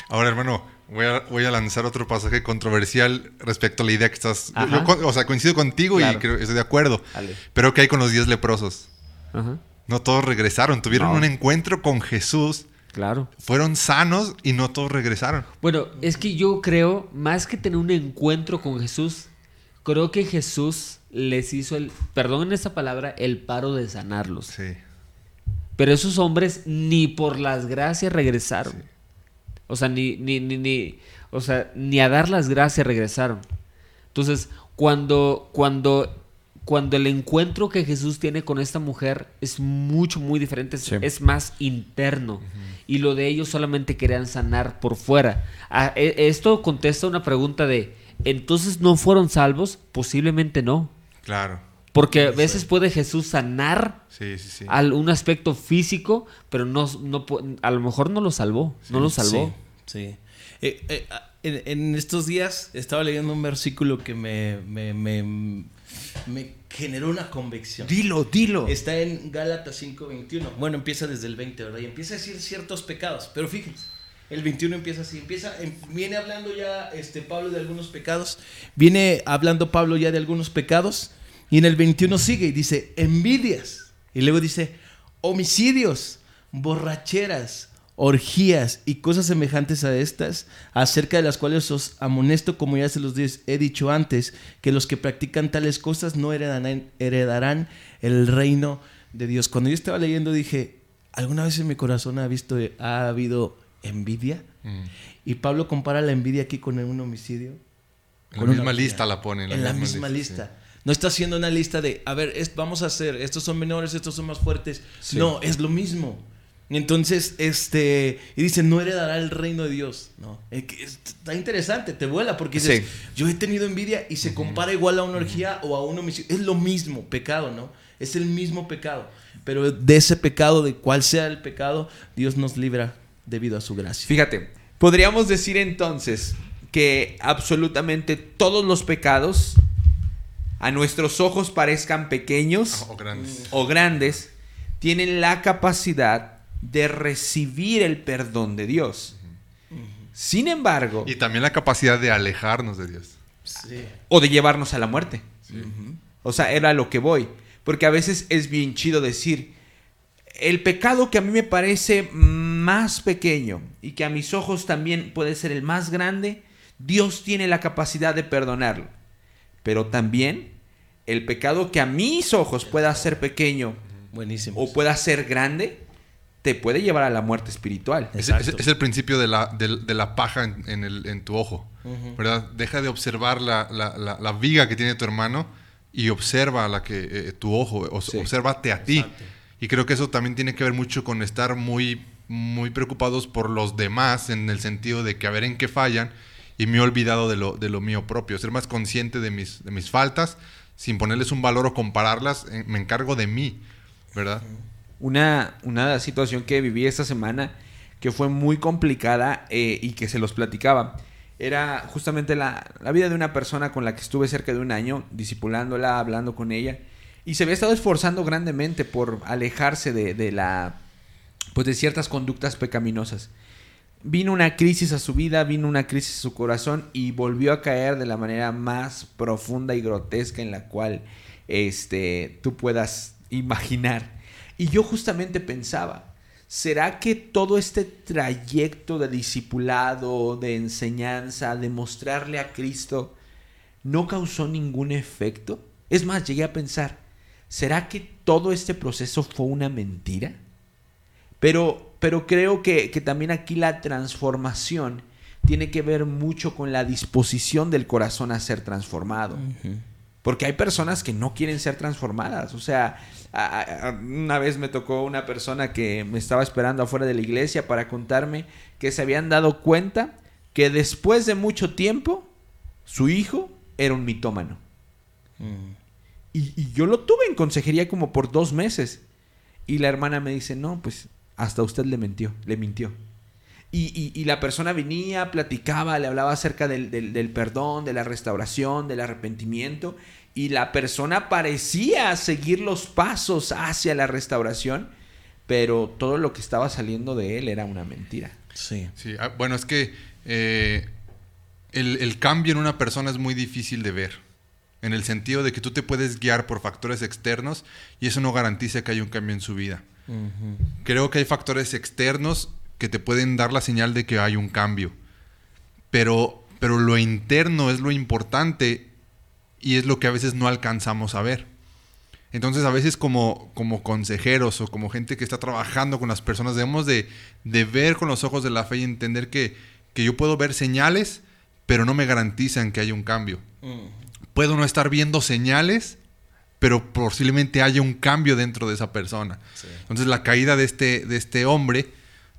Ahora, 0.09 0.29
hermano, 0.29 0.63
voy 0.89 1.07
a, 1.07 1.21
voy 1.31 1.45
a 1.45 1.51
lanzar 1.51 1.85
otro 1.87 2.07
pasaje 2.07 2.43
controversial 2.43 3.33
respecto 3.39 3.83
a 3.83 3.87
la 3.87 3.93
idea 3.93 4.09
que 4.09 4.15
estás... 4.15 4.53
Yo 4.71 4.85
o 5.07 5.13
sea, 5.13 5.25
coincido 5.27 5.55
contigo 5.55 5.97
Claro. 5.99 6.19
y 6.19 6.21
creo, 6.21 6.35
estoy 6.37 6.55
de 6.55 6.61
acuerdo. 6.61 7.03
Dale. 7.15 7.37
Pero 7.53 7.73
¿qué 7.73 7.83
hay 7.83 7.89
con 7.89 8.01
los 8.01 8.11
diez 8.13 8.27
leprosos? 8.27 8.89
Ajá. 9.33 9.59
No 9.87 10.01
todos 10.03 10.25
regresaron. 10.25 10.83
Tuvieron 10.83 11.09
No. 11.09 11.15
un 11.15 11.25
encuentro 11.25 11.83
con 11.83 12.01
Jesús. 12.01 12.67
Claro. 12.93 13.29
Fueron 13.39 13.77
sanos 13.77 14.35
y 14.43 14.53
no 14.53 14.71
todos 14.71 14.91
regresaron. 14.91 15.45
Bueno, 15.63 15.87
es 16.03 16.17
que 16.17 16.35
yo 16.35 16.61
creo, 16.61 17.09
más 17.13 17.47
que 17.47 17.57
tener 17.57 17.77
un 17.77 17.91
encuentro 17.91 18.61
con 18.61 18.81
Jesús, 18.81 19.27
creo 19.83 20.11
que 20.11 20.25
Jesús 20.25 20.99
les 21.11 21.53
hizo 21.53 21.77
el, 21.77 21.91
perdón 22.15 22.53
esta 22.53 22.75
palabra, 22.75 23.11
el 23.11 23.39
paro 23.39 23.75
de 23.75 23.89
sanarlos. 23.89 24.47
Sí. 24.47 24.75
Pero 25.77 25.93
esos 25.93 26.19
hombres 26.19 26.63
ni 26.67 27.09
por 27.09 27.39
las 27.39 27.67
gracias 27.67 28.13
regresaron. 28.13 28.83
O 29.67 29.77
sea, 29.77 29.89
ni, 29.89 30.17
ni, 30.17 30.41
ni, 30.41 30.59
ni, 30.59 30.99
o 31.31 31.41
sea, 31.41 31.71
ni 31.75 32.01
a 32.01 32.09
dar 32.09 32.29
las 32.29 32.49
gracias 32.49 32.87
regresaron. 32.87 33.41
Entonces, 34.09 34.49
cuando, 34.75 35.49
cuando, 35.53 36.20
cuando 36.71 36.97
el 36.97 37.09
encuentro 37.09 37.69
que 37.69 37.85
Jesús 37.85 38.21
tiene 38.21 38.45
con 38.45 38.61
esta 38.61 38.79
mujer 38.79 39.27
es 39.41 39.59
mucho, 39.59 40.21
muy 40.21 40.39
diferente, 40.39 40.77
es, 40.77 40.85
Sí. 40.85 40.95
es 41.03 41.21
más 41.21 41.53
interno. 41.59 42.41
Y 42.87 42.99
lo 42.99 43.17
de 43.17 43.27
ellos 43.27 43.49
solamente 43.49 43.97
querían 43.97 44.29
sanar 44.29 44.79
por 44.79 44.95
fuera. 44.95 45.45
Ah, 45.69 45.93
e- 45.97 46.15
esto 46.29 46.63
contesta 46.63 47.09
una 47.09 47.25
pregunta 47.25 47.67
de, 47.67 47.97
¿entonces 48.23 48.81
no 48.81 48.97
fueron 48.97 49.29
salvos? 49.31 49.81
Posiblemente 49.91 50.63
no. 50.63 50.89
Claro. 51.25 51.59
Porque 51.93 52.29
a 52.29 52.31
veces 52.31 52.65
puede 52.65 52.89
Jesús 52.89 53.27
sanar 53.27 54.05
Sí, 54.09 54.39
sí, 54.39 54.49
sí. 54.49 54.65
al 54.69 54.93
un 54.93 55.09
aspecto 55.11 55.57
físico, 55.57 56.27
pero 56.51 56.67
no, 56.67 56.89
a 57.63 57.71
lo 57.73 57.81
mejor 57.81 58.11
no 58.11 58.21
lo 58.21 58.31
salvó, 58.31 58.77
no 58.91 59.01
lo 59.01 59.11
salvó. 59.11 59.53
Sí. 59.87 60.11
sí. 60.11 60.17
Eh, 60.63 60.85
eh, 60.89 61.07
en, 61.43 61.63
en 61.67 61.95
estos 61.97 62.27
días 62.27 62.71
estaba 62.75 63.03
leyendo 63.03 63.33
un 63.33 63.43
versículo 63.43 63.99
que 63.99 64.15
me, 64.15 64.59
me, 64.69 64.95
me, 64.95 65.25
me 66.27 66.60
generó 66.71 67.11
una 67.11 67.31
convicción. 67.31 67.87
Dilo, 67.89 68.25
dilo. 68.25 68.69
Está 68.69 68.97
en 68.99 69.31
Gálatas 69.33 69.77
5:21. 69.83 70.51
Bueno, 70.59 70.77
empieza 70.77 71.07
desde 71.07 71.27
el 71.27 71.37
20, 71.37 71.65
¿verdad? 71.65 71.79
Y 71.81 71.85
empieza 71.85 72.15
a 72.15 72.19
decir 72.19 72.41
ciertos 72.41 72.83
pecados. 72.83 73.31
Pero 73.35 73.49
fíjense, 73.49 73.85
el 74.31 74.43
21 74.43 74.77
empieza 74.77 75.03
así. 75.03 75.19
Empieza, 75.19 75.61
em- 75.61 75.75
viene 75.91 76.17
hablando 76.17 76.55
ya 76.55 76.89
este, 76.91 77.23
Pablo 77.23 77.51
de 77.51 77.59
algunos 77.61 77.89
pecados. 77.89 78.39
Viene 78.77 79.23
hablando 79.27 79.71
Pablo 79.71 79.97
ya 79.97 80.13
de 80.13 80.19
algunos 80.19 80.51
pecados. 80.51 81.11
Y 81.51 81.59
en 81.59 81.65
el 81.65 81.75
21 81.75 82.17
sigue 82.19 82.47
y 82.47 82.53
dice, 82.53 82.93
envidias. 82.97 83.93
Y 84.15 84.21
luego 84.21 84.41
dice, 84.41 84.77
homicidios, 85.21 86.21
borracheras, 86.53 87.70
orgías 88.03 88.81
y 88.87 88.97
cosas 88.97 89.27
semejantes 89.27 89.85
a 89.85 89.95
estas, 89.95 90.47
acerca 90.73 91.19
de 91.19 91.23
las 91.23 91.37
cuales 91.37 91.71
os 91.71 91.97
amonesto, 92.01 92.57
como 92.57 92.79
ya 92.79 92.89
se 92.89 92.99
los 92.99 93.13
he 93.19 93.59
dicho 93.59 93.91
antes, 93.91 94.33
que 94.63 94.73
los 94.73 94.87
que 94.87 94.97
practican 94.97 95.51
tales 95.51 95.79
cosas 95.79 96.17
no 96.17 96.33
heredarán, 96.33 96.91
heredarán 96.99 97.69
el 98.01 98.27
reino 98.27 98.81
de 99.13 99.27
Dios. 99.27 99.51
Cuando 99.51 99.69
yo 99.69 99.75
estaba 99.75 99.99
leyendo 99.99 100.33
dije, 100.33 100.79
¿alguna 101.13 101.45
vez 101.45 101.59
en 101.59 101.67
mi 101.67 101.75
corazón 101.77 102.19
ha, 102.19 102.27
visto, 102.27 102.57
ha 102.79 103.07
habido 103.07 103.59
envidia? 103.83 104.43
Mm. 104.63 104.85
Y 105.27 105.35
Pablo 105.35 105.69
compara 105.69 106.01
la 106.01 106.13
envidia 106.13 106.45
aquí 106.45 106.57
con 106.57 106.79
un 106.79 107.01
homicidio. 107.01 107.53
En 108.33 108.41
la 108.47 108.53
misma 108.53 108.73
lista 108.73 109.05
la 109.05 109.21
pone. 109.21 109.45
En 109.45 109.63
la 109.63 109.75
misma 109.75 110.09
lista. 110.09 110.57
No 110.85 110.93
está 110.93 111.09
haciendo 111.09 111.37
una 111.37 111.51
lista 111.51 111.83
de, 111.83 112.01
a 112.07 112.15
ver, 112.15 112.33
es- 112.35 112.55
vamos 112.55 112.81
a 112.81 112.87
hacer, 112.87 113.17
estos 113.17 113.45
son 113.45 113.59
menores, 113.59 113.93
estos 113.93 114.15
son 114.15 114.25
más 114.25 114.39
fuertes. 114.39 114.81
Sí. 115.01 115.19
No, 115.19 115.43
es 115.43 115.59
lo 115.59 115.69
mismo. 115.69 116.19
Entonces, 116.71 117.35
este, 117.39 118.21
y 118.37 118.43
dice, 118.45 118.63
no 118.63 118.81
heredará 118.81 119.19
el 119.19 119.31
reino 119.31 119.65
de 119.65 119.71
Dios. 119.71 120.13
No, 120.19 120.39
Es 120.53 120.65
que 120.65 120.85
es- 120.85 121.01
está 121.05 121.35
interesante, 121.35 121.93
te 121.93 122.07
vuela, 122.07 122.37
porque 122.37 122.61
dices, 122.61 122.85
Sí. 122.85 122.91
yo 123.17 123.29
he 123.29 123.35
tenido 123.35 123.67
envidia 123.67 124.07
y 124.09 124.17
se 124.17 124.35
compara 124.35 124.73
igual 124.73 124.99
a 125.01 125.03
una 125.03 125.17
orgía 125.19 125.59
o 125.63 125.75
a 125.77 125.85
un 125.85 125.99
homicidio. 125.99 126.35
Es 126.37 126.43
lo 126.43 126.55
mismo, 126.55 127.03
pecado, 127.07 127.51
¿no? 127.51 127.73
Es 127.99 128.15
el 128.15 128.25
mismo 128.27 128.69
pecado. 128.69 129.11
Pero 129.43 129.73
de 129.73 129.97
ese 129.97 130.17
pecado, 130.17 130.63
de 130.63 130.75
cuál 130.77 131.03
sea 131.03 131.27
el 131.27 131.43
pecado, 131.43 131.89
Dios 132.15 132.37
nos 132.37 132.57
libra 132.57 132.95
debido 133.27 133.59
a 133.59 133.61
su 133.61 133.75
gracia. 133.75 134.07
Fíjate, 134.07 134.51
podríamos 134.79 135.27
decir 135.27 135.57
entonces 135.57 136.35
que 136.71 137.17
absolutamente 137.21 138.17
todos 138.17 138.65
los 138.65 138.85
pecados 138.85 139.55
a 140.61 140.71
nuestros 140.71 141.21
ojos 141.21 141.51
parezcan 141.51 142.09
pequeños 142.09 142.87
O 142.89 142.97
grandes. 142.97 143.47
o 143.51 143.67
grandes, 143.67 144.31
tienen 144.79 145.21
la 145.21 145.43
capacidad 145.43 146.30
de 146.63 146.89
recibir 146.89 147.83
el 147.83 147.99
perdón 147.99 148.57
de 148.57 148.67
Dios. 148.67 149.17
Sin 150.13 150.49
embargo, 150.49 151.05
Y 151.07 151.17
también 151.17 151.43
la 151.43 151.53
capacidad 151.53 151.99
de 151.99 152.11
alejarnos 152.11 152.77
de 152.77 152.87
Dios. 152.89 153.17
Sí. 153.43 153.85
o 154.09 154.21
de 154.21 154.29
llevarnos 154.29 154.75
a 154.75 154.79
la 154.79 154.87
muerte. 154.87 155.23
O 156.23 156.33
sea, 156.33 156.53
era 156.53 156.71
a 156.71 156.75
lo 156.75 156.91
que 156.91 156.99
voy. 156.99 157.27
Porque 157.65 157.87
a 157.87 157.91
veces 157.91 158.27
es 158.29 158.51
bien 158.51 158.75
chido 158.75 159.01
decir, 159.01 159.55
el 160.41 160.63
pecado 160.63 161.11
que 161.11 161.19
a 161.19 161.23
mí 161.23 161.31
me 161.31 161.43
parece 161.43 162.09
más 162.13 163.01
pequeño 163.01 163.61
y 163.83 163.93
que 163.93 164.05
a 164.05 164.11
mis 164.11 164.35
ojos 164.35 164.67
también 164.67 165.13
puede 165.15 165.35
ser 165.35 165.53
el 165.53 165.63
más 165.63 165.91
grande, 165.91 166.43
Dios 166.79 167.25
tiene 167.25 167.49
la 167.49 167.61
capacidad 167.61 168.15
de 168.15 168.25
perdonarlo. 168.25 168.89
Pero 169.63 169.87
también 169.87 170.53
el 171.07 171.25
pecado 171.25 171.71
que 171.73 171.81
a 171.81 171.87
mis 171.87 172.35
ojos 172.35 172.65
pueda 172.65 172.95
ser 172.95 173.19
pequeño 173.21 173.75
Buenísimo. 174.13 174.61
o 174.61 174.73
pueda 174.73 174.95
ser 174.97 175.25
grande, 175.25 175.79
te 176.43 176.55
puede 176.55 176.81
llevar 176.83 177.03
a 177.03 177.11
la 177.11 177.21
muerte 177.21 177.51
espiritual. 177.51 178.11
Es, 178.15 178.29
Exacto. 178.31 178.51
es- 178.57 178.61
es 178.61 178.67
el 178.67 178.77
principio 178.79 179.19
de 179.19 179.29
la, 179.29 179.47
de 179.47 179.95
la 179.95 180.15
paja 180.17 180.45
en, 180.45 180.65
en 180.69 180.85
el- 180.85 181.07
en 181.07 181.23
tu 181.25 181.37
ojo. 181.37 181.67
Ujú. 181.85 182.17
¿Verdad? 182.17 182.49
Deja 182.57 182.81
de 182.83 182.89
observar 182.89 183.41
la, 183.41 183.69
la- 183.71 183.97
la- 183.99 184.19
la 184.21 184.33
viga 184.33 184.69
que 184.69 184.77
tiene 184.77 184.95
tu 184.95 185.05
hermano 185.05 185.47
y 185.93 186.09
observa 186.11 186.67
la 186.69 186.83
que 186.83 187.09
eh, 187.11 187.33
tu 187.33 187.55
ojo, 187.55 187.89
o, 187.91 188.01
Sí. 188.01 188.17
obsérvate 188.19 188.73
a 188.73 188.85
ti. 188.85 189.05
Y 189.61 189.69
creo 189.69 189.85
que 189.87 189.93
eso 189.95 190.09
también 190.09 190.35
tiene 190.35 190.55
que 190.55 190.65
ver 190.65 190.73
mucho 190.73 191.05
con 191.05 191.23
estar 191.23 191.57
muy, 191.57 192.03
muy 192.29 192.71
preocupados 192.71 193.27
por 193.27 193.51
los 193.51 193.77
demás, 193.77 194.31
en 194.31 194.49
el 194.49 194.61
sentido 194.61 195.03
de 195.03 195.17
que 195.19 195.27
a 195.27 195.31
ver 195.31 195.45
en 195.45 195.59
qué 195.59 195.69
fallan, 195.69 196.11
y 196.57 196.67
me 196.67 196.79
he 196.79 196.81
olvidado 196.81 197.29
de 197.29 197.37
lo, 197.37 197.57
de 197.57 197.69
lo 197.69 197.81
mío 197.81 198.07
propio. 198.07 198.39
Ser 198.39 198.51
más 198.51 198.67
consciente 198.67 199.21
de 199.21 199.31
mis, 199.31 199.65
de 199.65 199.71
mis 199.71 199.91
faltas, 199.91 200.39
sin 200.77 200.97
ponerles 200.97 201.33
un 201.33 201.43
valor 201.43 201.67
o 201.67 201.75
compararlas, 201.75 202.47
eh, 202.53 202.65
me 202.67 202.79
encargo 202.79 203.17
de 203.17 203.27
mí, 203.27 203.61
¿verdad? 204.15 204.43
Una, 205.01 205.55
una 205.65 205.99
situación 205.99 206.43
que 206.43 206.61
viví 206.61 206.87
esta 206.87 207.05
semana 207.05 207.53
que 208.01 208.13
fue 208.13 208.29
muy 208.29 208.59
complicada 208.59 209.47
eh, 209.51 209.79
y 209.83 209.93
que 209.93 210.09
se 210.09 210.19
los 210.19 210.33
platicaba. 210.33 210.97
Era 211.39 211.87
justamente 211.89 212.37
la, 212.37 212.73
la 212.81 212.93
vida 212.93 213.09
de 213.09 213.15
una 213.15 213.33
persona 213.33 213.73
con 213.73 213.85
la 213.85 213.95
que 213.95 214.03
estuve 214.03 214.29
cerca 214.29 214.53
de 214.53 214.59
un 214.59 214.73
año, 214.73 215.05
discipulándola, 215.11 215.99
hablando 215.99 216.35
con 216.35 216.53
ella. 216.53 216.79
Y 217.25 217.35
se 217.35 217.45
había 217.45 217.55
estado 217.55 217.73
esforzando 217.73 218.25
grandemente 218.25 218.85
por 218.85 219.21
alejarse 219.25 219.93
de, 219.93 220.15
de 220.15 220.33
la. 220.33 220.81
Pues 221.55 221.67
de 221.67 221.75
ciertas 221.75 222.09
conductas 222.09 222.57
pecaminosas. 222.57 223.31
Vino 224.03 224.33
una 224.33 224.57
crisis 224.57 224.93
a 224.93 224.99
su 224.99 225.15
vida, 225.15 225.45
vino 225.45 225.69
una 225.69 225.87
crisis 225.87 226.19
a 226.19 226.23
su 226.23 226.33
corazón 226.33 226.89
y 226.93 227.11
volvió 227.11 227.53
a 227.53 227.61
caer 227.61 227.99
de 227.99 228.07
la 228.07 228.17
manera 228.17 228.53
más 228.53 229.05
profunda 229.05 229.75
y 229.75 229.83
grotesca 229.83 230.41
en 230.41 230.51
la 230.51 230.69
cual 230.69 231.03
este, 231.49 232.39
tú 232.43 232.57
puedas 232.57 233.17
imaginar. 233.29 234.20
Y 234.61 234.69
yo 234.69 234.83
justamente 234.83 235.41
pensaba, 235.41 236.13
¿será 236.47 237.01
que 237.01 237.15
todo 237.15 237.57
este 237.57 237.83
trayecto 237.83 238.99
de 238.99 239.09
discipulado, 239.09 240.37
de 240.37 240.55
enseñanza, 240.55 241.57
de 241.57 241.71
mostrarle 241.71 242.39
a 242.39 242.53
Cristo, 242.53 243.15
no 243.85 244.07
causó 244.07 244.47
ningún 244.49 244.93
efecto? 244.93 245.65
Es 245.89 246.05
más, 246.05 246.25
llegué 246.25 246.45
a 246.45 246.53
pensar, 246.53 246.99
¿será 247.49 247.89
que 247.89 248.01
todo 248.01 248.53
este 248.53 248.75
proceso 248.75 249.23
fue 249.23 249.47
una 249.47 249.71
mentira? 249.71 250.35
Pero, 251.39 251.95
pero 251.99 252.27
creo 252.27 252.63
que, 252.63 252.91
que 252.91 253.01
también 253.01 253.31
aquí 253.31 253.55
la 253.55 253.81
transformación 253.81 255.01
tiene 255.47 255.71
que 255.71 255.81
ver 255.81 256.05
mucho 256.05 256.55
con 256.55 256.71
la 256.71 256.85
disposición 256.85 257.71
del 257.71 257.87
corazón 257.87 258.31
a 258.31 258.39
ser 258.41 258.61
transformado. 258.61 259.39
Porque 260.21 260.45
hay 260.45 260.53
personas 260.53 261.03
que 261.03 261.15
no 261.15 261.33
quieren 261.33 261.59
ser 261.59 261.77
transformadas. 261.77 262.53
O 262.53 262.61
sea, 262.61 262.99
una 263.33 264.39
vez 264.39 264.59
me 264.59 264.69
tocó 264.69 265.03
una 265.05 265.25
persona 265.27 265.73
que 265.73 266.05
me 266.05 266.19
estaba 266.19 266.43
esperando 266.43 266.83
afuera 266.83 267.07
de 267.07 267.15
la 267.15 267.21
iglesia 267.21 267.67
para 267.69 267.89
contarme 267.89 268.45
que 268.79 268.91
se 268.93 269.03
habían 269.03 269.29
dado 269.29 269.61
cuenta 269.63 270.19
que 270.53 270.69
después 270.71 271.27
de 271.27 271.35
mucho 271.37 271.75
tiempo 271.75 272.29
su 272.85 273.09
hijo 273.09 273.51
era 273.79 273.95
un 273.95 274.05
mitómano. 274.05 274.59
Mm. 275.39 275.75
Y, 276.33 276.53
y 276.61 276.73
yo 276.73 276.87
lo 276.87 277.01
tuve 277.01 277.27
en 277.29 277.35
consejería 277.35 277.89
como 277.89 278.13
por 278.13 278.31
dos 278.33 278.53
meses. 278.53 279.03
Y 279.67 279.79
la 279.79 279.89
hermana 279.89 280.19
me 280.21 280.33
dice, 280.33 280.57
no, 280.57 280.81
pues 280.83 281.09
hasta 281.37 281.63
usted 281.63 281.85
le 281.85 281.97
mintió, 281.99 282.35
le 282.45 282.57
mintió. 282.57 282.93
Y, 283.73 283.93
y- 283.95 284.13
y 284.21 284.25
la 284.25 284.41
persona 284.41 284.73
venía, 284.73 285.31
platicaba, 285.31 285.99
le 286.01 286.09
hablaba 286.09 286.33
acerca 286.33 286.67
del, 286.67 286.91
del- 286.91 287.13
del 287.13 287.31
perdón, 287.31 287.85
de 287.85 287.93
la 287.93 288.03
restauración, 288.03 288.89
del 288.89 289.01
arrepentimiento. 289.01 289.97
Y 290.41 290.49
la 290.49 290.73
persona 290.73 291.29
parecía 291.29 292.17
seguir 292.17 292.61
los 292.61 292.87
pasos 292.87 293.53
hacia 293.53 293.95
la 293.95 294.07
restauración, 294.07 294.89
pero 295.47 295.95
todo 295.99 296.17
lo 296.17 296.33
que 296.33 296.41
estaba 296.41 296.71
saliendo 296.71 297.15
de 297.15 297.37
él 297.37 297.51
era 297.51 297.67
una 297.67 297.85
mentira. 297.85 298.33
Sí. 298.55 298.89
Sí, 298.95 299.17
ah, 299.21 299.35
bueno, 299.37 299.55
es 299.55 299.67
que 299.67 299.95
eh, 300.25 300.89
el, 301.73 301.99
el 302.01 302.19
cambio 302.19 302.53
en 302.53 302.59
una 302.59 302.79
persona 302.79 303.11
es 303.11 303.19
muy 303.19 303.35
difícil 303.35 303.83
de 303.83 303.91
ver. 303.91 304.13
En 304.81 304.95
el 304.95 305.05
sentido 305.05 305.43
de 305.43 305.53
que 305.53 305.61
tú 305.61 305.73
te 305.73 305.83
puedes 305.83 306.19
guiar 306.19 306.47
por 306.47 306.63
factores 306.63 307.03
externos 307.03 307.67
y 308.01 308.07
eso 308.07 308.23
no 308.23 308.33
garantiza 308.33 308.83
que 308.83 308.93
haya 308.93 309.03
un 309.03 309.11
cambio 309.11 309.35
en 309.35 309.43
su 309.43 309.55
vida. 309.55 309.83
Creo 310.85 311.11
que 311.11 311.19
hay 311.19 311.27
factores 311.27 311.75
externos 311.75 312.49
que 312.79 312.89
te 312.89 312.99
pueden 312.99 313.37
dar 313.37 313.53
la 313.53 313.61
señal 313.61 313.93
de 313.93 314.07
que 314.07 314.19
hay 314.19 314.37
un 314.37 314.49
cambio. 314.49 314.91
Pero, 315.91 316.49
pero 316.61 316.79
lo 316.79 316.97
interno 316.97 317.71
es 317.71 317.81
lo 317.81 317.91
importante 317.91 318.90
y 319.61 319.77
es 319.77 319.87
lo 319.87 319.99
que 319.99 320.07
a 320.07 320.11
veces 320.11 320.35
no 320.35 320.49
alcanzamos 320.49 321.15
a 321.15 321.23
ver. 321.23 321.47
Entonces 322.33 322.65
a 322.65 322.71
veces 322.71 322.97
como, 322.97 323.51
como 323.55 323.83
consejeros 323.83 324.61
o 324.61 324.69
como 324.69 324.89
gente 324.89 325.17
que 325.17 325.25
está 325.25 325.39
trabajando 325.39 325.99
con 325.99 326.09
las 326.09 326.23
personas 326.23 326.55
debemos 326.55 326.87
de, 326.87 327.09
de 327.45 327.65
ver 327.65 327.97
con 327.97 328.09
los 328.09 328.23
ojos 328.23 328.43
de 328.43 328.51
la 328.51 328.65
fe 328.65 328.79
y 328.79 328.85
entender 328.85 329.31
que, 329.31 329.57
que 329.95 330.05
yo 330.05 330.17
puedo 330.17 330.37
ver 330.37 330.55
señales, 330.55 331.23
pero 331.67 331.85
no 331.85 331.95
me 331.95 332.07
garantizan 332.07 332.71
que 332.73 332.81
haya 332.81 332.95
un 332.95 333.03
cambio. 333.03 333.41
Puedo 334.33 334.57
no 334.57 334.65
estar 334.65 334.91
viendo 334.91 335.21
señales, 335.21 335.99
pero 336.61 336.93
posiblemente 336.93 337.63
haya 337.63 337.83
un 337.83 337.95
cambio 337.95 338.37
dentro 338.37 338.69
de 338.69 338.75
esa 338.75 338.93
persona. 338.93 339.41
Entonces 339.83 340.07
la 340.07 340.23
caída 340.23 340.57
de 340.57 340.65
este, 340.65 341.05
de 341.05 341.17
este 341.17 341.47
hombre 341.47 341.93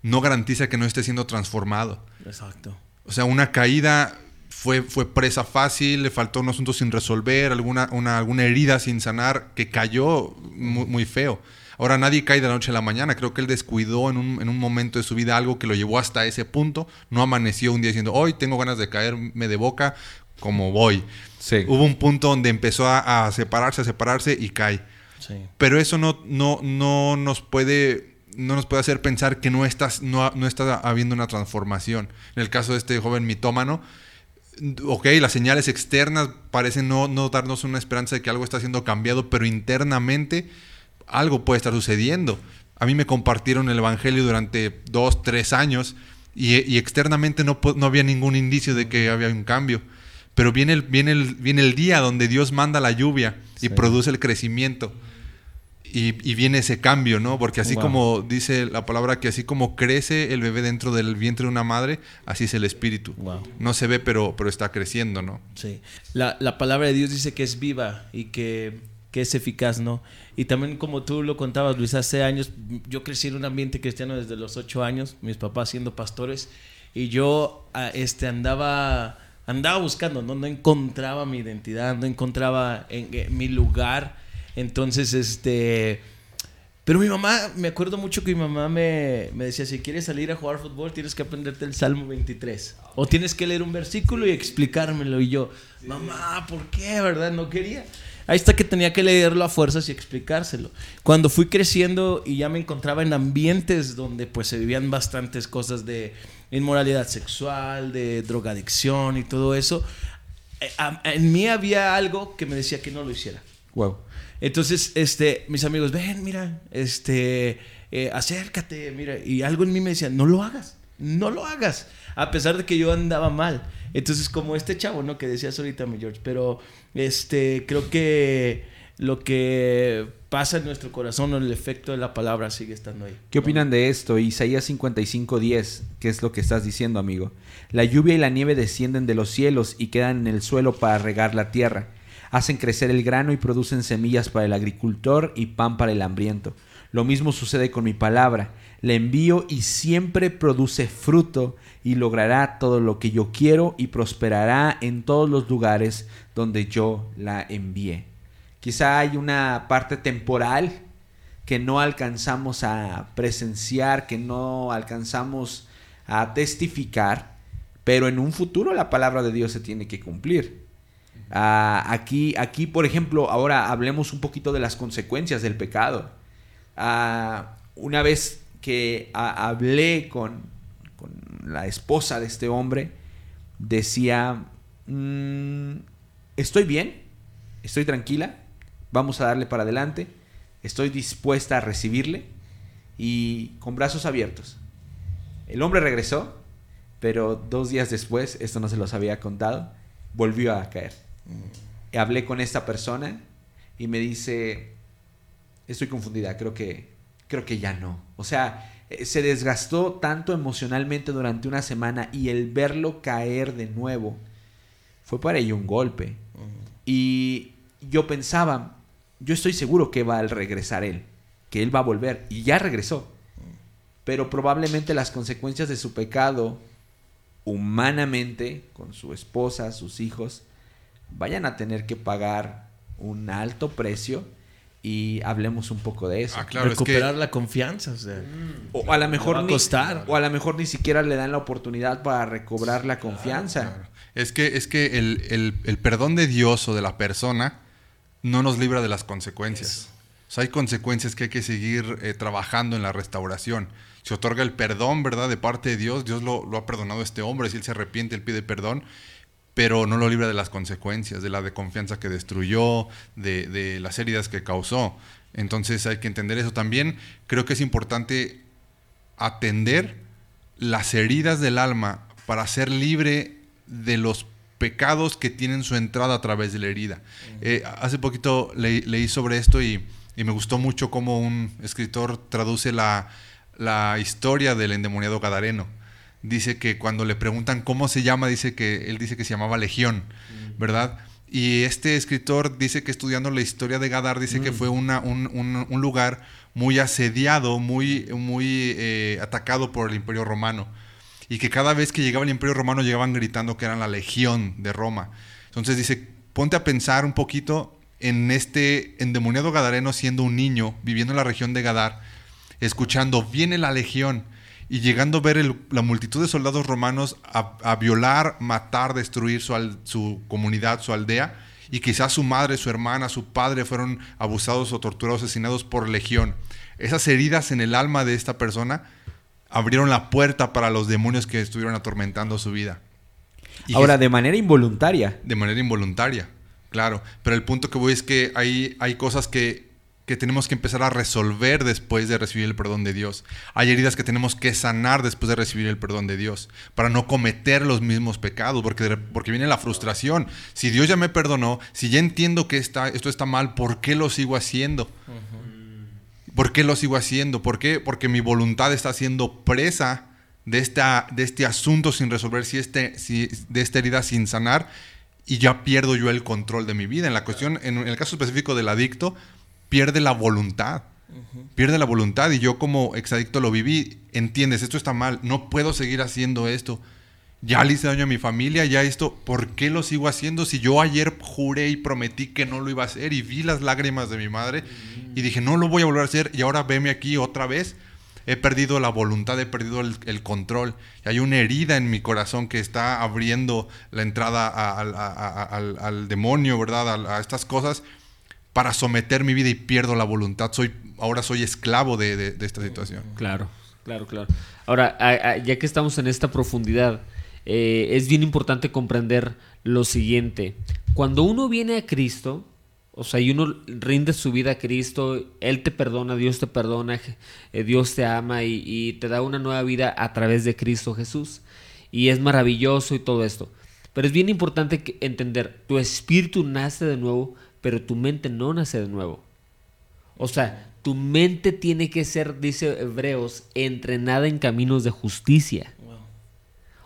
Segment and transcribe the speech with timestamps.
[0.04, 2.04] no garantiza que no esté siendo transformado.
[2.26, 2.78] Exacto.
[3.04, 4.18] O sea, una caída
[4.62, 9.02] fue, fue presa fácil, le faltó un asunto sin resolver, alguna, una, alguna herida sin
[9.02, 11.42] sanar, que cayó muy, muy feo.
[11.80, 13.16] Ahora nadie cae de la noche a la mañana.
[13.16, 15.74] Creo que él descuidó en un, en un momento de su vida algo que lo
[15.74, 16.88] llevó hasta ese punto.
[17.10, 19.96] No amaneció un día diciendo, hoy tengo ganas de caerme de boca
[20.40, 21.04] como voy.
[21.40, 21.66] Sí.
[21.68, 24.80] Hubo un punto donde empezó a, a separarse, a separarse y cae.
[25.18, 25.42] Sí.
[25.58, 30.04] Pero eso no, no, no nos puede no nos puede hacer pensar que no, estás,
[30.04, 32.10] no, no está habiendo una transformación.
[32.36, 33.82] En el caso de este joven mitómano,
[34.84, 38.84] ok, las señales externas parecen no, no darnos una esperanza de que algo está siendo
[38.84, 40.50] cambiado, pero internamente
[41.08, 42.40] algo puede estar sucediendo.
[42.80, 45.96] A mí me compartieron el Evangelio durante dos, tres años
[46.36, 49.82] y, y externamente no, no había ningún indicio de que había un cambio.
[50.36, 53.70] Pero viene el, viene el, viene el día donde Dios manda la lluvia y Sí.
[53.70, 54.94] produce el crecimiento.
[55.94, 57.38] Y, y viene ese cambio, ¿no?
[57.38, 57.82] Porque así Wow.
[57.84, 61.64] como dice la palabra que así como crece el bebé dentro del vientre de una
[61.64, 63.14] madre, así es el espíritu.
[63.18, 63.42] Wow.
[63.60, 65.42] No se ve, pero, pero está creciendo, ¿no?
[65.56, 65.82] Sí.
[66.14, 68.80] La, la palabra de Dios dice que es viva y que,
[69.12, 70.02] que es eficaz, ¿no?
[70.38, 72.52] Y también como tú lo contabas, Luis, hace años,
[72.88, 76.48] yo crecí en un ambiente cristiano desde los ocho años, mis papás siendo pastores,
[76.94, 80.36] y yo ah, este, andaba, andaba buscando, ¿no?
[80.36, 84.21] No encontraba mi identidad, no encontraba en, en mi lugar.
[84.56, 86.02] Entonces, este...
[86.84, 90.32] Pero mi mamá, me acuerdo mucho que mi mamá me, me decía, si quieres salir
[90.32, 92.76] a jugar fútbol, tienes que aprenderte el Salmo 23.
[92.96, 95.22] O tienes que leer un versículo y explicármelo.
[95.22, 95.52] Y yo,
[95.86, 97.00] mamá, ¿por qué?
[97.00, 97.32] ¿Verdad?
[97.32, 97.86] No quería.
[98.28, 100.72] Ahí está que tenía que leerlo a fuerzas y explicárselo.
[101.04, 105.86] Cuando fui creciendo y ya me encontraba en ambientes donde pues se vivían bastantes cosas
[105.86, 106.14] de
[106.50, 109.84] inmoralidad sexual, de drogadicción y todo eso,
[110.60, 110.70] eh,
[111.04, 113.42] en mí había algo que me decía que no lo hiciera.
[113.74, 113.98] Wow.
[114.42, 117.60] Entonces, este, mis amigos, ven, mira, este,
[117.92, 121.88] eh, acércate, mira, y algo en mí me decía, no lo hagas, no lo hagas,
[122.16, 123.64] a pesar de que yo andaba mal.
[123.94, 125.18] Entonces, como este chavo, ¿no?
[125.18, 126.60] Que decías ahorita, mi George, pero,
[126.96, 128.66] este, creo que
[128.98, 133.18] lo que pasa en nuestro corazón o el efecto de la palabra sigue estando ahí.
[133.32, 134.18] ¿Qué opinan de esto?
[134.18, 137.32] Isaías 55:10, ¿qué es lo que estás diciendo, amigo?
[137.72, 141.00] La lluvia y la nieve descienden de los cielos y quedan en el suelo para
[141.00, 141.88] regar la tierra.
[142.32, 146.56] Hacen crecer el grano y producen semillas para el agricultor y pan para el hambriento.
[146.94, 148.52] Lo mismo sucede con mi palabra.
[148.82, 154.78] La envío y siempre produce fruto y logrará todo lo que yo quiero y prosperará
[154.82, 158.06] en todos los lugares donde yo la envié.
[158.60, 160.72] Quizá hay una parte temporal
[161.46, 165.68] que no alcanzamos a presenciar, que no alcanzamos
[166.08, 167.38] a testificar,
[167.84, 170.61] pero en un futuro la palabra de Dios se tiene que cumplir.
[171.32, 176.12] Ah, aquí, aquí, por ejemplo, ahora hablemos un poquito de las consecuencias del pecado.
[176.76, 180.42] Ah, una vez que hablé con,
[180.98, 181.12] con
[181.46, 182.92] la esposa de este hombre,
[183.60, 184.44] decía,
[184.88, 185.78] "Mm,
[186.38, 187.02] estoy bien,
[187.64, 188.36] estoy tranquila,
[188.92, 190.08] vamos a darle para adelante,
[190.64, 192.26] estoy dispuesta a recibirle
[192.98, 194.58] y con brazos abiertos.
[195.48, 196.38] El hombre regresó,
[197.00, 199.72] pero dos días después, esto no se los había contado,
[200.14, 200.94] volvió a caer.
[201.92, 203.22] Y hablé con esta persona
[203.78, 204.74] y me dice,
[205.68, 206.90] estoy confundida, creo que,
[207.28, 208.00] creo que ya no.
[208.18, 213.68] O sea, eh, se desgastó tanto emocionalmente durante una semana y el verlo caer de
[213.68, 214.18] nuevo
[215.04, 216.16] fue para ella un golpe.
[216.86, 217.52] Y
[217.90, 218.78] yo pensaba,
[219.20, 221.04] yo estoy seguro que va a regresar él,
[221.50, 223.12] que él va a volver, y ya regresó.
[224.04, 226.60] Pero probablemente las consecuencias de su pecado,
[227.46, 230.44] humanamente, con su esposa, sus hijos,
[231.18, 234.24] vayan a tener que pagar un alto precio
[234.84, 236.38] y hablemos un poco de eso.
[236.40, 237.92] Ah, claro, es que Recuperar la confianza.
[237.92, 238.22] o sea.
[238.72, 240.06] O a lo mejor va a ni, costar.
[240.08, 243.62] o a lo mejor ni siquiera le dan la oportunidad para recobrar la confianza.
[243.62, 243.88] Claro.
[244.16, 247.60] Es que, es que el, el- el perdón de Dios o de la persona
[248.24, 249.90] no nos libra de las consecuencias.
[250.28, 253.68] O sea, hay consecuencias que hay que seguir eh, trabajando en la restauración.
[254.04, 255.30] Se otorga el perdón, ¿verdad?
[255.30, 256.06] De parte de Dios.
[256.06, 257.50] Dios lo, lo ha perdonado a este hombre.
[257.50, 258.84] Si él se arrepiente, él pide perdón.
[259.54, 263.80] Pero no lo libra de las consecuencias, de la de confianza que destruyó, de, de
[263.80, 264.98] las heridas que causó.
[265.34, 266.52] Entonces hay que entender eso.
[266.54, 266.98] También
[267.28, 268.42] creo que es importante
[269.18, 269.98] atender
[270.58, 273.38] las heridas del alma para ser libre
[273.68, 274.26] de los
[274.58, 277.02] pecados que tienen su entrada a través de la herida.
[277.42, 279.86] Eh, hace poquito le- leí sobre esto y,
[280.16, 283.10] y me gustó mucho cómo un escritor traduce la,
[283.58, 285.68] la historia del endemoniado gadareno.
[286.24, 289.58] Dice que cuando le preguntan cómo se llama, dice que él dice que se llamaba
[289.58, 290.04] Legión,
[290.58, 291.00] ¿verdad?
[291.28, 295.28] Y este escritor dice que estudiando la historia de Gadar, dice que fue una- un,
[295.34, 296.22] un- un lugar
[296.54, 300.68] muy asediado, muy, muy eh, atacado por el Imperio Romano.
[301.30, 304.56] Y que cada vez que llegaba el Imperio Romano llegaban gritando que eran la Legión
[304.58, 305.12] de Roma.
[305.48, 311.14] Entonces dice, ponte a pensar un poquito en este endemoniado gadareno siendo un niño, viviendo
[311.14, 312.02] en la región de Gadar,
[312.60, 314.24] escuchando, viene la Legión,
[314.74, 319.42] y llegando a ver el- la multitud de soldados romanos a, a violar, matar, destruir
[319.42, 321.36] su, al- su comunidad, su aldea,
[321.70, 326.36] y quizás su madre, su hermana, su padre fueron abusados o torturados, asesinados por legión.
[326.78, 328.84] Esas heridas en el alma de esta persona
[329.50, 332.80] abrieron la puerta para los demonios que estuvieron atormentando su vida.
[333.68, 335.20] Y Ahora, de manera involuntaria.
[335.24, 336.30] de manera involuntaria,
[336.70, 337.02] claro.
[337.24, 339.70] Pero el punto que voy es que hay, hay cosas que,
[340.12, 343.24] que tenemos que empezar a resolver después de recibir el perdón de Dios.
[343.54, 347.08] Hay heridas que tenemos que sanar después de recibir el perdón de Dios, para no
[347.08, 350.28] cometer los mismos pecados, porque, porque viene la frustración.
[350.54, 353.96] Si Dios ya me perdonó, si ya entiendo que está, esto está mal, ¿por qué
[353.96, 354.92] lo sigo haciendo?
[356.36, 357.42] ¿Por qué lo sigo haciendo?
[357.42, 357.80] ¿Por qué?
[357.80, 360.08] Porque mi voluntad está siendo presa
[360.44, 364.70] de, esta, de este asunto sin resolver, si este, si, de esta herida sin sanar,
[365.26, 367.08] y ya pierdo yo el control de mi vida.
[367.08, 369.16] En la cuestión, en el caso específico del adicto,
[369.72, 370.84] pierde la voluntad.
[371.56, 375.72] Pierde la voluntad y yo como exadicto lo viví, entiendes, esto está mal, no puedo
[375.74, 376.80] seguir haciendo esto.
[377.42, 380.46] Ya le hice daño a mi familia, ya esto, ¿por qué lo sigo haciendo?
[380.46, 383.62] Si yo ayer juré y prometí que no lo iba a hacer y vi las
[383.62, 384.64] lágrimas de mi madre
[385.16, 387.76] y dije, no lo voy a volver a hacer y ahora veme aquí otra vez.
[388.28, 390.76] He perdido la voluntad, he perdido el, el control.
[391.06, 395.08] Y hay una herida en mi corazón que está abriendo la entrada a- al- a-
[395.08, 397.08] a- al, al demonio, ¿verdad?
[397.16, 397.82] A estas cosas
[398.54, 400.52] para someter mi vida y pierdo la voluntad.
[400.52, 403.04] Soy, ahora soy esclavo de, esta situación.
[403.16, 403.50] Claro,
[403.84, 404.28] claro, claro.
[404.66, 407.02] Ahora, ya que estamos en esta profundidad,
[407.46, 410.56] eh, es bien importante comprender lo siguiente.
[410.94, 412.46] Cuando uno viene a Cristo,
[412.92, 417.00] o sea, y uno rinde su vida a Cristo, Él te perdona, Dios te perdona,
[417.54, 420.94] eh, Dios te ama y, y te da una nueva vida a través de Cristo
[420.94, 421.42] Jesús.
[421.90, 423.50] Y es maravilloso y todo esto.
[423.94, 428.82] Pero es bien importante entender, tu espíritu nace de nuevo, pero tu mente no nace
[428.82, 429.24] de nuevo.
[430.18, 435.72] O sea, tu mente tiene que ser, dice Hebreos, entrenada en caminos de justicia.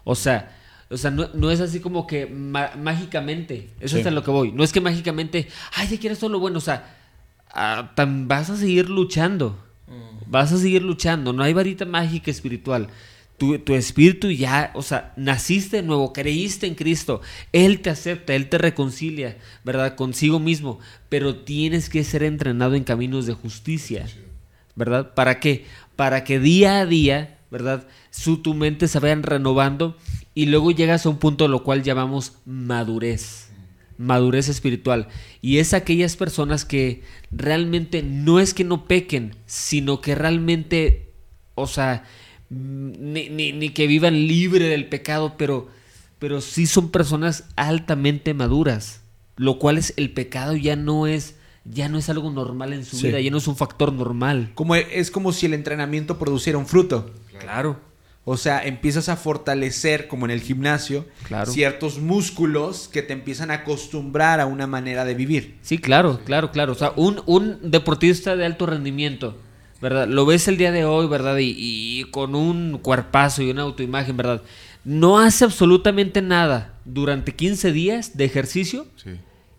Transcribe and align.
O 0.03 0.15
sea, 0.15 0.55
o 0.89 0.97
sea 0.97 1.09
no, 1.11 1.29
no 1.33 1.49
es 1.49 1.59
así 1.61 1.79
como 1.79 2.05
que 2.05 2.27
mágicamente, 2.27 3.69
eso 3.79 3.95
Sí. 3.95 4.01
es 4.01 4.07
a 4.07 4.11
lo 4.11 4.23
que 4.23 4.31
voy. 4.31 4.51
No 4.51 4.63
es 4.63 4.71
que 4.71 4.81
mágicamente, 4.81 5.47
ay, 5.73 5.87
ya 5.87 5.99
quieres 5.99 6.19
todo 6.19 6.29
lo 6.29 6.39
bueno. 6.39 6.57
O 6.57 6.61
sea, 6.61 6.95
tan- 7.95 8.27
vas 8.27 8.49
a 8.49 8.57
seguir 8.57 8.89
luchando. 8.89 9.57
Vas 10.27 10.51
a 10.51 10.57
seguir 10.57 10.81
luchando. 10.81 11.33
No 11.33 11.43
hay 11.43 11.53
varita 11.53 11.85
mágica 11.85 12.31
espiritual. 12.31 12.87
Tu, 13.37 13.59
tu 13.59 13.73
espíritu 13.73 14.31
ya, 14.31 14.71
o 14.75 14.81
sea, 14.81 15.13
naciste 15.17 15.77
de 15.77 15.83
nuevo, 15.83 16.13
creíste 16.13 16.67
en 16.67 16.75
Cristo. 16.75 17.21
Él 17.51 17.81
te 17.81 17.89
acepta, 17.89 18.33
Él 18.33 18.47
te 18.47 18.57
reconcilia, 18.57 19.37
¿verdad? 19.63 19.95
Consigo 19.95 20.39
mismo. 20.39 20.79
Pero 21.09 21.35
tienes 21.35 21.89
que 21.89 22.03
ser 22.03 22.23
entrenado 22.23 22.75
en 22.75 22.83
caminos 22.83 23.25
de 23.25 23.33
justicia. 23.33 24.07
¿verdad? 24.75 25.13
¿Para 25.13 25.39
qué? 25.39 25.65
Para 25.95 26.23
que 26.23 26.39
día 26.39 26.79
a 26.79 26.85
día, 26.85 27.39
¿verdad? 27.49 27.87
Su, 28.11 28.37
tu 28.37 28.53
mente 28.53 28.87
se 28.87 28.99
vayan 28.99 29.23
renovando 29.23 29.97
y 30.33 30.45
luego 30.47 30.71
llegas 30.71 31.05
a 31.05 31.09
un 31.09 31.17
punto 31.17 31.47
lo 31.47 31.63
cual 31.63 31.83
llamamos 31.83 32.33
madurez, 32.45 33.49
madurez 33.97 34.49
espiritual. 34.49 35.07
Y 35.41 35.57
es 35.57 35.73
aquellas 35.73 36.17
personas 36.17 36.65
que 36.65 37.03
realmente 37.31 38.03
no 38.03 38.39
es 38.39 38.53
que 38.53 38.65
no 38.65 38.87
pequen, 38.87 39.35
sino 39.45 40.01
que 40.01 40.15
realmente, 40.15 41.13
o 41.55 41.67
sea, 41.67 42.03
ni, 42.49 43.29
ni- 43.29 43.51
ni 43.53 43.69
que 43.69 43.87
vivan 43.87 44.27
libre 44.27 44.65
del 44.67 44.87
pecado, 44.87 45.35
pero, 45.37 45.67
pero 46.19 46.41
sí 46.41 46.67
son 46.67 46.89
personas 46.91 47.45
altamente 47.55 48.33
maduras, 48.33 49.01
lo 49.37 49.59
cual 49.59 49.77
es 49.77 49.93
el 49.97 50.11
pecado 50.11 50.55
ya 50.55 50.75
no 50.75 51.07
es 51.07 51.35
ya 51.67 51.89
no 51.89 51.97
es 51.97 52.09
algo 52.09 52.29
normal 52.29 52.73
en 52.73 52.85
su 52.85 52.95
Sí. 52.95 53.07
vida, 53.07 53.19
ya 53.19 53.31
no 53.31 53.39
es 53.39 53.47
un 53.47 53.55
factor 53.55 53.91
normal. 53.91 54.51
Como, 54.53 54.75
es 54.75 55.09
como 55.09 55.33
si 55.33 55.47
el 55.47 55.55
entrenamiento 55.55 56.19
produciera 56.19 56.59
un 56.59 56.67
fruto. 56.67 57.09
Claro. 57.39 57.79
O 58.23 58.37
sea, 58.37 58.63
empiezas 58.63 59.09
a 59.09 59.15
fortalecer, 59.17 60.07
como 60.07 60.25
en 60.25 60.31
el 60.31 60.41
gimnasio, 60.41 61.05
Claro. 61.27 61.51
ciertos 61.51 61.97
músculos 61.99 62.87
que 62.87 63.01
te 63.01 63.13
empiezan 63.13 63.49
a 63.49 63.55
acostumbrar 63.55 64.39
a 64.41 64.45
una 64.45 64.67
manera 64.67 65.05
de 65.05 65.15
vivir. 65.15 65.57
Sí, 65.63 65.79
claro, 65.79 66.19
claro, 66.23 66.51
claro. 66.51 66.73
O 66.73 66.75
sea, 66.75 66.91
un, 66.97 67.21
un 67.25 67.57
deportista 67.71 68.35
de 68.35 68.45
alto 68.45 68.67
rendimiento, 68.67 69.35
¿verdad? 69.81 70.07
Lo 70.07 70.25
ves 70.25 70.47
el 70.47 70.57
día 70.57 70.71
de 70.71 70.85
hoy, 70.85 71.07
¿verdad? 71.07 71.37
Y, 71.37 71.53
y 71.57 72.03
con 72.11 72.35
un 72.35 72.77
cuerpazo 72.79 73.41
y 73.41 73.49
una 73.51 73.63
autoimagen, 73.63 74.15
¿verdad? 74.17 74.41
No 74.83 75.19
hace 75.19 75.43
absolutamente 75.45 76.21
nada 76.21 76.73
durante 76.85 77.33
15 77.35 77.71
días 77.71 78.15
de 78.17 78.25
ejercicio 78.25 78.85
Sí. 78.95 79.11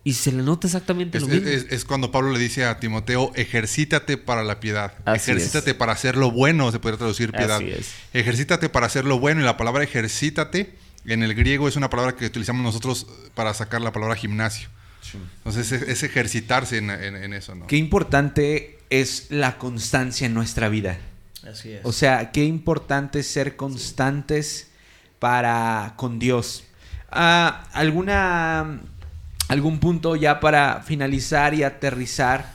y 0.05 0.13
se 0.13 0.31
le 0.33 0.43
nota 0.43 0.67
exactamente 0.69 1.19
Es, 1.19 1.25
lo 1.25 1.29
mismo. 1.31 1.49
es- 1.49 1.67
es 1.71 1.85
cuando 1.85 2.13
Pablo 2.13 2.31
le 2.33 2.39
dice 2.39 2.65
a 2.65 2.79
Timoteo, 2.79 3.33
ejercítate 3.35 4.17
para 4.19 4.45
la 4.45 4.61
piedad. 4.61 4.95
Así 5.05 5.31
ejercítate 5.33 5.71
es. 5.73 5.77
para 5.77 5.93
hacer 5.93 6.17
lo 6.17 6.31
bueno, 6.31 6.71
se 6.71 6.79
puede 6.79 6.97
traducir 6.97 7.33
piedad. 7.33 7.57
Así 7.57 7.71
es. 7.71 7.93
Ejercítate 8.13 8.69
para 8.69 8.87
hacer 8.87 9.05
lo 9.05 9.19
bueno. 9.19 9.41
Y 9.41 9.45
la 9.45 9.57
palabra 9.57 9.83
ejercítate 9.83 10.75
en 11.07 11.23
el 11.23 11.35
griego 11.35 11.69
es 11.69 11.77
una 11.77 11.91
palabra 11.91 12.15
que 12.17 12.27
utilizamos 12.27 12.63
nosotros 12.63 13.07
para 13.35 13.53
sacar 13.55 13.81
la 13.81 13.93
palabra 13.93 14.15
gimnasio. 14.17 14.69
Entonces 15.39 15.71
es, 15.73 15.83
es 15.83 16.03
ejercitarse 16.03 16.79
en, 16.79 16.91
en- 16.91 17.17
en 17.17 17.33
eso, 17.33 17.55
¿no? 17.55 17.67
Qué 17.67 17.77
importante 17.77 18.79
es 18.91 19.27
la 19.31 19.57
constancia 19.59 20.27
en 20.27 20.35
nuestra 20.35 20.69
vida. 20.69 20.99
Así 21.49 21.73
es. 21.73 21.81
O 21.85 21.93
sea, 21.93 22.33
qué 22.33 22.45
importante 22.45 23.21
es 23.21 23.27
ser 23.29 23.57
constantes 23.57 24.71
para 25.19 25.95
con 25.97 26.19
Dios. 26.19 26.65
Ah, 27.11 27.65
¿Alguna 27.73 28.81
algún 29.49 29.79
punto 29.79 30.17
ya 30.17 30.41
para 30.41 30.83
finalizar 30.83 31.55
y 31.55 31.63
aterrizar 31.63 32.53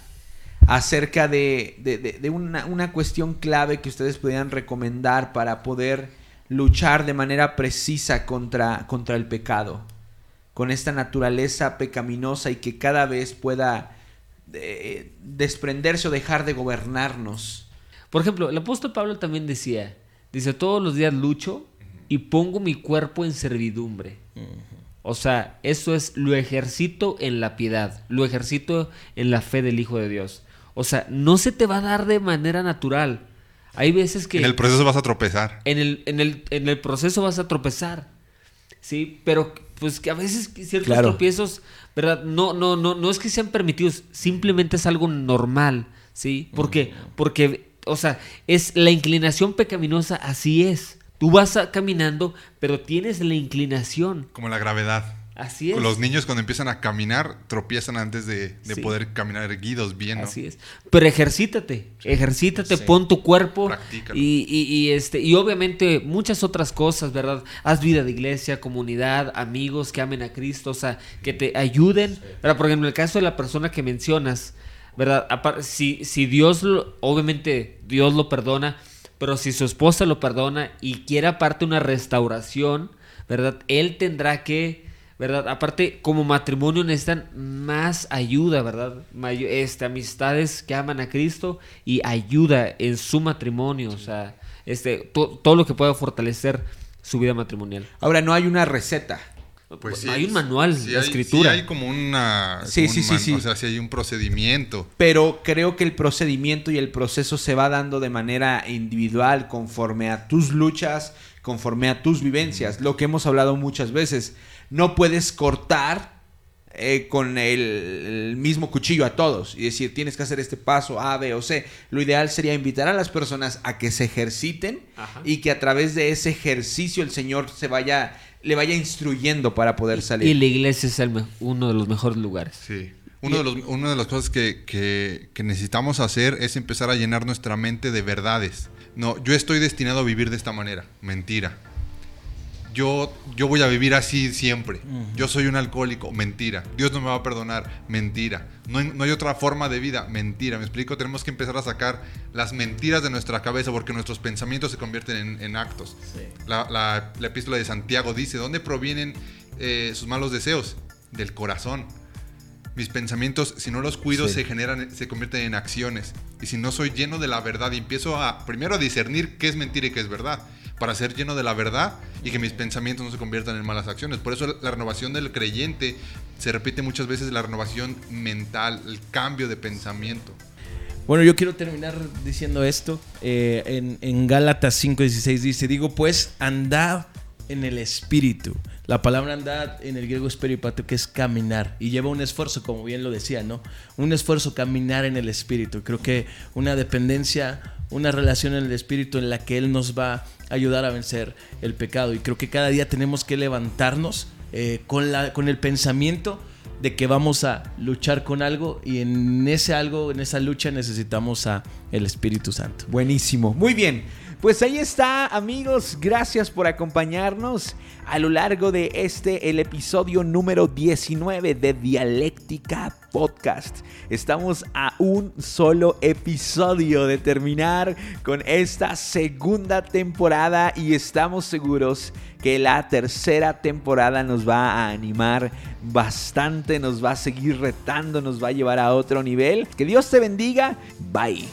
acerca 0.68 1.28
de, 1.28 1.76
de- 1.80 1.98
de- 1.98 2.14
de 2.20 2.30
una, 2.30 2.66
una 2.66 2.92
cuestión 2.92 3.34
clave 3.36 3.80
que 3.80 3.90
ustedes 3.90 4.18
pudieran 4.18 4.52
recomendar 4.52 5.32
para 5.34 5.64
poder 5.64 6.10
luchar 6.50 7.06
de 7.06 7.14
manera 7.14 7.56
precisa 7.56 8.26
contra, 8.26 8.86
contra 8.88 9.16
el 9.16 9.26
pecado, 9.26 9.86
con 10.54 10.72
esta 10.72 10.92
naturaleza 10.92 11.78
pecaminosa 11.78 12.52
y 12.52 12.58
que 12.58 12.78
cada 12.78 13.06
vez 13.06 13.34
pueda 13.34 13.96
eh, 14.54 15.14
desprenderse 15.22 16.08
o 16.08 16.12
dejar 16.12 16.46
de 16.46 16.54
gobernarnos. 16.54 17.70
Por 18.10 18.22
ejemplo, 18.22 18.50
el 18.50 18.58
apóstol 18.58 18.92
Pablo 18.92 19.18
también 19.18 19.48
decía, 19.48 19.98
dice, 20.34 20.54
todos 20.54 20.84
los 20.84 20.96
días 20.96 21.14
lucho 21.14 21.66
y 22.10 22.18
pongo 22.18 22.60
mi 22.60 22.76
cuerpo 22.76 23.24
en 23.24 23.34
servidumbre. 23.34 24.20
O 25.04 25.16
sea, 25.16 25.60
eso 25.64 25.96
es 25.96 26.16
lo 26.18 26.36
ejercito 26.36 27.16
en 27.20 27.40
la 27.40 27.56
piedad, 27.56 28.04
lo 28.10 28.26
ejercito 28.26 28.92
en 29.16 29.32
la 29.32 29.42
fe 29.42 29.62
del 29.62 29.80
Hijo 29.80 29.98
de 29.98 30.10
Dios. 30.10 30.44
O 30.74 30.84
sea, 30.84 31.08
no 31.10 31.38
se 31.38 31.52
te 31.52 31.66
va 31.66 31.78
a 31.78 31.82
dar 31.82 32.06
de 32.06 32.20
manera 32.20 32.64
natural. 32.64 33.28
Hay 33.74 33.92
veces 33.94 34.28
que 34.28 34.40
En 34.40 34.46
el 34.46 34.56
proceso 34.56 34.84
vas 34.84 34.98
a 34.98 35.02
tropezar. 35.02 35.62
en 35.66 35.80
el, 35.80 36.04
en 36.06 36.20
el, 36.20 36.44
en 36.50 36.68
el 36.68 36.80
proceso 36.80 37.22
vas 37.22 37.40
a 37.40 37.48
tropezar. 37.48 38.10
Sí, 38.82 39.22
pero 39.24 39.54
pues 39.82 40.00
que 40.00 40.12
a 40.12 40.14
veces 40.14 40.52
ciertos 40.54 40.86
Claro. 40.86 41.10
tropiezos, 41.10 41.64
¿verdad? 41.96 42.24
No, 42.24 42.54
no, 42.54 42.76
no, 42.76 42.94
no 42.94 43.10
es 43.10 43.18
que 43.18 43.30
sean 43.30 43.48
permitidos, 43.48 44.04
simplemente 44.12 44.76
es 44.76 44.86
algo 44.86 45.08
normal, 45.08 45.88
¿sí? 46.14 46.50
Porque, 46.56 46.94
porque, 47.16 47.72
o 47.88 47.96
sea, 47.96 48.20
es 48.46 48.74
la 48.76 48.92
inclinación 48.92 49.54
pecaminosa, 49.56 50.16
así 50.18 50.66
es. 50.68 51.00
Tú 51.18 51.32
vas 51.32 51.58
a- 51.58 51.72
caminando, 51.72 52.36
pero 52.60 52.80
tienes 52.80 53.20
la 53.22 53.34
inclinación. 53.34 54.28
Como 54.34 54.50
la 54.50 54.60
gravedad. 54.60 55.16
Así 55.34 55.72
es. 55.72 55.78
Los 55.82 55.98
niños 55.98 56.26
cuando 56.26 56.42
empiezan 56.42 56.68
a 56.68 56.82
caminar 56.82 57.38
tropiezan 57.48 57.96
antes 57.96 58.26
de, 58.26 58.50
de 58.66 58.76
Sí. 58.76 58.82
poder 58.82 59.14
caminar 59.14 59.44
erguidos 59.50 59.98
bien, 59.98 60.18
¿no? 60.20 60.26
Así 60.26 60.46
es. 60.46 60.60
Pero 60.90 61.06
ejercítate, 61.06 61.88
ejercítate, 62.04 62.76
Sí. 62.76 62.84
pon 62.86 63.08
tu 63.08 63.24
cuerpo 63.24 63.72
y, 64.14 64.46
y- 64.48 64.64
y, 64.64 64.90
este 64.92 65.20
y 65.22 65.34
obviamente 65.36 66.02
muchas 66.02 66.44
otras 66.44 66.74
cosas, 66.74 67.14
¿verdad? 67.14 67.44
Haz 67.64 67.80
vida 67.82 68.04
de 68.04 68.12
iglesia, 68.12 68.60
comunidad, 68.60 69.32
amigos 69.34 69.94
que 69.94 70.02
amen 70.02 70.22
a 70.22 70.34
Cristo, 70.34 70.72
o 70.72 70.74
sea, 70.76 71.00
que 71.24 71.32
te 71.34 71.54
ayuden. 71.58 72.20
¿verdad? 72.44 72.58
Porque 72.58 72.74
en 72.74 72.84
el 72.84 72.94
caso 72.94 73.18
de 73.18 73.24
la 73.24 73.38
persona 73.38 73.72
que 73.72 73.84
mencionas, 73.84 74.54
¿verdad? 74.98 75.28
Si, 75.62 76.04
si 76.04 76.26
Dios, 76.26 76.62
lo- 76.62 76.98
obviamente 77.00 77.80
Dios 77.88 78.14
lo 78.14 78.28
perdona, 78.28 78.78
pero 79.18 79.38
si 79.38 79.54
su 79.54 79.64
esposa 79.64 80.06
lo 80.06 80.20
perdona 80.20 80.74
y 80.82 81.06
quiere 81.06 81.28
aparte 81.28 81.64
una 81.64 81.80
restauración, 81.80 82.92
¿verdad? 83.30 83.60
Él 83.70 83.96
tendrá 83.98 84.44
que 84.44 84.91
¿verdad? 85.22 85.48
Aparte, 85.48 86.00
como 86.02 86.24
matrimonio 86.24 86.84
necesitan 86.84 87.30
más 87.36 88.08
ayuda, 88.10 88.64
¿verdad? 88.64 88.96
Mayo- 89.14 89.48
este, 89.48 89.86
amistades 89.86 90.64
que 90.64 90.74
aman 90.74 91.00
a 91.00 91.10
Cristo 91.10 91.60
y 91.86 92.02
ayuda 92.04 92.76
en 92.80 92.98
su 92.98 93.20
matrimonio, 93.20 93.92
o 93.92 93.98
sea, 94.00 94.36
este, 94.66 94.98
to- 95.14 95.40
todo 95.44 95.56
lo 95.56 95.66
que 95.68 95.76
pueda 95.76 95.94
fortalecer 95.94 96.64
su 97.04 97.20
vida 97.20 97.36
matrimonial. 97.36 97.86
Ahora, 98.00 98.22
no 98.22 98.34
hay 98.34 98.48
una 98.48 98.66
receta. 98.66 99.20
Pues 99.80 100.00
sí, 100.00 100.10
hay 100.10 100.26
un 100.26 100.34
manual 100.34 100.76
sí 100.76 100.90
de 100.90 100.98
hay- 100.98 101.04
escritura. 101.04 101.52
Sí 101.54 101.60
hay 101.60 101.66
como 101.66 101.88
una... 101.88 102.62
Sí, 102.66 102.82
como 102.88 102.94
sí, 102.94 103.00
un 103.00 103.06
sí, 103.06 103.20
sí. 103.20 103.34
O 103.34 103.40
sea, 103.40 103.56
sí 103.56 103.68
hay 103.68 103.80
un 103.80 103.88
procedimiento. 103.90 104.86
Pero 104.98 105.40
creo 105.44 105.78
que 105.78 105.84
el 105.86 105.94
procedimiento 105.94 106.72
y 106.72 106.78
el 106.78 106.90
proceso 106.90 107.38
se 107.38 107.56
va 107.56 107.70
dando 107.70 108.00
de 108.02 108.10
manera 108.10 108.66
individual, 108.68 109.48
conforme 109.48 110.10
a 110.10 110.28
tus 110.28 110.52
luchas, 110.52 111.14
conforme 111.42 111.90
a 111.90 112.04
tus 112.04 112.22
vivencias. 112.22 112.82
Lo 112.82 112.98
que 112.98 113.06
hemos 113.06 113.26
hablado 113.28 113.56
muchas 113.56 113.92
veces. 113.94 114.36
No 114.72 114.96
puedes 114.96 115.32
cortar 115.32 116.20
eh, 116.74 117.08
con 117.10 117.38
el, 117.38 117.60
el 117.60 118.38
mismo 118.38 118.72
cuchillo 118.72 119.06
a 119.06 119.16
todos 119.18 119.56
y 119.58 119.64
decir 119.64 119.94
tienes 119.94 120.16
que 120.18 120.24
hacer 120.24 120.40
este 120.40 120.56
paso 120.58 121.00
A, 121.02 121.18
B 121.18 121.34
o 121.34 121.42
C. 121.42 121.66
Lo 121.92 122.02
ideal 122.02 122.30
sería 122.30 122.54
invitar 122.54 122.88
a 122.88 122.94
las 122.94 123.10
personas 123.10 123.60
a 123.64 123.78
que 123.78 123.92
se 123.92 124.06
ejerciten 124.06 124.80
Ajá. 124.96 125.22
y 125.26 125.38
que 125.38 125.52
a 125.52 125.60
través 125.60 125.94
de 125.94 126.10
ese 126.12 126.30
ejercicio 126.30 127.04
el 127.04 127.12
Señor 127.12 127.50
se 127.50 127.68
vaya, 127.68 128.18
le 128.42 128.56
vaya 128.56 128.74
instruyendo 128.74 129.54
para 129.54 129.76
poder 129.76 130.02
salir. 130.02 130.28
Y 130.30 130.34
la 130.34 130.46
iglesia 130.46 130.88
es 130.88 130.98
el 131.00 131.12
uno 131.42 131.68
de 131.68 131.74
los 131.74 131.88
mejores 131.90 132.18
lugares. 132.18 132.56
Sí. 132.66 132.92
Uno 133.24 133.38
de 133.38 133.44
los, 133.44 133.56
una 133.68 133.90
de 133.92 133.96
las 133.96 134.08
cosas 134.08 134.30
que, 134.32 134.64
que- 134.66 135.30
que 135.36 135.44
necesitamos 135.44 136.00
hacer 136.00 136.38
es 136.40 136.56
empezar 136.56 136.90
a 136.90 136.96
llenar 136.96 137.26
nuestra 137.26 137.56
mente 137.56 137.92
de 137.92 138.02
verdades. 138.02 138.70
No, 138.96 139.24
yo 139.24 139.34
estoy 139.36 139.60
destinado 139.60 140.00
a 140.00 140.04
vivir 140.04 140.30
de 140.32 140.38
esta 140.38 140.52
manera. 140.54 140.86
Mentira. 141.02 141.58
Yo, 142.74 143.14
yo 143.36 143.48
voy 143.48 143.62
a 143.62 143.68
vivir 143.68 143.94
así 143.96 144.34
siempre. 144.34 144.82
Yo 145.16 145.28
soy 145.28 145.48
un 145.48 145.56
alcohólico. 145.56 146.12
Mentira. 146.12 146.64
Dios 146.78 146.92
no 146.92 147.02
me 147.02 147.08
va 147.08 147.16
a 147.16 147.24
perdonar. 147.24 147.84
Mentira. 147.88 148.48
No 148.68 148.80
hay, 148.80 148.92
no 148.94 149.04
hay 149.04 149.12
otra 149.12 149.36
forma 149.36 149.68
de 149.70 149.80
vida. 149.80 150.08
Mentira. 150.10 150.58
Me 150.58 150.64
explico. 150.64 150.98
Tenemos 150.98 151.24
que 151.24 151.32
empezar 151.32 151.58
a 151.58 151.62
sacar 151.62 152.02
las 152.34 152.54
mentiras 152.54 153.04
de 153.04 153.10
nuestra 153.10 153.42
cabeza 153.42 153.72
porque 153.72 153.92
nuestros 153.94 154.20
pensamientos 154.20 154.72
se 154.72 154.78
convierten 154.78 155.18
en, 155.18 155.42
en 155.42 155.56
actos. 155.58 155.98
La, 156.48 156.70
la- 156.70 157.12
la 157.20 157.28
epístola 157.28 157.58
de 157.58 157.66
Santiago 157.66 158.14
dice, 158.14 158.38
¿dónde 158.38 158.60
provienen 158.60 159.14
eh, 159.60 159.92
sus 159.94 160.08
malos 160.08 160.32
deseos? 160.32 160.78
Del 161.12 161.34
corazón. 161.34 161.86
Mis 162.74 162.88
pensamientos, 162.88 163.54
si 163.58 163.70
no 163.70 163.82
los 163.82 163.98
cuido, 163.98 164.30
Sí. 164.30 164.36
se 164.36 164.44
generan, 164.46 164.92
se 164.96 165.10
convierten 165.10 165.42
en 165.42 165.56
acciones. 165.56 166.14
Y 166.42 166.46
si 166.46 166.56
no 166.58 166.72
soy 166.72 166.92
lleno 166.92 167.20
de 167.20 167.28
la 167.28 167.42
verdad 167.42 167.70
y 167.74 167.78
empiezo 167.78 168.16
a, 168.22 168.46
primero 168.46 168.76
a 168.76 168.78
discernir 168.78 169.38
qué 169.38 169.50
es 169.50 169.58
mentira 169.58 169.88
y 169.88 169.92
qué 169.92 170.00
es 170.00 170.08
verdad, 170.08 170.40
para 170.82 170.96
ser 170.96 171.14
lleno 171.14 171.36
de 171.36 171.44
la 171.44 171.54
verdad 171.54 171.94
y 172.24 172.32
que 172.32 172.40
mis 172.40 172.54
pensamientos 172.54 173.06
no 173.06 173.12
se 173.12 173.20
conviertan 173.20 173.56
en 173.56 173.64
malas 173.64 173.88
acciones. 173.88 174.18
Por 174.18 174.34
eso 174.34 174.58
la 174.64 174.72
renovación 174.72 175.14
del 175.14 175.32
creyente 175.32 175.96
se 176.40 176.52
repite 176.52 176.82
muchas 176.82 177.06
veces 177.06 177.32
la 177.32 177.44
renovación 177.44 177.96
mental, 178.10 178.82
el 178.88 179.00
cambio 179.12 179.48
de 179.48 179.58
pensamiento. 179.58 180.34
Bueno, 181.06 181.24
yo 181.24 181.36
quiero 181.36 181.54
terminar 181.54 181.94
diciendo 182.26 182.64
esto. 182.64 183.00
Eh, 183.22 183.62
en, 183.68 184.00
en 184.02 184.26
Gálatas 184.26 184.84
5:16 184.84 185.40
dice, 185.42 185.68
digo 185.68 185.94
pues, 185.94 186.34
andad 186.40 187.06
en 187.48 187.64
el 187.64 187.78
espíritu. 187.78 188.56
La 188.88 189.02
palabra 189.02 189.34
andad 189.34 189.84
en 189.86 189.96
el 189.96 190.06
griego 190.06 190.28
es 190.28 190.38
que 190.38 190.96
es 190.96 191.08
caminar. 191.08 191.76
Y 191.80 191.92
lleva 191.92 192.10
un 192.10 192.22
esfuerzo, 192.22 192.64
como 192.64 192.84
bien 192.84 193.04
lo 193.04 193.12
decía, 193.12 193.44
¿no? 193.44 193.62
Un 193.96 194.12
esfuerzo 194.12 194.56
caminar 194.56 195.06
en 195.06 195.18
el 195.18 195.30
espíritu. 195.30 195.84
Creo 195.84 196.02
que 196.02 196.26
una 196.56 196.76
dependencia, 196.76 197.62
una 197.92 198.12
relación 198.12 198.54
en 198.56 198.66
el 198.66 198.72
espíritu 198.72 199.20
en 199.20 199.30
la 199.30 199.38
que 199.38 199.58
Él 199.58 199.72
nos 199.72 199.98
va 199.98 200.14
a 200.14 200.26
ayudar 200.50 200.84
a 200.86 200.90
vencer 200.90 201.36
el 201.62 201.74
pecado. 201.76 202.14
Y 202.14 202.20
creo 202.20 202.38
que 202.38 202.50
cada 202.50 202.70
día 202.70 202.90
tenemos 202.90 203.24
que 203.24 203.38
levantarnos 203.38 204.28
eh, 204.52 204.82
con, 204.88 205.12
la, 205.12 205.32
con 205.32 205.48
el 205.48 205.58
pensamiento 205.58 206.42
de 206.82 206.96
que 206.96 207.06
vamos 207.06 207.44
a 207.44 207.64
luchar 207.78 208.24
con 208.24 208.42
algo 208.42 208.82
y 208.84 209.00
en 209.00 209.48
ese 209.48 209.74
algo, 209.76 210.12
en 210.12 210.20
esa 210.20 210.40
lucha 210.40 210.72
necesitamos 210.72 211.46
a 211.46 211.64
el 211.92 212.06
Espíritu 212.06 212.52
Santo. 212.52 212.86
Buenísimo, 212.90 213.54
muy 213.54 213.76
bien. 213.76 214.04
Pues 214.42 214.64
ahí 214.64 214.80
está, 214.80 215.28
amigos. 215.28 216.00
Gracias 216.02 216.50
por 216.50 216.66
acompañarnos 216.66 217.76
a 218.08 218.18
lo 218.18 218.28
largo 218.28 218.72
de 218.72 218.90
este, 218.96 219.52
el 219.52 219.60
episodio 219.60 220.24
número 220.24 220.66
19 220.66 221.54
de 221.54 221.74
Dialéctica 221.74 222.98
Podcast. 223.12 223.86
Estamos 224.10 224.66
a 224.74 224.96
un 224.98 225.32
solo 225.38 225.96
episodio 226.02 227.06
de 227.06 227.20
terminar 227.20 227.96
con 228.24 228.42
esta 228.48 228.96
segunda 228.96 229.84
temporada 229.84 230.74
y 230.76 230.96
estamos 230.96 231.46
seguros 231.46 232.12
que 232.42 232.58
la 232.58 232.90
tercera 232.90 233.62
temporada 233.62 234.24
nos 234.24 234.50
va 234.50 234.72
a 234.72 234.90
animar 234.90 235.52
bastante, 235.84 236.80
nos 236.80 237.06
va 237.06 237.12
a 237.12 237.16
seguir 237.16 237.62
retando, 237.62 238.22
nos 238.22 238.44
va 238.44 238.48
a 238.48 238.54
llevar 238.54 238.80
a 238.80 238.96
otro 238.96 239.22
nivel. 239.22 239.68
Que 239.78 239.86
Dios 239.86 240.10
te 240.10 240.20
bendiga. 240.20 240.78
Bye. 241.12 241.48